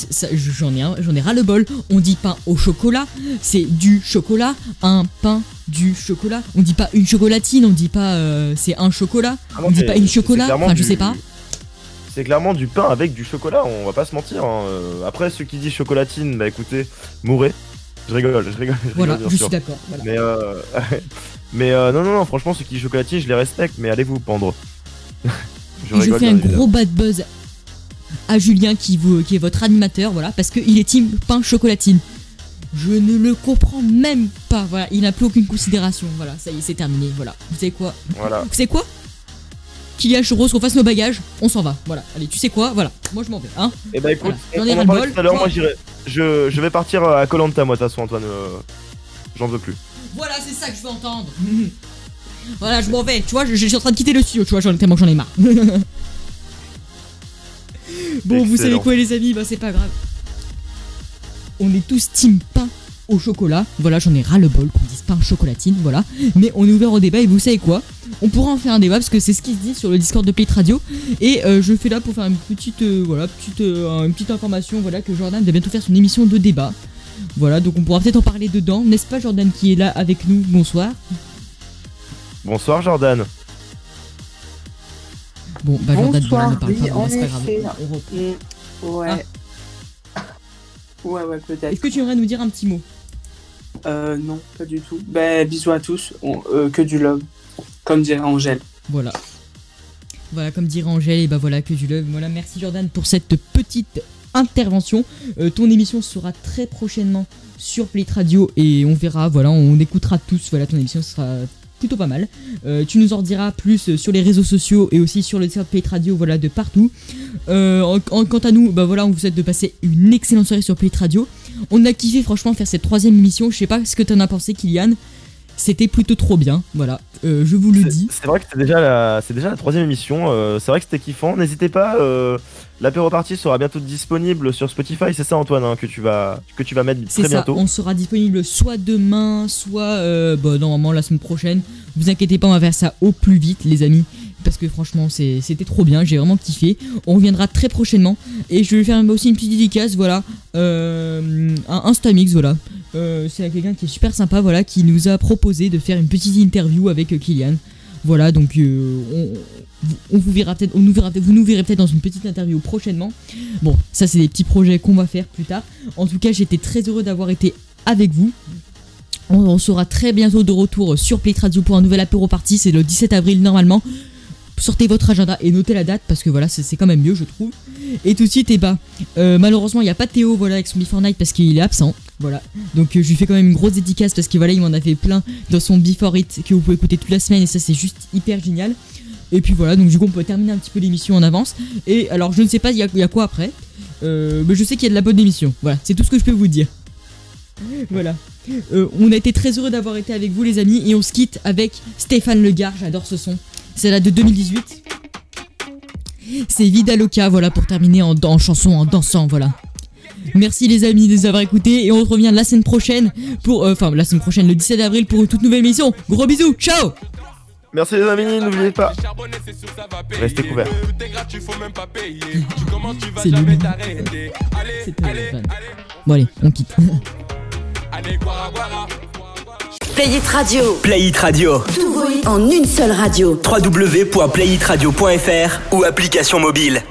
j'en 0.58 0.74
ai, 0.76 0.84
j'en 1.02 1.16
ai 1.16 1.22
ras 1.22 1.34
le 1.34 1.44
bol. 1.44 1.64
On 1.91 2.00
dit 2.00 2.18
pain 2.22 2.36
au 2.48 2.58
chocolat, 2.58 3.06
c'est 3.41 3.66
du 3.70 4.02
chocolat, 4.04 4.56
un 4.82 5.04
pain 5.22 5.41
du 5.68 5.94
chocolat. 5.96 6.41
On 6.56 6.62
dit 6.64 6.74
pas 6.74 6.89
une 6.94 7.06
chocolatine, 7.08 7.66
on 7.66 7.70
dit 7.70 7.89
pas 7.89 8.16
euh, 8.16 8.54
c'est 8.58 8.76
un 8.78 8.89
chocolat. 8.91 9.38
Ah 9.56 9.62
non, 9.62 9.68
on 9.68 9.72
dit 9.72 9.84
pas 9.84 9.96
une 9.96 10.08
chocolat. 10.08 10.56
Enfin, 10.56 10.70
je 10.70 10.74
du- 10.82 10.84
sais 10.84 10.98
pas. 10.98 11.14
C'est 12.16 12.24
clairement 12.24 12.54
du 12.54 12.68
pain 12.68 12.88
avec 12.89 13.14
du 13.14 13.24
chocolat, 13.26 13.64
on 13.66 13.86
va 13.86 13.94
pas 13.94 14.06
se 14.06 14.14
mentir. 14.14 14.44
hein. 14.44 14.66
Euh, 14.68 15.08
Après, 15.08 15.30
ceux 15.30 15.46
qui 15.46 15.58
disent 15.58 15.74
chocolatine, 15.74 16.38
bah 16.38 16.48
écoutez, 16.48 16.88
mourrez. 17.24 17.54
Je 18.10 18.14
rigole, 18.16 18.44
je 18.52 18.58
rigole. 18.58 18.76
je 18.88 18.94
Voilà, 18.96 19.14
rigole, 19.16 19.32
je 19.32 19.38
sûr. 19.38 19.48
suis 19.48 19.52
d'accord. 19.52 19.78
Voilà. 19.88 20.04
Mais, 20.04 20.18
euh... 20.18 20.54
mais 21.54 21.72
euh, 21.72 21.91
non, 21.91 22.04
non, 22.04 22.14
non, 22.14 22.26
franchement, 22.26 22.54
ceux 22.54 22.66
qui 22.66 22.74
disent 22.76 22.84
chocolatine, 22.84 23.20
je 23.20 23.28
les 23.28 23.34
respecte, 23.34 23.76
mais 23.78 23.89
allez 23.89 24.04
vous 24.04 24.20
pendre. 24.20 24.54
Je 25.89 25.96
fais 26.02 26.28
un 26.28 26.32
évidemment. 26.38 26.56
gros 26.58 26.68
bad 26.68 26.88
buzz 26.89 27.24
à 28.28 28.39
Julien 28.39 28.76
qui, 28.76 28.97
vous, 28.97 29.24
qui 29.24 29.36
est 29.36 29.39
votre 29.39 29.64
animateur, 29.64 30.11
voilà, 30.11 30.32
parce 30.32 30.49
qu'il 30.49 30.78
est 30.78 30.84
team 30.84 31.09
pain 31.28 31.41
chocolatine. 31.41 31.99
Je 32.76 32.91
ne 32.91 33.18
le 33.18 33.36
comprends 33.36 33.82
même 33.82 34.30
pas, 34.49 34.66
voilà, 34.70 34.88
il 34.91 35.01
n'a 35.01 35.11
plus 35.11 35.26
aucune 35.26 35.45
considération, 35.45 36.07
voilà, 36.18 36.34
ça 36.43 36.49
y 36.51 36.57
est, 36.57 36.61
c'est 36.61 36.74
terminé, 36.74 37.11
voilà. 37.16 37.36
Vous 37.51 37.55
savez 37.59 37.72
quoi? 37.72 37.93
Voilà. 38.18 38.41
Vous 38.41 38.49
savez 38.53 38.68
quoi? 38.68 38.84
Kylian 39.99 40.24
Churros, 40.24 40.49
qu'on 40.49 40.59
fasse 40.59 40.74
nos 40.76 40.84
bagages, 40.84 41.22
on 41.41 41.47
s'en 41.49 41.61
va, 41.61 41.76
voilà. 41.86 42.03
Allez, 42.16 42.26
tu 42.28 42.39
sais 42.39 42.49
quoi? 42.49 42.72
Voilà, 42.74 42.91
moi 43.14 43.24
je 43.24 43.30
m'en 43.30 43.39
vais, 43.39 43.49
hein 43.57 43.72
Et 43.93 43.99
bah 43.99 44.11
écoute, 44.11 44.34
Voilà. 44.55 44.55
J'en 44.55 44.61
on, 44.64 44.66
ai 44.66 44.74
on 44.74 44.76
ras 44.76 44.82
en 44.82 44.82
le 44.82 44.88
parlait 44.88 45.01
bol. 45.01 45.11
tout 45.14 45.20
à 45.20 45.24
l'heure, 45.24 45.36
moi 45.36 45.47
j'irai. 45.49 45.76
Je, 46.07 46.49
je 46.49 46.61
vais 46.61 46.70
partir 46.72 47.03
à 47.03 47.26
Colanta, 47.28 47.64
moi, 47.64 47.76
de 47.76 47.80
toute 47.82 47.89
façon, 47.89 48.01
Antoine. 48.01 48.24
euh, 48.24 48.47
J'en 49.38 49.47
veux 49.47 49.59
plus. 49.59 49.76
Voilà, 50.16 50.34
c'est 50.45 50.53
ça 50.53 50.70
que 50.72 50.76
je 50.78 50.82
veux 50.82 50.89
entendre. 50.89 51.28
voilà, 52.59 52.82
je 52.82 52.89
m'en 52.89 53.03
vais. 53.03 53.22
Tu 53.22 53.32
vois, 53.32 53.45
je, 53.45 53.55
je 53.55 53.68
suis 53.68 53.76
en 53.76 53.80
train 53.80 53.91
de 53.91 53.95
quitter 53.95 54.14
le 54.14 54.22
studio, 54.22 54.43
tu 54.43 54.49
vois, 54.49 54.59
j'en 54.61 54.76
tellement 54.76 54.95
que 54.95 55.01
j'en 55.01 55.07
ai 55.07 55.16
marre. 55.16 55.28
bon, 58.26 58.46
vous 58.46 58.58
savez 58.58 58.78
quoi, 58.80 58.96
les 58.96 59.12
amis? 59.14 59.34
Bah, 59.34 59.41
c'est 59.46 59.58
pas 59.58 59.72
grave. 59.72 59.89
On 61.60 61.74
est 61.74 61.86
tous 61.88 62.10
team 62.12 62.39
pain 62.54 62.68
au 63.08 63.20
chocolat. 63.20 63.66
Voilà, 63.80 64.00
j'en 64.00 64.14
ai 64.16 64.22
ras 64.22 64.38
le 64.38 64.48
bol 64.48 64.68
qu'on 64.68 64.86
dise 64.89 65.04
pain 65.06 65.18
chocolatine, 65.22 65.76
voilà. 65.82 66.04
Mais 66.36 66.52
on 66.56 66.68
est 66.68 66.72
ouvert 66.72 66.91
au 66.91 67.00
débat 67.00 67.20
et 67.20 67.28
vous 67.28 67.39
savez 67.39 67.58
quoi? 67.58 67.82
On 68.22 68.30
pourra 68.30 68.52
en 68.52 68.58
faire 68.58 68.74
un 68.74 68.80
débat 68.80 68.96
parce 68.96 69.10
que 69.10 69.20
c'est 69.20 69.34
ce 69.34 69.41
qui 69.41 69.54
se 69.54 69.60
dit 69.60 69.76
sur 69.76 69.89
le 69.89 69.98
Discord 69.98 70.26
de 70.26 70.32
Play 70.32 70.48
Radio. 70.50 70.82
Et 71.22 71.44
euh, 71.46 71.62
je 71.62 71.76
fais 71.76 71.89
là 71.89 72.02
pour 72.02 72.14
faire 72.14 72.26
une 72.26 72.36
petite, 72.36 72.82
euh, 72.82 73.04
voilà, 73.06 73.28
petite, 73.28 73.62
euh, 73.62 74.06
une 74.06 74.14
petite 74.14 74.32
information, 74.32 74.82
voilà, 74.82 75.02
que 75.02 75.16
Jordan 75.16 75.44
va 75.44 75.52
bientôt 75.52 75.70
faire 75.70 75.84
son 75.84 75.96
émission 75.96 76.26
de 76.26 76.38
débat. 76.38 76.74
Voilà, 77.38 77.60
donc 77.60 77.76
on 77.78 77.82
pourra 77.82 78.00
peut-être 78.00 78.18
en 78.18 78.22
parler 78.22 78.48
dedans, 78.48 78.84
n'est-ce 78.86 79.06
pas 79.06 79.20
Jordan 79.20 79.50
qui 79.52 79.74
est 79.74 79.76
là 79.76 79.89
avec 79.89 80.28
nous? 80.28 80.44
Bonsoir. 80.48 80.91
Bonsoir, 82.46 82.82
Jordan. 82.82 83.26
Bon, 85.64 85.80
bah 85.82 85.93
Jordan, 85.95 86.22
Bonsoir, 86.22 86.51
ne 86.51 86.55
parle 86.57 86.72
oui, 86.74 86.78
pas, 86.88 86.93
bon, 86.93 86.99
en 87.01 87.09
c'est 87.09 87.20
pas 87.22 87.28
grave. 87.28 87.49
effet. 87.49 87.64
On 87.82 87.93
reprend. 87.93 88.99
Ouais. 88.99 89.26
Ouais, 91.05 91.24
ouais, 91.24 91.38
peut-être. 91.45 91.64
Est-ce 91.74 91.80
que 91.80 91.88
tu 91.88 91.99
aimerais 91.99 92.16
nous 92.16 92.26
dire 92.26 92.41
un 92.41 92.49
petit 92.49 92.66
mot? 92.68 92.82
Euh, 93.86 94.18
non, 94.18 94.39
pas 94.57 94.66
du 94.66 94.80
tout. 94.82 94.99
Ben, 95.07 95.47
bisous 95.47 95.72
à 95.72 95.80
tous. 95.80 96.14
On- 96.22 96.41
euh, 96.53 96.70
que 96.70 96.82
du 96.82 96.99
love. 96.99 97.22
Comme 97.84 98.03
dirait 98.03 98.20
Angèle. 98.22 98.59
Voilà. 98.89 99.11
Voilà, 100.32 100.51
comme 100.51 100.68
dirait 100.68 100.89
Angèle, 100.89 101.20
et 101.20 101.28
bah 101.28 101.38
voilà, 101.38 101.61
que 101.61 101.74
du 101.74 101.88
love. 101.88 102.05
Voilà, 102.09 102.30
merci 102.30 102.59
Jordan 102.59 102.89
pour 102.89 103.05
cette 103.05 103.36
petite 103.53 104.01
intervention. 104.34 105.03
Euh, 105.39 105.49
ton 105.49 105.70
émission 105.70 106.01
sera 106.01 106.32
très 106.32 106.66
prochainement 106.66 107.26
sur 107.57 107.88
Play 107.88 108.05
Radio 108.09 108.49
et 108.57 108.84
on 108.86 108.93
verra, 108.95 109.30
voilà, 109.30 109.51
on 109.51 109.78
écoutera 109.80 110.18
tous. 110.18 110.47
Voilà, 110.49 110.66
ton 110.66 110.78
émission 110.78 111.01
sera 111.01 111.36
plutôt 111.88 111.98
pas 111.98 112.08
mal. 112.08 112.28
Euh, 112.66 112.86
tu 112.88 112.98
nous 112.98 113.12
en 113.14 113.22
diras 113.22 113.52
plus 113.52 113.96
sur 113.98 114.12
les 114.14 114.22
réseaux 114.22 114.44
sociaux 114.44 114.88
et 114.94 115.00
aussi 115.02 115.22
sur 115.22 115.38
le 115.40 115.50
site 115.50 115.64
Play 115.64 115.84
Radio, 115.86 116.16
voilà, 116.16 116.38
de 116.38 116.48
partout. 116.48 116.90
Euh, 117.50 117.82
en- 117.82 118.26
quant 118.26 118.38
à 118.40 118.52
nous, 118.52 118.72
bah 118.72 118.86
voilà, 118.86 119.06
on 119.06 119.12
vous 119.12 119.20
souhaite 119.20 119.36
de 119.36 119.42
passer 119.42 119.74
une 119.82 120.14
excellente 120.14 120.48
soirée 120.48 120.62
sur 120.62 120.76
Play 120.76 120.92
Radio. 120.98 121.28
On 121.72 121.86
a 121.86 121.92
kiffé 121.94 122.24
franchement 122.24 122.54
faire 122.54 122.68
cette 122.68 122.82
troisième 122.84 123.18
émission. 123.18 123.52
Je 123.52 123.58
sais 123.58 123.68
pas 123.68 123.84
ce 123.84 123.96
que 123.96 124.04
t'en 124.04 124.20
as 124.22 124.28
pensé, 124.28 124.54
Kylian. 124.54 124.92
C'était 125.56 125.88
plutôt 125.88 126.16
trop 126.16 126.36
bien, 126.36 126.64
voilà. 126.74 126.99
Euh, 127.24 127.43
je 127.45 127.56
vous 127.56 127.72
le 127.72 127.84
dis. 127.84 128.08
C'est 128.12 128.26
vrai 128.28 128.39
que 128.39 128.45
c'est 128.51 128.58
déjà 128.58 128.82
la, 128.82 129.22
c'est 129.26 129.34
déjà 129.34 129.49
la 129.49 129.56
troisième 129.56 129.84
émission. 129.84 130.26
euh, 130.28 130.60
c'est 130.60 130.72
vrai 130.72 130.80
que 130.80 130.86
c'était 130.89 131.04
kiffant. 131.04 131.38
N'hésitez 131.38 131.70
pas. 131.70 131.95
Euh, 131.97 132.38
L'apéro 132.82 133.10
party 133.10 133.38
sera 133.38 133.58
bientôt 133.58 133.80
disponible 133.80 134.54
sur 134.54 134.70
Spotify. 134.70 135.14
C'est 135.14 135.24
ça, 135.24 135.38
Antoine, 135.38 135.64
hein, 135.64 135.76
que 135.80 135.86
tu 135.86 136.01
vas, 136.01 136.41
que 136.58 136.64
tu 136.64 136.76
vas 136.76 136.84
mettre 136.84 137.06
très 137.08 137.22
ça, 137.24 137.30
bientôt. 137.30 137.56
on 137.58 137.68
sera 137.68 137.93
disponible 137.93 138.43
soit 138.43 138.76
demain, 138.78 139.47
soit 139.47 139.84
euh, 139.84 140.36
bah, 140.36 140.58
normalement 140.58 140.91
la 140.91 141.01
semaine 141.01 141.20
prochaine. 141.20 141.62
Vous 141.95 142.10
inquiétez 142.10 142.38
pas, 142.39 142.47
on 142.47 142.51
va 142.51 142.60
faire 142.60 142.74
ça 142.74 142.93
au 142.99 143.12
plus 143.14 143.38
vite, 143.38 143.60
les 143.64 143.84
amis. 143.84 144.04
Parce 144.43 144.58
que 144.58 144.68
franchement, 144.68 145.08
c'était 145.08 145.64
trop 145.64 145.86
bien, 145.86 146.04
j'ai 146.04 146.18
vraiment 146.18 146.36
kiffé. 146.36 146.78
On 147.08 147.16
reviendra 147.16 147.47
très 147.47 147.70
prochainement. 147.70 148.18
Et 148.49 148.66
je 148.66 148.76
vais 148.76 148.84
faire 148.84 149.01
aussi 149.08 149.30
une 149.30 149.36
petite 149.36 149.51
dédicace, 149.51 149.95
voilà. 149.95 150.22
Euh, 150.58 151.56
un 151.70 151.82
Instamix, 151.86 152.34
voilà. 152.34 152.58
Euh, 152.96 153.28
c'est 153.30 153.50
quelqu'un 153.50 153.74
qui 153.74 153.86
est 153.86 153.88
super 153.88 154.14
sympa, 154.14 154.41
voilà, 154.41 154.64
qui 154.64 154.84
nous 154.84 155.08
a 155.08 155.18
proposé 155.18 155.70
de 155.70 155.80
faire 155.80 155.98
une 155.98 156.08
petite 156.08 156.36
interview 156.36 156.89
avec 156.89 157.12
euh, 157.12 157.18
Kylian. 157.18 157.56
Voilà, 158.06 158.32
donc 158.32 158.58
euh, 158.58 159.02
on, 159.14 160.16
on 160.16 160.20
vous 160.20 160.32
verra 160.32 160.56
peut-être, 160.56 160.76
on 160.76 160.80
nous 160.80 160.91
verra, 160.91 161.10
vous 161.16 161.34
nous 161.34 161.46
verrez 161.46 161.64
peut-être 161.64 161.80
dans 161.80 161.88
une 161.88 162.02
petite 162.02 162.26
interview 162.26 162.60
prochainement. 162.60 163.12
Bon, 163.62 163.76
ça 163.91 164.08
c'est 164.08 164.20
des 164.20 164.28
petits 164.28 164.44
projets 164.44 164.78
qu'on 164.78 164.94
va 164.94 165.08
faire 165.08 165.26
plus 165.26 165.46
tard. 165.46 165.64
En 165.98 166.06
tout 166.06 166.20
cas, 166.20 166.32
j'étais 166.32 166.58
très 166.58 166.82
heureux 166.82 167.04
d'avoir 167.04 167.30
été 167.30 167.54
avec 167.86 168.12
vous. 168.12 168.32
On, 169.30 169.38
on 169.38 169.58
sera 169.58 169.86
très 169.86 170.12
bientôt 170.12 170.44
de 170.44 170.52
retour 170.52 171.00
sur 171.00 171.20
Play 171.20 171.34
Radio 171.39 171.62
pour 171.62 171.78
un 171.78 171.82
nouvel 171.82 172.02
apéro 172.02 172.28
party. 172.28 172.58
C'est 172.58 172.72
le 172.72 172.84
17 172.84 173.14
avril 173.14 173.41
normalement. 173.41 173.82
Sortez 174.58 174.88
votre 174.88 175.10
agenda 175.10 175.38
et 175.41 175.52
notez 175.52 175.74
la 175.74 175.84
date 175.84 176.02
parce 176.08 176.24
que 176.24 176.30
voilà, 176.30 176.48
c'est 176.48 176.76
quand 176.78 176.86
même 176.86 177.02
mieux, 177.02 177.16
je 177.16 177.24
trouve. 177.24 177.52
Et 178.06 178.16
tout 178.16 178.24
de 178.24 178.30
suite, 178.30 178.52
et 178.52 178.58
bah, 178.58 178.78
euh, 179.18 179.38
malheureusement, 179.38 179.82
il 179.82 179.86
n'y 179.86 179.89
a 179.89 179.96
pas 179.96 180.08
Théo 180.08 180.36
voilà, 180.36 180.56
avec 180.56 180.68
son 180.68 180.80
Before 180.80 181.02
Night 181.02 181.18
parce 181.18 181.32
qu'il 181.32 181.58
est 181.58 181.62
absent. 181.62 181.96
Voilà. 182.24 182.41
Donc, 182.74 182.95
euh, 182.95 183.03
je 183.03 183.09
lui 183.09 183.15
fais 183.17 183.26
quand 183.26 183.34
même 183.34 183.47
une 183.47 183.53
grosse 183.53 183.74
dédicace 183.74 184.13
parce 184.13 184.30
que 184.30 184.38
voilà, 184.38 184.53
il 184.53 184.61
m'en 184.61 184.71
a 184.71 184.80
fait 184.80 184.95
plein 184.95 185.21
dans 185.49 185.59
son 185.59 185.78
Before 185.78 186.15
It 186.15 186.39
que 186.47 186.53
vous 186.53 186.61
pouvez 186.61 186.76
écouter 186.76 186.95
toute 186.97 187.09
la 187.09 187.19
semaine 187.19 187.43
et 187.43 187.45
ça, 187.47 187.59
c'est 187.59 187.74
juste 187.74 187.97
hyper 188.13 188.41
génial. 188.41 188.74
Et 189.34 189.41
puis 189.41 189.53
voilà, 189.53 189.76
donc 189.76 189.89
du 189.89 189.99
coup, 189.99 190.05
on 190.05 190.09
peut 190.11 190.24
terminer 190.24 190.53
un 190.53 190.57
petit 190.57 190.69
peu 190.69 190.80
l'émission 190.80 191.15
en 191.17 191.24
avance. 191.24 191.53
Et 191.86 192.09
alors, 192.11 192.32
je 192.32 192.41
ne 192.41 192.47
sais 192.47 192.59
pas, 192.59 192.71
il 192.71 192.78
y, 192.78 192.82
a- 192.84 193.07
quoi 193.09 193.24
après? 193.24 193.51
Euh, 194.03 194.43
Mais 194.47 194.55
je 194.55 194.63
sais 194.63 194.76
qu'il 194.78 194.84
y 194.84 194.88
a 194.88 194.89
de 194.91 194.95
la 194.95 195.01
bonne 195.01 195.19
émission. 195.19 195.53
Voilà, 195.61 195.78
c'est 195.84 195.95
tout 195.95 196.03
ce 196.05 196.09
que 196.09 196.17
je 196.17 196.24
peux 196.24 196.32
vous 196.32 196.47
dire. 196.47 196.67
Voilà. 197.91 198.15
Euh, 198.71 198.88
on 198.99 199.11
a 199.11 199.15
été 199.17 199.34
très 199.34 199.57
heureux 199.59 199.69
d'avoir 199.69 199.97
été 199.97 200.13
avec 200.13 200.32
vous 200.32 200.43
les 200.43 200.59
amis 200.59 200.82
et 200.89 200.95
on 200.95 201.01
se 201.01 201.11
quitte 201.11 201.39
avec 201.43 201.74
Stéphane 201.97 202.41
Legard, 202.41 202.74
j'adore 202.79 203.05
ce 203.05 203.17
son. 203.17 203.37
C'est 203.75 203.91
la 203.91 204.00
de 204.00 204.09
2018. 204.09 204.83
C'est 206.47 206.70
Vida 206.70 206.95
Loca, 206.95 207.28
voilà, 207.29 207.51
pour 207.51 207.66
terminer 207.66 208.01
en 208.01 208.16
chanson, 208.37 208.71
en 208.71 208.86
dansant, 208.86 209.28
voilà. 209.28 209.54
Merci 210.36 210.67
les 210.67 210.83
amis 210.83 211.08
de 211.08 211.13
nous 211.13 211.25
avoir 211.25 211.41
écoutés 211.41 211.86
et 211.86 211.91
on 211.91 212.04
se 212.04 212.09
revient 212.09 212.32
la 212.33 212.43
semaine 212.43 212.63
prochaine 212.63 213.12
pour, 213.43 213.66
euh, 213.66 213.74
enfin 213.74 213.91
la 213.91 214.05
semaine 214.05 214.21
prochaine, 214.21 214.47
le 214.47 214.55
17 214.55 214.79
avril 214.82 215.05
pour 215.05 215.21
une 215.21 215.28
toute 215.28 215.41
nouvelle 215.41 215.59
émission. 215.59 215.93
Gros 216.09 216.25
bisous, 216.25 216.54
ciao 216.54 216.91
Merci 217.74 217.95
les 217.95 218.04
amis, 218.04 218.39
n'oubliez 218.39 218.71
pas. 218.71 218.93
Restez 220.20 220.43
couverts. 220.43 220.67
C'est 223.17 223.29
le 223.29 223.37
C'était 224.86 225.04
euh, 225.05 225.32
fan. 225.32 225.43
Bon 226.05 226.13
allez, 226.13 226.28
on 226.43 226.51
quitte. 226.51 226.75
Play 229.95 230.17
It 230.17 230.28
Radio. 230.28 230.74
Play 230.82 231.08
It 231.08 231.17
Radio. 231.17 231.59
Tout 231.74 232.04
en 232.25 232.50
une 232.50 232.66
seule 232.66 232.91
radio. 232.91 233.39
www.playitradio.fr 233.45 235.59
ou 235.71 235.83
application 235.83 236.39
mobile. 236.39 236.82